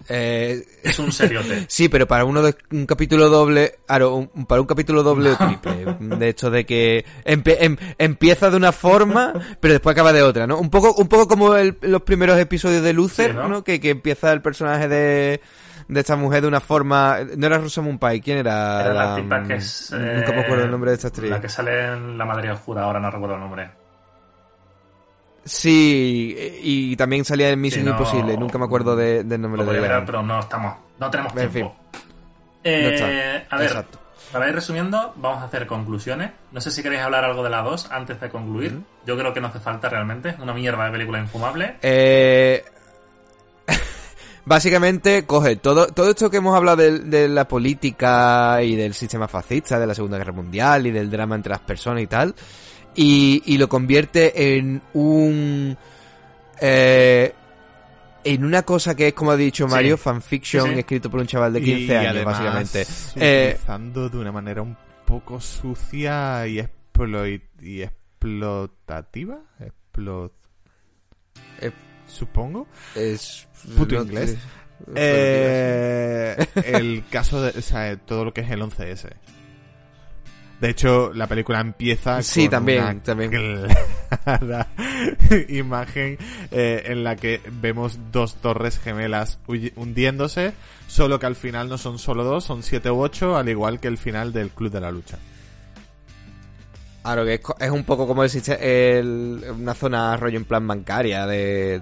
[0.08, 1.66] Eh, es un seriote.
[1.68, 5.36] sí, pero para uno de un capítulo doble, claro, un, para un capítulo doble o
[5.36, 5.98] triple.
[6.00, 10.46] De hecho, de que empe, em, empieza de una forma, pero después acaba de otra,
[10.46, 10.60] ¿no?
[10.60, 13.48] Un poco, un poco como el, los primeros episodios de Luther, sí, ¿no?
[13.48, 13.64] ¿no?
[13.64, 15.42] Que, que empieza el personaje de,
[15.90, 17.18] de esta mujer de una forma.
[17.36, 18.82] No era Rosamund Pike, ¿quién era?
[18.82, 19.92] Era la, la tipa que es.
[19.92, 21.32] Nunca me acuerdo el nombre de esta actriz.
[21.32, 23.72] La que sale en La Madre Oscura, ahora no recuerdo el nombre.
[25.44, 29.64] Sí, y también salía en Misión sí, no, Imposible, nunca me acuerdo de, del nombre
[29.66, 30.04] de ella.
[30.06, 31.58] pero no estamos, no tenemos tiempo.
[31.58, 31.72] En fin.
[32.64, 33.56] Eh, no está.
[33.56, 34.00] A ver, Exacto.
[34.32, 36.32] para ir resumiendo, vamos a hacer conclusiones.
[36.52, 38.74] No sé si queréis hablar algo de la 2 antes de concluir.
[38.74, 39.06] Mm -hmm.
[39.08, 40.36] Yo creo que no hace falta realmente.
[40.40, 41.78] Una mierda de película infumable.
[41.82, 42.64] Eh...
[44.50, 49.28] Básicamente coge todo, todo esto que hemos hablado de, de, la política y del sistema
[49.28, 52.34] fascista, de la Segunda Guerra Mundial y del drama entre las personas y tal,
[52.96, 55.78] y, y lo convierte en un...
[56.60, 57.32] Eh,
[58.24, 60.02] en una cosa que es, como ha dicho Mario, sí.
[60.02, 60.80] fanfiction sí, sí.
[60.80, 62.82] escrito por un chaval de 15 y años, además, básicamente.
[63.12, 69.42] Utilizando eh, de una manera un poco sucia y, exploit y explotativa.
[69.60, 70.34] Explot...
[72.10, 72.68] supongo.
[72.96, 74.38] Es puto no, inglés.
[74.96, 79.10] Eh, el caso de o sea, todo lo que es el 11S.
[80.60, 83.32] De hecho, la película empieza sí, con también, una también.
[83.32, 84.68] clara
[85.48, 86.18] imagen
[86.52, 90.54] eh, en la que vemos dos torres gemelas hundiéndose,
[90.88, 93.88] solo que al final no son solo dos, son siete u ocho, al igual que
[93.88, 95.18] el final del Club de la Lucha.
[97.02, 101.26] Claro, que es, es un poco como el, el, una zona rollo en plan bancaria
[101.26, 101.82] de,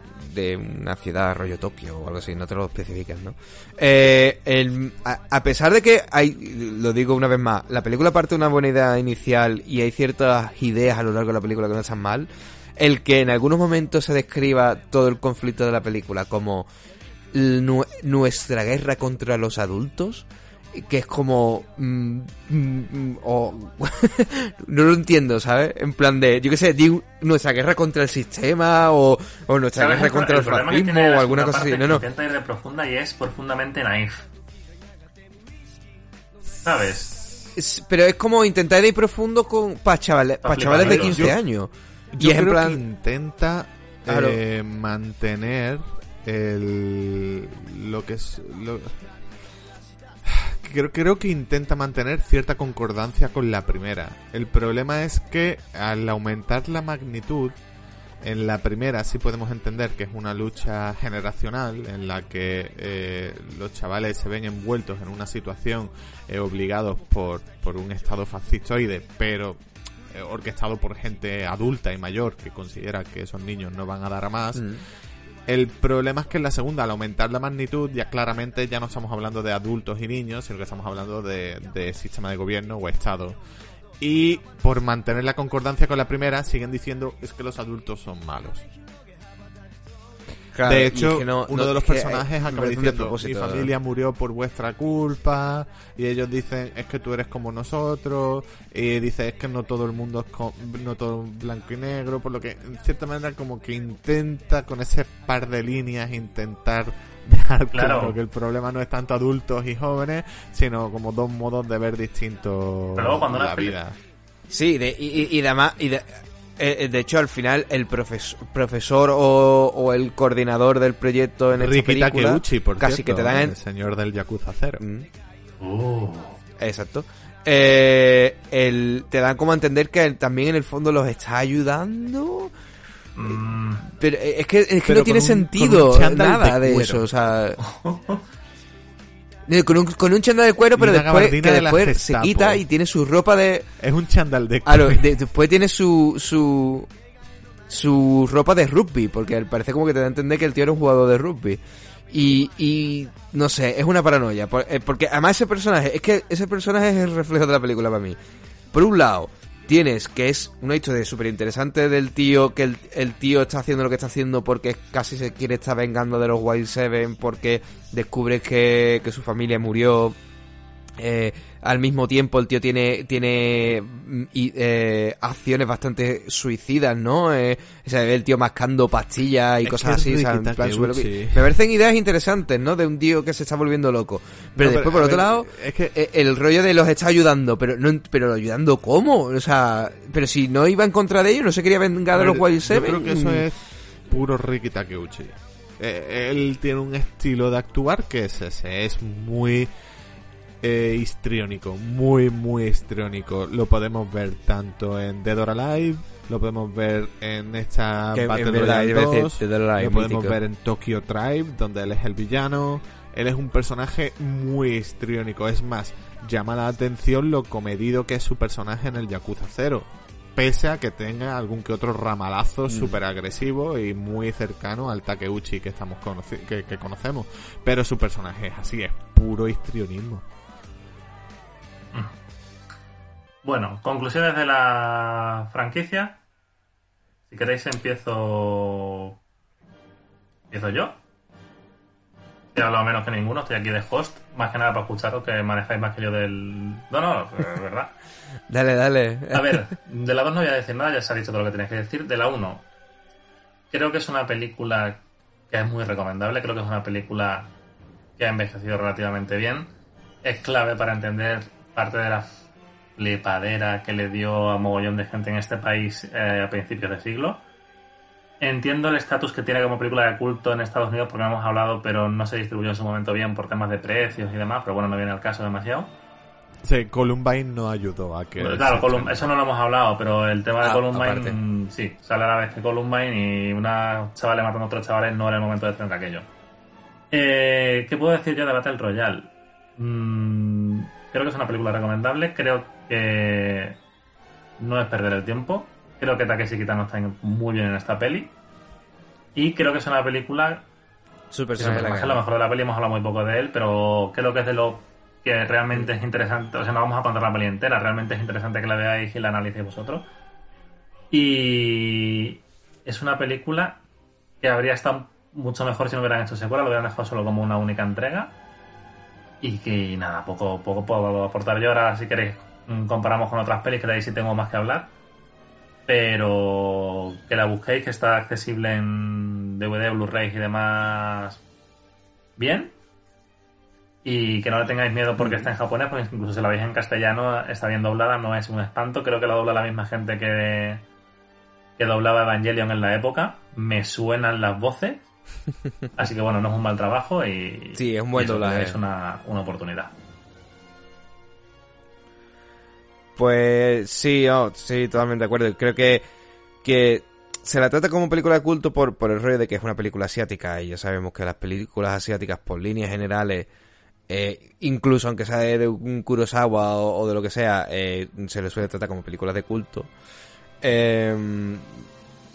[0.55, 3.33] una ciudad rollo Tokio o algo así, no te lo especifican, ¿no?
[3.77, 4.39] Eh,
[5.03, 6.31] a, pesar de que hay,
[6.79, 9.91] lo digo una vez más, la película parte de una buena idea inicial y hay
[9.91, 12.27] ciertas ideas a lo largo de la película que no están mal,
[12.75, 16.67] el que en algunos momentos se describa todo el conflicto de la película como
[17.33, 20.27] nuestra guerra contra los adultos
[20.89, 22.19] que es como mm,
[22.49, 22.55] mm,
[22.91, 23.17] mm,
[24.67, 26.75] no lo entiendo sabes en plan de yo qué sé
[27.21, 29.17] nuestra guerra contra el sistema o,
[29.47, 29.97] o nuestra ¿Sabes?
[29.99, 32.95] guerra contra el, fascismo o alguna cosa así no no Intenta ir de profunda y
[32.95, 34.13] es profundamente naif.
[36.41, 37.53] ¿Sabes?
[37.55, 41.17] Es- pero es como intentar ir profundo con para chavales Pa' chavales de fliparlos.
[41.17, 41.69] 15 Yo- años
[42.19, 43.65] Yo y es en creo plan que intenta
[44.05, 44.27] Claro.
[44.31, 45.79] eh, mantener
[46.25, 47.47] el
[47.89, 48.79] lo que es lo-
[50.71, 54.09] creo, creo que intenta mantener cierta concordancia con la primera.
[54.33, 57.51] El problema es que al aumentar la magnitud
[58.23, 63.33] en la primera sí podemos entender que es una lucha generacional en la que eh,
[63.59, 65.89] los chavales se ven envueltos en una situación
[66.27, 69.55] eh, obligados por, por un estado fascistoide, pero
[70.15, 74.09] eh, orquestado por gente adulta y mayor que considera que esos niños no van a
[74.09, 74.57] dar a más.
[74.57, 74.75] Mm.
[75.47, 78.87] El problema es que en la segunda, al aumentar la magnitud, ya claramente ya no
[78.87, 82.75] estamos hablando de adultos y niños, sino que estamos hablando de, de sistema de gobierno
[82.75, 83.33] o Estado.
[84.01, 88.23] Y por mantener la concordancia con la primera, siguen diciendo es que los adultos son
[88.25, 88.61] malos.
[90.57, 93.15] Claro, de hecho, es que no- uno no- de los personajes eh, me acaba diciendo,
[93.23, 98.43] mi familia murió por vuestra culpa, y ellos dicen, es que tú eres como nosotros,
[98.73, 100.53] y dice, es que no todo el mundo es co-
[100.83, 104.81] no todo blanco y negro, por lo que, en cierta manera, como que intenta con
[104.81, 106.91] ese par de líneas intentar
[107.29, 107.99] dejar Claro.
[107.99, 110.23] claro que el problema no es tanto adultos y jóvenes,
[110.53, 113.91] sino como dos modos de ver distintos Pero luego cuando la vida.
[114.49, 116.01] Sí, de, y, y, y además, y de,
[116.59, 121.61] eh, de hecho al final el profesor, profesor o, o el coordinador del proyecto en
[121.61, 124.53] esta Riki película Takeuchi, por casi cierto, que te dan en- el señor del Yakuza
[124.53, 124.79] Zero.
[124.81, 125.01] Mm,
[125.59, 126.09] Uh.
[126.59, 127.03] exacto.
[127.45, 131.37] Eh, el, te dan como a entender que él también en el fondo los está
[131.37, 132.51] ayudando.
[133.15, 133.73] Mm.
[133.99, 137.55] Pero eh, es que, es que no tiene un- sentido nada de eso, o sea...
[139.49, 142.23] Eh, Con un, con un chándal de cuero, pero después, que de después se Gestapo.
[142.23, 143.63] quita y tiene su ropa de...
[143.81, 145.01] Es un chándal de Claro, cuero.
[145.01, 146.85] de- después tiene su, su
[147.69, 150.63] su ropa de rugby, porque parece como que te da a entender que el tío
[150.63, 151.59] era un jugador de rugby.
[152.13, 154.47] Y, y no sé, es una paranoia.
[154.69, 157.89] eh, Porque además ese personaje, es que ese personaje es el reflejo de la película
[157.89, 158.15] para mí.
[158.71, 159.29] Por un lado,
[159.67, 163.89] tienes que es una historia súper interesante del tío, que el, tío está haciendo lo
[163.89, 167.61] que está haciendo porque casi se quiere estar vengando de los Wild Seven, porque
[167.91, 170.13] descubre que, que su familia murió.
[170.97, 171.33] Eh,
[171.67, 177.33] al mismo tiempo el tío tiene tiene mm, y, eh, acciones bastante suicidas, ¿no?
[177.33, 180.15] Eh, se ve el tío mascando pastillas y Es cosas así.
[180.15, 180.71] o sea, en plan.
[180.79, 182.75] Me parecen ideas interesantes, ¿no?
[182.75, 184.21] De un tío que se está volviendo loco.
[184.55, 186.87] Pero No, después, pero, por otro ver, lado, es que- eh, el rollo de los
[186.87, 189.23] está ayudando, pero no pero ayudando cómo?
[189.23, 192.19] O sea, pero si no iba en contra de ellos, no se quería vengar A
[192.19, 192.83] de los Wild Yo Seven.
[192.91, 193.53] creo que eso es
[194.09, 195.23] puro Riki Takeuchi.
[195.79, 199.67] Eh, él tiene un estilo de actuar que es ese, es muy
[200.67, 203.47] eh, histriónico, muy, muy histriónico.
[203.51, 205.95] Lo podemos ver tanto en Dead or Alive,
[206.29, 209.53] lo podemos ver en esta Que, en Battle verdad, Royale iba a decir, 2, Dead
[209.63, 210.33] or Alive, lo podemos mítico.
[210.33, 212.81] ver en Tokyo Tribe, donde él es el villano.
[213.15, 215.93] Él es un personaje muy histriónico, es más,
[216.27, 219.83] llama la atención lo comedido que es su personaje en el Yakuza 0
[220.35, 222.69] pese a que tenga algún que otro ramalazo Mm.
[222.69, 227.25] súper agresivo y muy cercano al Takeuchi que estamos conoci- que, que conocemos.
[227.63, 230.21] Pero su personaje es así, es puro histrionismo.
[233.43, 236.17] Bueno, conclusiones de la franquicia.
[237.29, 239.17] Si queréis empiezo...
[240.43, 240.93] Empiezo yo.
[242.55, 244.17] He hablado menos que ninguno, estoy aquí de host.
[244.35, 246.71] Más que nada para escucharos que manejáis más que yo del...
[246.91, 247.89] No, no, es verdad.
[248.49, 249.19] Dale, dale.
[249.33, 251.43] A ver, de la 2 no voy a decir nada, ya se ha dicho todo
[251.43, 252.05] lo que tenéis que decir.
[252.05, 252.61] De la 1,
[253.71, 254.97] creo que es una película
[255.49, 257.45] que es muy recomendable, creo que es una película
[258.17, 259.67] que ha envejecido relativamente bien.
[260.23, 261.39] Es clave para entender
[261.77, 262.25] parte de la
[262.95, 266.99] flipadera que le dio a mogollón de gente en este país eh, a principios de
[266.99, 267.37] siglo.
[268.39, 271.81] Entiendo el estatus que tiene como película de culto en Estados Unidos porque hemos hablado,
[271.83, 274.73] pero no se distribuyó en su momento bien por temas de precios y demás, pero
[274.73, 275.85] bueno, no viene al caso demasiado.
[276.63, 278.41] Sí, Columbine no ayudó a que...
[278.43, 281.33] Claro, Colum- eso no lo hemos hablado, pero el tema de Ah, Columbine, aparte.
[281.69, 285.27] sí, sale a la vez que Columbine y una chavales matando a otros chavales no
[285.27, 286.21] era el momento de hacer aquello.
[287.11, 289.23] Eh, ¿Qué puedo decir yo de Battle Royale?
[289.77, 290.81] Mm,
[291.11, 293.75] creo que es una película recomendable, creo que
[294.59, 295.65] no es perder el tiempo,
[295.99, 298.29] creo que Takeshi Kitano está muy bien en esta peli
[299.35, 300.63] y creo que es una película
[301.29, 304.11] Súper, súper a lo mejor de la peli hemos hablado muy poco de él, pero
[304.15, 304.79] creo que es de lo
[305.23, 306.57] que realmente es interesante.
[306.57, 309.13] O sea, no vamos a contar la peli entera, realmente es interesante que la veáis
[309.15, 310.05] y la analicéis vosotros.
[311.11, 312.39] Y
[312.85, 313.79] es una película
[314.41, 317.41] que habría estado mucho mejor si no hubieran hecho secuela, lo hubieran dejado solo como
[317.41, 318.29] una única entrega.
[319.41, 321.69] Y que nada, poco, poco puedo aportar yo.
[321.69, 322.35] Ahora, si queréis,
[322.67, 324.87] mm, comparamos con otras pelis que de ahí sí tengo más que hablar.
[325.85, 331.41] Pero que la busquéis, que está accesible en DVD, Blu-ray y demás.
[332.35, 332.71] Bien.
[334.03, 336.61] Y que no le tengáis miedo porque está en japonés, porque incluso si la veis
[336.61, 339.03] en castellano, está bien doblada, no es un espanto.
[339.03, 340.77] Creo que la dobla la misma gente que,
[341.77, 343.35] que doblaba Evangelion en la época.
[343.55, 344.97] Me suenan las voces.
[345.97, 347.71] Así que bueno, no es un mal trabajo y.
[347.75, 348.63] Sí, es un buen doblaje.
[348.63, 349.89] Es una, una oportunidad.
[353.15, 355.57] Pues sí, oh, sí, totalmente de acuerdo.
[355.57, 356.01] Creo que,
[356.63, 357.03] que
[357.41, 359.75] se la trata como película de culto por, por el rollo de que es una
[359.75, 363.47] película asiática y ya sabemos que las películas asiáticas por líneas generales,
[364.07, 368.41] eh, incluso aunque sea de, un Kurosawa o, o de lo que sea, eh, se
[368.41, 369.85] le suele tratar como películas de culto.
[370.61, 371.57] Em,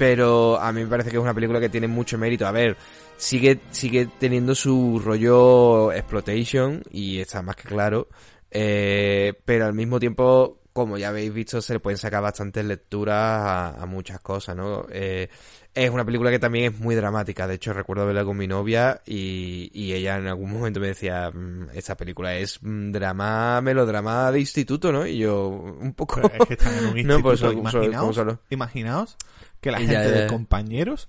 [0.04, 2.44] pero a mí me parece que es una película que tiene mucho mérito.
[2.44, 2.76] A ver,
[3.16, 8.08] sigue, sigue teniendo su rollo exploitation y está más que claro.
[8.50, 13.14] Eh, pero al mismo tiempo, como ya habéis visto, se le pueden sacar bastantes lecturas
[13.16, 14.86] a, a muchas cosas, ¿no?
[14.90, 15.28] Eh,
[15.72, 17.46] es una película que también es muy dramática.
[17.46, 21.30] De hecho, recuerdo verla con mi novia y, y ella en algún momento me decía,
[21.30, 25.06] "Mm, esta película es mm, drama, melodrama de instituto, ¿no?
[25.06, 26.16] Y yo, un poco...
[26.22, 27.06] Pero es que están en un instituto.
[27.16, 28.38] No, pues solo- solo.
[28.50, 29.16] imaginaos
[29.62, 31.08] que la gente ya, de compañeros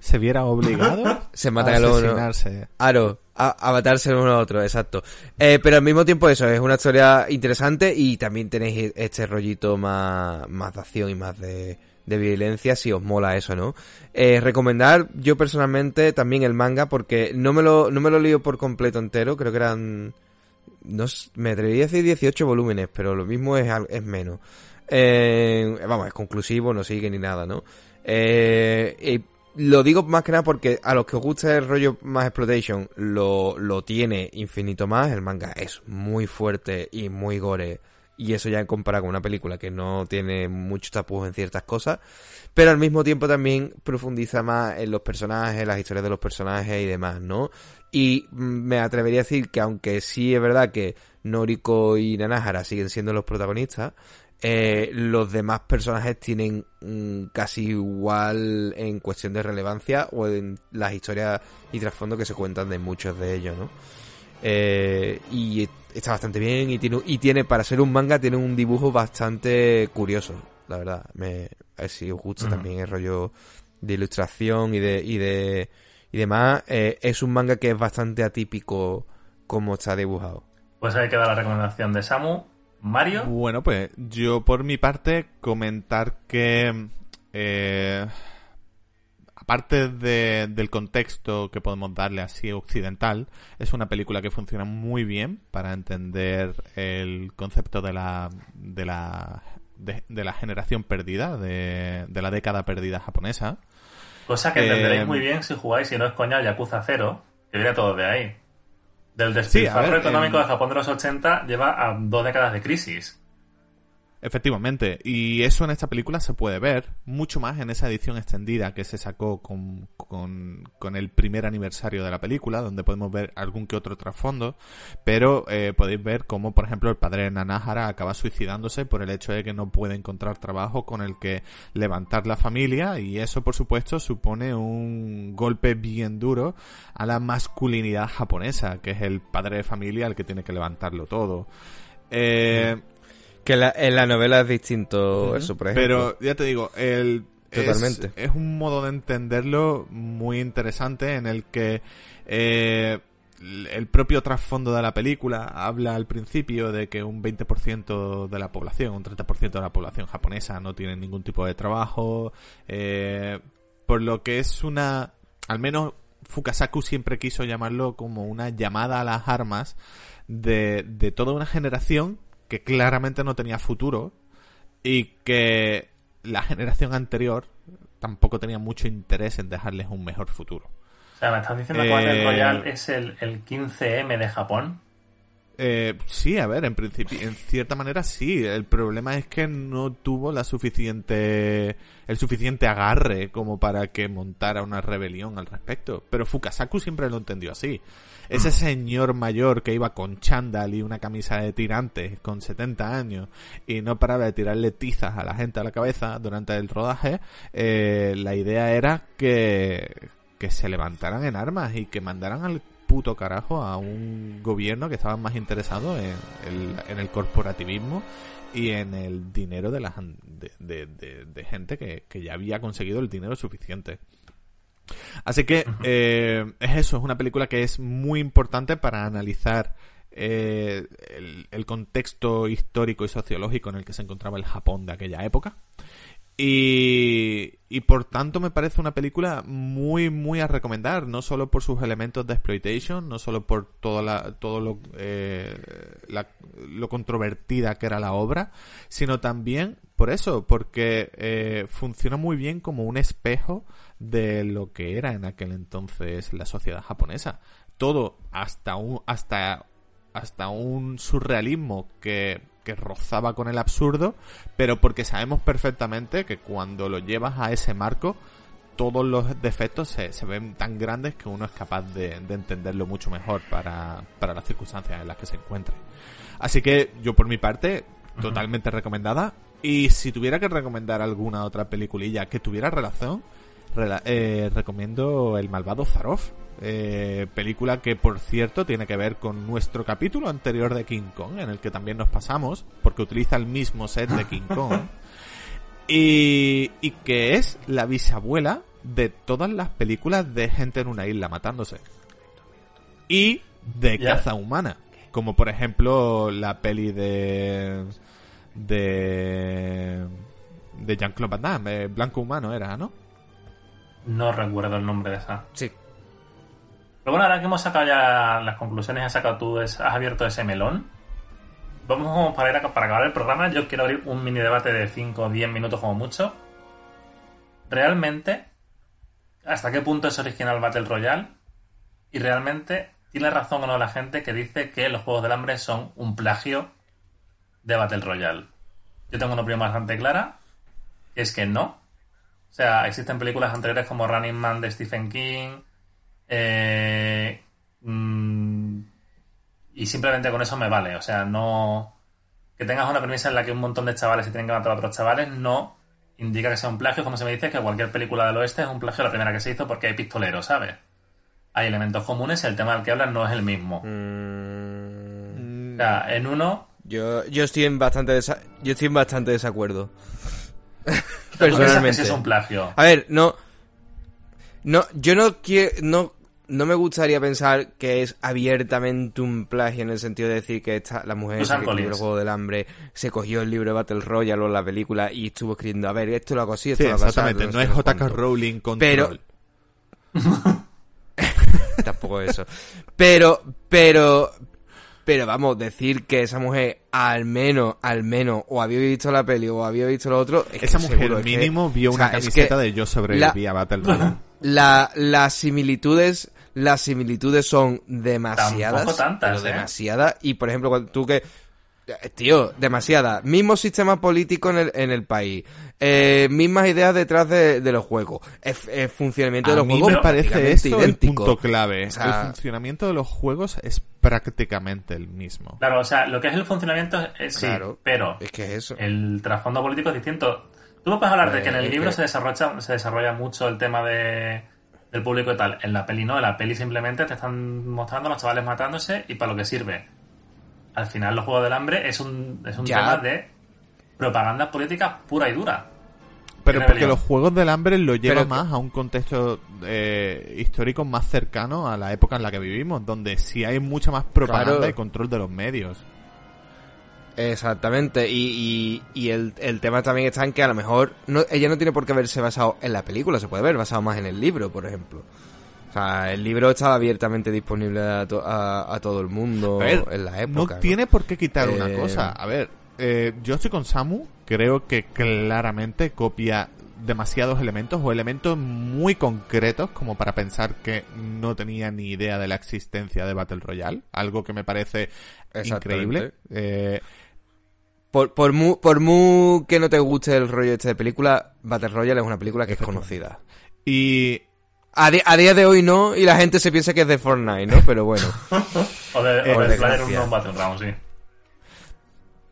[0.00, 2.68] se viera obligado Se a matan asesinarse.
[2.78, 5.02] Aro, a, a matarse uno a otro, exacto.
[5.38, 9.76] Eh, pero al mismo tiempo eso, es una historia interesante y también tenéis este rollito
[9.78, 13.74] más, más de acción y más de, de violencia si os mola eso, ¿no?
[14.14, 18.42] Eh, recomendar yo personalmente también el manga porque no me lo, no me lo lío
[18.42, 20.14] por completo entero, creo que eran,
[20.84, 24.38] no me atrevería a decir 18 volúmenes, pero lo mismo es, al- es menos.
[24.88, 27.64] Eh, vamos, es conclusivo, no sigue ni nada, ¿no?
[28.04, 31.96] Eh, y lo digo más que nada porque a los que os gusta el rollo
[32.02, 35.10] más exploitation lo, lo tiene infinito más.
[35.10, 37.80] El manga es muy fuerte y muy gore.
[38.18, 41.64] Y eso ya en comparado con una película que no tiene mucho tapujos en ciertas
[41.64, 41.98] cosas.
[42.54, 46.82] Pero al mismo tiempo también profundiza más en los personajes, las historias de los personajes
[46.82, 47.50] y demás, ¿no?
[47.92, 52.88] Y me atrevería a decir que aunque sí es verdad que Noriko y Nanahara siguen
[52.88, 53.92] siendo los protagonistas,
[54.42, 60.92] eh, los demás personajes tienen mm, casi igual en cuestión de relevancia o en las
[60.92, 61.40] historias
[61.72, 63.70] y trasfondo que se cuentan de muchos de ellos, ¿no?
[64.42, 68.54] Eh, y está bastante bien y tiene, y tiene, para ser un manga, tiene un
[68.54, 70.34] dibujo bastante curioso,
[70.68, 71.06] la verdad.
[71.14, 73.32] Me, a ver si os gusta también el rollo
[73.80, 75.70] de ilustración y de, y de,
[76.12, 76.62] y demás.
[76.66, 79.06] Eh, es un manga que es bastante atípico
[79.46, 80.44] como está dibujado.
[80.80, 82.44] Pues ahí queda la recomendación de Samu.
[82.90, 83.24] Mario.
[83.24, 86.88] Bueno, pues yo por mi parte comentar que
[87.32, 88.06] eh,
[89.34, 95.04] aparte de- del contexto que podemos darle así occidental, es una película que funciona muy
[95.04, 99.42] bien para entender el concepto de la de la
[99.76, 103.58] de, de la generación perdida, de, de la década perdida japonesa.
[104.26, 107.22] Cosa que entenderéis Eh, muy bien si jugáis, si no es coña, Yakuza 0,
[107.52, 108.36] que viene todo de ahí.
[109.16, 112.60] Del Sí, despilfarro ver, económico de Japón de los 80 lleva a dos décadas de
[112.60, 113.18] crisis.
[114.22, 118.72] Efectivamente, y eso en esta película se puede ver mucho más en esa edición extendida
[118.72, 123.66] que se sacó con, con, el primer aniversario de la película, donde podemos ver algún
[123.66, 124.56] que otro trasfondo,
[125.04, 129.10] pero eh, podéis ver cómo, por ejemplo, el padre de Nanahara acaba suicidándose por el
[129.10, 131.42] hecho de que no puede encontrar trabajo con el que
[131.74, 136.54] levantar la familia, y eso, por supuesto, supone un golpe bien duro
[136.94, 141.06] a la masculinidad japonesa, que es el padre de familia el que tiene que levantarlo
[141.06, 141.46] todo.
[142.10, 142.80] Eh,
[143.46, 145.82] Que la- en la novela es distinto eso, por ejemplo.
[146.16, 148.12] Pero ya te digo, el, es- Totalmente.
[148.16, 151.80] Es, un modo de entenderlo muy interesante en el que
[152.26, 152.98] eh,
[153.70, 158.50] el propio trasfondo de la película habla al principio de que un 20% de la
[158.50, 162.32] población, un 30% de la población japonesa no tiene ningún tipo de trabajo,
[162.66, 163.38] eh,
[163.86, 165.12] por lo que es una,
[165.48, 165.92] al menos
[166.24, 169.76] Fukasaku siempre quiso llamarlo como una llamada a las armas
[170.26, 172.18] de, de toda una generación
[172.48, 174.12] que claramente no tenía futuro
[174.82, 175.88] y que
[176.22, 177.46] la generación anterior
[177.98, 180.70] tampoco tenía mucho interés en dejarles un mejor futuro.
[181.16, 184.80] O sea, me estás diciendo que Battle Eh, Royale es el, el 15M de Japón.
[185.58, 188.44] Eh, sí, a ver, en principio, en cierta manera sí.
[188.44, 194.62] El problema es que no tuvo la suficiente, el suficiente agarre como para que montara
[194.62, 196.04] una rebelión al respecto.
[196.10, 197.80] Pero Fukasaku siempre lo entendió así.
[198.28, 203.28] Ese señor mayor que iba con chándal y una camisa de tirantes con 70 años
[203.66, 207.20] y no paraba de tirarle tizas a la gente a la cabeza durante el rodaje,
[207.52, 210.08] eh, la idea era que,
[210.38, 214.94] que se levantaran en armas y que mandaran al puto carajo a un gobierno que
[214.94, 218.02] estaba más interesado en el, corporativismo
[218.54, 219.94] y en el dinero de, la,
[220.60, 223.98] de, de gente que, que, ya había conseguido el dinero suficiente.
[225.24, 229.74] Así que eh, es eso, es una película que es muy importante para analizar
[230.10, 234.92] eh, el, el, contexto histórico y sociológico en el que se encontraba el Japón de
[234.92, 235.56] aquella época.
[236.38, 241.62] Y, y por tanto me parece una película muy, muy a recomendar, no solo por
[241.62, 245.58] sus elementos de exploitation, no solo por toda la, todo lo, eh,
[246.08, 246.28] la,
[246.68, 248.52] lo controvertida que era la obra,
[248.88, 253.64] sino también por eso, porque funciona muy bien como un espejo
[253.98, 257.40] de lo que era en aquel entonces la sociedad japonesa.
[257.76, 259.66] Todo hasta un, hasta,
[260.12, 264.16] hasta un surrealismo que que rozaba con el absurdo,
[264.56, 268.16] pero porque sabemos perfectamente que cuando lo llevas a ese marco,
[268.74, 272.84] todos los defectos se, se ven tan grandes que uno es capaz de, de entenderlo
[272.84, 275.76] mucho mejor para, para, las circunstancias en las que se encuentre.
[276.40, 277.84] Así que yo por mi parte,
[278.20, 279.32] totalmente recomendada.
[279.62, 283.22] Y si tuviera que recomendar alguna otra peliculilla que tuviera relación,
[283.76, 286.30] rela eh, recomiendo El malvado Zaroff.
[286.62, 291.38] Eh, película que por cierto tiene que ver con nuestro capítulo anterior de King Kong
[291.38, 294.80] en el que también nos pasamos porque utiliza el mismo set de King Kong
[295.86, 301.28] y, y que es la bisabuela de todas las películas de gente en una isla
[301.28, 301.76] matándose
[303.06, 303.42] y
[303.78, 304.14] de yeah.
[304.16, 304.78] caza humana
[305.10, 307.84] como por ejemplo la peli de
[308.54, 310.06] de
[310.80, 312.92] de Jean-Claude Van Damme, Blanco Humano era, ¿no?
[314.06, 315.44] No recuerdo el nombre de esa.
[315.52, 315.70] Sí.
[317.06, 320.44] Pero bueno, ahora que hemos sacado ya las conclusiones, has sacado tú, has abierto ese
[320.44, 320.90] melón.
[321.86, 323.48] Vamos para, ir a, para acabar el programa.
[323.48, 326.34] Yo quiero abrir un mini debate de 5 o 10 minutos como mucho.
[327.70, 328.46] Realmente,
[329.44, 331.28] ¿hasta qué punto es original Battle Royale?
[332.10, 335.58] Y realmente, ¿tiene razón o no la gente que dice que los Juegos del Hambre
[335.58, 336.70] son un plagio
[337.62, 338.46] de Battle Royale?
[339.10, 340.38] Yo tengo una opinión bastante clara,
[341.14, 341.78] que es que no.
[342.56, 345.58] O sea, existen películas anteriores como Running Man de Stephen King,
[346.26, 347.42] eh,
[347.82, 348.80] mmm,
[349.74, 350.96] y simplemente con eso me vale.
[350.96, 352.00] O sea, no.
[352.56, 354.72] Que tengas una premisa en la que un montón de chavales se tienen que matar
[354.72, 355.76] a otros chavales no
[356.16, 357.04] indica que sea un plagio.
[357.04, 359.40] Como se me dice que cualquier película del oeste es un plagio la primera que
[359.40, 360.76] se hizo porque hay pistoleros, ¿sabes?
[361.52, 363.82] Hay elementos comunes y el tema del que hablan no es el mismo.
[363.84, 365.74] Mm.
[365.74, 366.68] O sea, en uno.
[366.84, 369.90] Yo, yo estoy en bastante desa yo estoy en bastante desacuerdo.
[371.38, 372.02] Personalmente.
[372.02, 372.72] es un plagio.
[372.76, 373.34] A ver, no.
[374.64, 375.70] No, yo no quiero.
[375.82, 376.12] No,
[376.48, 380.76] no me gustaría pensar que es abiertamente un plagio en el sentido de decir que
[380.76, 384.00] esta, la mujer que escribió el juego del hambre se cogió el libro de Battle
[384.00, 386.88] Royale o la película y estuvo escribiendo, a ver, esto lo hago así, esto sí,
[386.88, 388.08] lo hago Exactamente, no, es J.K.
[388.08, 388.78] Rowling control.
[388.78, 389.18] Pero.
[391.84, 392.46] Tampoco eso.
[392.94, 394.32] Pero, pero,
[395.04, 399.48] pero vamos, decir que esa mujer al menos, al menos, o había visto la peli
[399.48, 400.46] o había visto lo otro.
[400.50, 402.56] Es esa que mujer seguro, mínimo es que, vio una o sea, camiseta es que
[402.56, 404.16] de yo sobreviví la, a Battle Royale.
[404.40, 408.84] La, las similitudes, las similitudes son demasiadas.
[408.84, 409.52] Tampoco tantas, pero ¿eh?
[409.52, 410.16] demasiadas.
[410.22, 411.22] Y por ejemplo, cuando tú que.
[412.16, 413.20] Tío, demasiada.
[413.22, 415.44] Mismo sistema político en el, en el país.
[415.78, 418.26] Eh, mismas ideas detrás de, de los juegos.
[418.42, 419.92] El, el funcionamiento a de los mí juegos.
[419.92, 420.82] me parece eso idéntico.
[420.82, 421.86] el punto clave.
[421.86, 425.58] O sea, el funcionamiento de los juegos es prácticamente el mismo.
[425.60, 428.50] Claro, o sea, lo que es el funcionamiento es sí, Claro, pero es que es
[428.52, 428.76] eso.
[428.78, 430.50] el trasfondo político es distinto.
[430.84, 433.12] Tú me puedes hablar de que en el Eh, libro que- se desarrolla, se desarrolla
[433.12, 434.42] mucho el tema de,
[434.90, 435.58] del público y tal.
[435.62, 439.04] En la peli no, en la peli simplemente te están mostrando a los chavales matándose
[439.08, 439.88] y para lo que sirve.
[440.76, 442.76] Al final, los Juegos del Hambre es un, es un Ya.
[442.78, 443.28] tema de
[443.96, 445.70] propaganda política pura y dura.
[446.44, 446.90] Pero porque rebelión.
[446.90, 451.66] los Juegos del Hambre lo lleva Pero- más a un contexto eh, histórico más cercano
[451.68, 454.68] a la época en la que vivimos, donde sí hay mucha más propaganda Claro.
[454.68, 455.78] y control de los medios.
[457.16, 461.22] Exactamente, y, y, y el, el tema también está en que a lo mejor no,
[461.30, 463.96] ella no tiene por qué haberse basado en la película, se puede ver basado más
[463.96, 465.02] en el libro, por ejemplo.
[465.76, 469.84] O sea, el libro estaba abiertamente disponible a, to- a, a todo el mundo ver,
[469.90, 470.54] en la época.
[470.54, 472.10] no tiene por qué quitar una Eh, cosa.
[472.12, 472.48] A ver,
[472.78, 476.48] eh, yo estoy con Samu, creo que claramente copia
[476.84, 482.28] demasiados elementos o elementos muy concretos como para pensar que no tenía ni idea de
[482.28, 484.88] la existencia de Battle Royale, algo que me parece
[485.44, 486.12] increíble.
[486.30, 486.80] Eh,
[487.90, 491.68] Por, por, mu, por mu que no te guste el rollo este de película, Battle
[491.68, 493.20] Royale es una película que es conocida.
[493.64, 494.22] y
[494.78, 496.98] A, di- a día de hoy no, y la gente se piensa que es de
[496.98, 497.62] Fortnite, ¿no?
[497.64, 498.06] Pero bueno.
[498.94, 499.80] O de, Eh, o de Player
[500.58, 500.66] sí.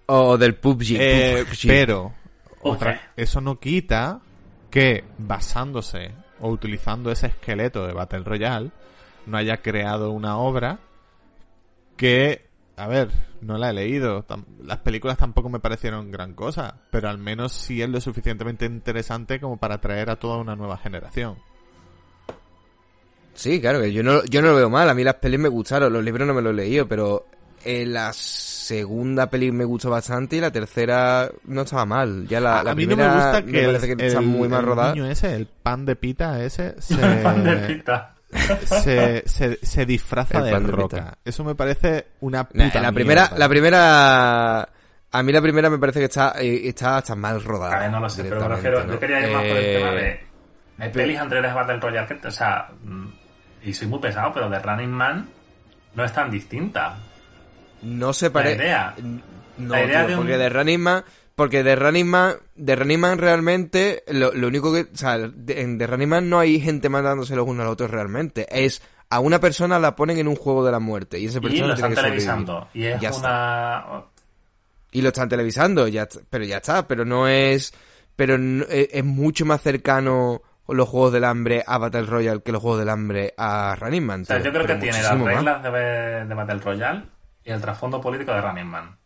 [0.06, 0.96] O del PUBG.
[0.98, 1.66] Eh, PUBG.
[1.66, 2.12] pero
[2.60, 4.20] otra- eso no quita
[4.70, 8.70] que basándose o utilizando ese esqueleto de Battle Royale
[9.26, 10.78] no haya creado una obra
[11.96, 12.46] que,
[12.76, 13.10] a ver,
[13.40, 14.24] no la he leído.
[14.62, 19.40] Las películas tampoco me parecieron gran cosa, pero al menos sí es lo suficientemente interesante
[19.40, 21.36] como para atraer a toda una nueva generación.
[23.34, 24.88] Sí, claro, que yo no, yo no lo veo mal.
[24.88, 27.26] A mí las pelis me gustaron, los libros no me los he leído, pero
[27.64, 32.26] eh, la segunda peli me gustó bastante y la tercera no estaba mal.
[32.28, 34.20] Ya la, a, la a mí no primera me gusta que, el, parece que está
[34.20, 34.94] el- muy mal el rodada.
[34.94, 38.14] niño ese, el pan de pita ese, se, Pan de pita.
[38.64, 40.96] se, se, se disfraza El de pan de roca.
[40.96, 41.18] pita.
[41.24, 43.38] Eso me parece una Nah, puta la primera, mierda.
[43.38, 44.68] la primera,
[45.12, 47.76] a mí la primera me parece que está, eh, está hasta mal rodada.
[47.76, 48.92] A ver, no lo sé, pero me refiero, ¿no?
[48.92, 50.20] yo quería ir más por el Eh, tema de...
[50.76, 53.06] Hay pelis anteriores a Battle Royale que, o sea, mm,
[53.64, 55.28] y soy muy pesado, pero de Running Man
[55.94, 56.96] no es tan distinta.
[57.82, 58.56] No se parece.
[58.56, 58.94] idea.
[59.58, 61.04] No, La idea tío, de un- porque de Running Man,
[61.34, 65.60] porque de Running Man, de Running Man realmente, lo, lo único que, o sea, de,
[65.62, 68.46] en The Running Man no hay gente matándose los unos a los otros realmente.
[68.50, 71.42] Es a una persona la ponen en un juego de la muerte y esa Y
[71.42, 72.68] persona lo tiene están que televisando.
[72.74, 73.84] Y es Ya está.
[73.88, 74.04] una...
[74.92, 77.72] Y lo están televisando, ya, pero ya está, pero no es,
[78.16, 82.52] pero no- es, es mucho más cercano los juegos del hambre a Battle Royale que
[82.52, 84.22] los juegos del hambre a Running Man.
[84.22, 85.70] O sea, tío, yo creo que tiene las reglas de,
[86.26, 87.04] de Battle Royale
[87.44, 88.96] y el trasfondo político de Running Man.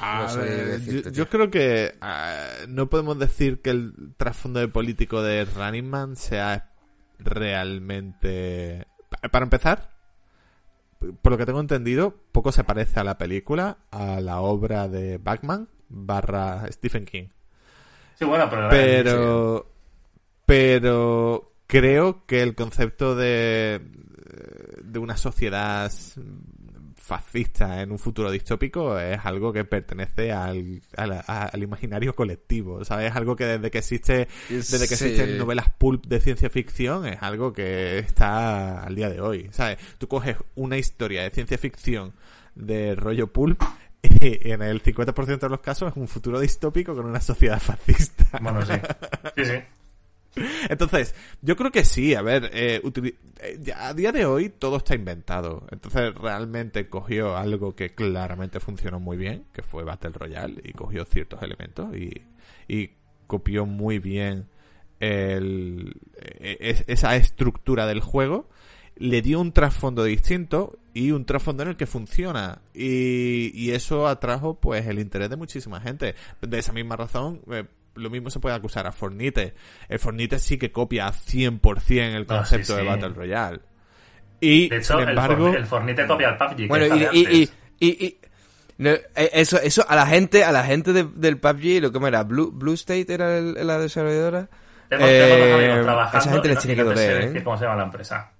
[0.00, 4.60] A No sé ver, decirte, yo, creo que ah, no podemos decir que el trasfondo
[4.60, 6.70] de político de Running Man sea
[7.18, 8.86] realmente...
[9.08, 9.90] Pa- Para empezar,
[11.20, 15.18] por lo que tengo entendido, poco se parece a la película, a la obra de
[15.18, 17.28] Batman barra Stephen King.
[18.18, 18.68] Sí, bueno, pero...
[18.70, 19.66] Pero...
[20.46, 23.80] Pero creo que el concepto de,
[24.82, 25.92] de una sociedad
[26.94, 33.10] fascista en un futuro distópico es algo que pertenece al, al, al imaginario colectivo, ¿sabes?
[33.10, 35.04] Es algo que desde que existe, desde que Sí.
[35.06, 39.78] existen novelas pulp de ciencia ficción es algo que está al día de hoy, ¿sabes?
[39.98, 42.12] Tú coges una historia de ciencia ficción
[42.54, 43.62] de rollo pulp
[44.20, 48.38] en el 50% de los casos es un futuro distópico con una sociedad fascista.
[48.40, 48.72] Bueno, sí.
[49.36, 49.52] Sí, sí.
[50.68, 52.80] Entonces, yo creo que sí, a ver, eh,
[53.40, 55.66] eh, ya a día de hoy todo está inventado.
[55.72, 61.04] Entonces, realmente cogió algo que claramente funcionó muy bien, que fue Battle Royale, y cogió
[61.06, 62.22] ciertos elementos y,
[62.68, 62.90] y
[63.26, 64.46] copió muy bien
[65.00, 65.96] el,
[66.40, 68.48] e- es- esa estructura del juego.
[69.00, 72.60] Le dio un trasfondo distinto y un trasfondo en el que funciona.
[72.74, 76.14] Y, y eso atrajo pues el interés de muchísima gente.
[76.40, 77.64] De esa misma razón, eh,
[77.94, 79.54] lo mismo se puede acusar a Fornite.
[79.88, 82.86] El Fornite sí que copia 100% el Ah, concepto sí, de sí.
[82.88, 83.60] Battle Royale.
[84.40, 86.68] Y, De hecho, sin el, embargo, Forni- el Fornite copia al PUBG.
[86.68, 87.50] Bueno, que y,
[87.80, 88.16] y, y,
[88.78, 92.04] no, eh, eso, eso a la gente, a la gente de- del PUBG, lo que
[92.06, 94.48] era, Blue, Blue State era el- la desarrolladora.
[94.88, 97.44] Tengo, tengo dos Eh, amigos trabajando esa gente les tiene que doler, decir ¿eh?
[97.44, 98.32] cómo se llama la empresa.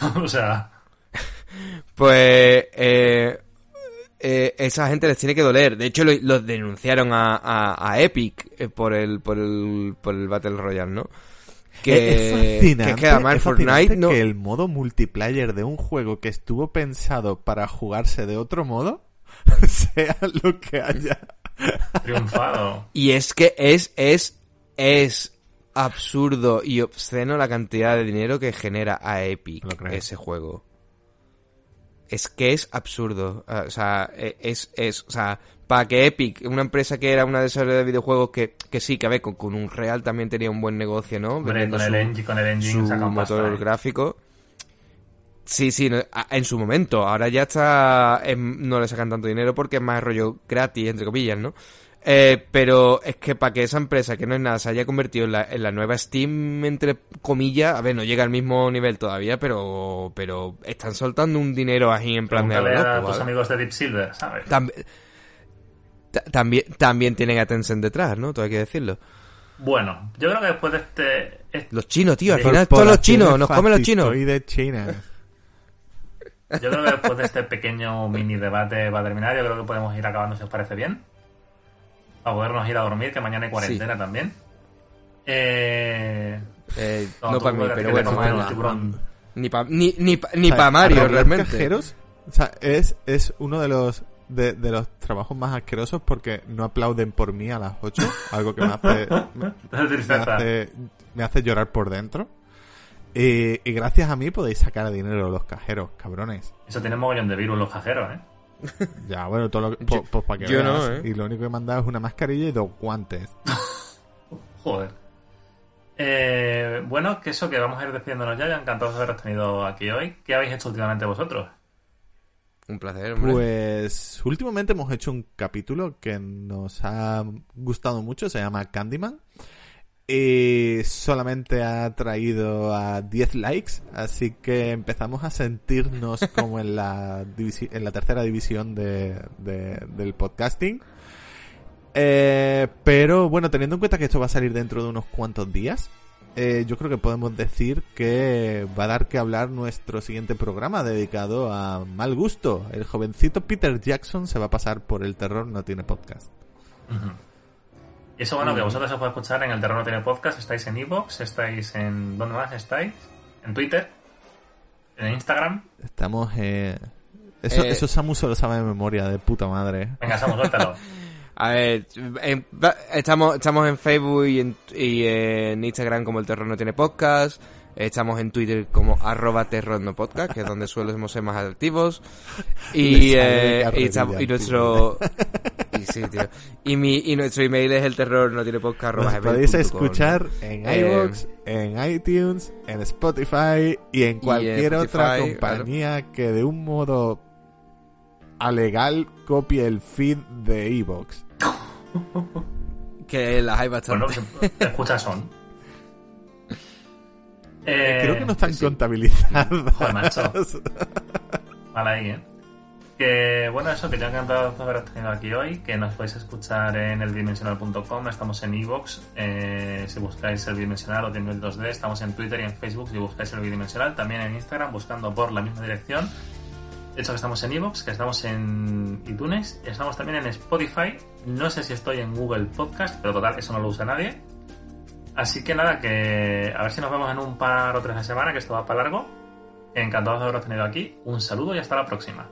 [0.16, 0.70] o sea,
[1.94, 3.38] Pues eh,
[4.18, 5.76] eh, esa gente les tiene que doler.
[5.76, 10.14] De hecho, lo- los denunciaron a, a, a Epic eh, por el, por el por
[10.14, 11.10] el Battle Royale, ¿no?
[11.82, 14.10] Que, es fascinante, que es que además es Fortnite no.
[14.10, 19.04] que el modo multiplayer de un juego que estuvo pensado para jugarse de otro modo
[19.68, 21.18] sea lo que haya.
[22.04, 22.86] triunfado.
[22.92, 24.38] Y es que es, es,
[24.76, 25.31] es
[25.74, 30.64] absurdo y obsceno la cantidad de dinero que genera a Epic ese juego.
[32.08, 33.44] Es que es absurdo.
[33.46, 37.24] Ah, O sea, e- es, es, o sea, para que Epic, una empresa que era
[37.24, 40.28] una desarrolladora de videojuegos que, que sí, que a ver, con, con un real también
[40.28, 41.36] tenía un buen negocio, ¿no?
[41.36, 44.16] Hombre, Vendiendo con, el engine, con el engine su motor gráfico.
[45.44, 45.90] Sí, sí,
[46.30, 47.06] en su momento.
[47.06, 48.20] Ahora ya está.
[48.24, 51.54] em, no le sacan tanto dinero porque es más rollo gratis, entre comillas, ¿no?
[52.04, 55.24] Eh, pero es que para que esa empresa, que no es nada, se haya convertido
[55.24, 58.98] en la, en la nueva Steam, entre comillas, a ver, no llega al mismo nivel
[58.98, 63.10] todavía, pero pero están soltando un dinero ahí en plan de algo a loco, tus
[63.18, 63.22] ¿vale?
[63.22, 64.46] amigos de Deep Silver, ¿sabes?
[64.46, 64.84] Tambi-
[66.10, 68.32] ta- también, también tienen a Tencent detrás, ¿no?
[68.32, 68.98] Todo hay que decirlo.
[69.58, 71.26] Bueno, yo creo que después de este...
[71.52, 74.16] este- Los chinos, tío, al final todos los chinos, nos comen los chinos.
[74.16, 74.92] Y de China.
[76.60, 79.36] Yo creo que después de este pequeño mini debate va a terminar.
[79.36, 81.00] Yo creo que podemos ir acabando si os parece bien.
[82.22, 84.32] Para podernos ir a dormir, que mañana hay cuarentena también.
[85.26, 86.40] Eh...
[86.76, 88.98] Eh, no, para mí, pero bueno, bueno.
[89.34, 91.44] Ni para ni, ni, pa- ni O sea, pa Mario, realmente.
[91.44, 91.94] cajeros,
[92.28, 96.64] o sea, es, es uno de los de, de los trabajos más asquerosos porque no
[96.64, 99.52] aplauden por mí a las 8, algo que me hace me,
[100.14, 100.72] hace,
[101.14, 102.26] me hace llorar por dentro.
[103.14, 106.54] Y, y gracias a mí podéis sacar dinero los cajeros, cabrones.
[106.66, 108.18] Eso tiene mogollón de virus los cajeros, ¿eh?
[109.08, 111.04] Ya, bueno, todo lo Yo- pues para que yo no, veas.
[111.04, 111.08] ¿eh?
[111.08, 113.28] Y lo único que me han dado es una mascarilla y dos guantes.
[114.62, 114.90] Joder.
[115.96, 118.48] Eh, bueno, que eso, que vamos a ir despidiéndonos ya.
[118.48, 120.16] Ya encantados de haberos tenido aquí hoy.
[120.24, 121.48] ¿Qué habéis hecho últimamente vosotros?
[122.68, 123.32] Un placer, hombre.
[123.32, 127.24] Pues últimamente hemos hecho un capítulo que nos ha
[127.54, 129.20] gustado mucho, se llama Candyman.
[130.14, 137.24] Y solamente ha traído a 10 likes, así que empezamos a sentirnos como en la,
[137.24, 140.82] divisi- en la tercera división de, de- del podcasting.
[141.94, 145.50] Eh, pero bueno, teniendo en cuenta que esto va a salir dentro de unos cuantos
[145.50, 145.88] días,
[146.36, 150.82] eh, yo creo que podemos decir que va a dar que hablar nuestro siguiente programa
[150.82, 152.66] dedicado a mal gusto.
[152.72, 156.30] El jovencito Peter Jackson se va a pasar por el terror no tiene podcast.
[158.18, 160.38] Eso, bueno, que vosotros os podéis escuchar en El Terror No Tiene Podcast.
[160.38, 162.18] Estáis en Evox, estáis en...
[162.18, 162.92] ¿Dónde más estáis?
[163.44, 163.88] En Twitter,
[164.96, 165.62] en Instagram.
[165.82, 166.78] Estamos eh...
[167.42, 167.70] Eso, Eh.
[167.70, 169.88] eso Samu se lo sabe de memoria, de puta madre.
[170.00, 170.74] Venga, Samu, suéltalo.
[171.34, 171.86] A ver,
[172.20, 172.46] en-
[172.92, 177.42] estamos, estamos en Facebook y en, y en Instagram como El Terror No Tiene Podcast.
[177.76, 182.02] Estamos en Twitter como arroba terror no podcast, que es donde solemos ser más activos.
[182.74, 184.98] Y, eh, y, estamos- nuestro...
[185.78, 186.28] Y, sí, tío.
[186.64, 190.66] Y, mi, y nuestro email es el terror no tiene podcast Nos podéis escuchar en
[190.68, 196.62] Eh, iVoox, en iTunes, en Spotify y en cualquier otra Spotify, compañía que de un
[196.62, 197.20] modo
[198.38, 201.24] alegal copie el feed de Evox.
[203.06, 204.06] Que las hay bastante.
[204.06, 205.28] Bueno, escuchas son.
[207.64, 208.64] Eh, Creo que no están sí.
[208.64, 209.48] contabilizadas.
[209.74, 210.32] Joder, macho.
[211.74, 212.20] Mal ahí, ¿eh?
[212.98, 216.76] Que bueno, eso, que yo encantado de haberos tenido aquí hoy, que nos podéis escuchar
[216.76, 222.12] en elbidimensional.com, estamos en Evox, eh, si buscáis el bidimensional o Timbel 2D, estamos en
[222.12, 225.62] Twitter y en Facebook si buscáis el bidimensional, también en Instagram buscando por la misma
[225.62, 226.08] dirección.
[226.94, 230.96] De hecho, que estamos en Evox, que estamos en iTunes, y estamos también en Spotify.
[231.26, 234.20] No sé si estoy en Google Podcast, pero total, eso no lo usa nadie.
[235.14, 238.04] Así que nada, que a ver si nos vemos en un par o tres de
[238.04, 239.06] semana, que esto va para largo.
[239.74, 240.98] Encantados de haberos tenido aquí.
[241.04, 242.26] Un saludo y hasta la próxima.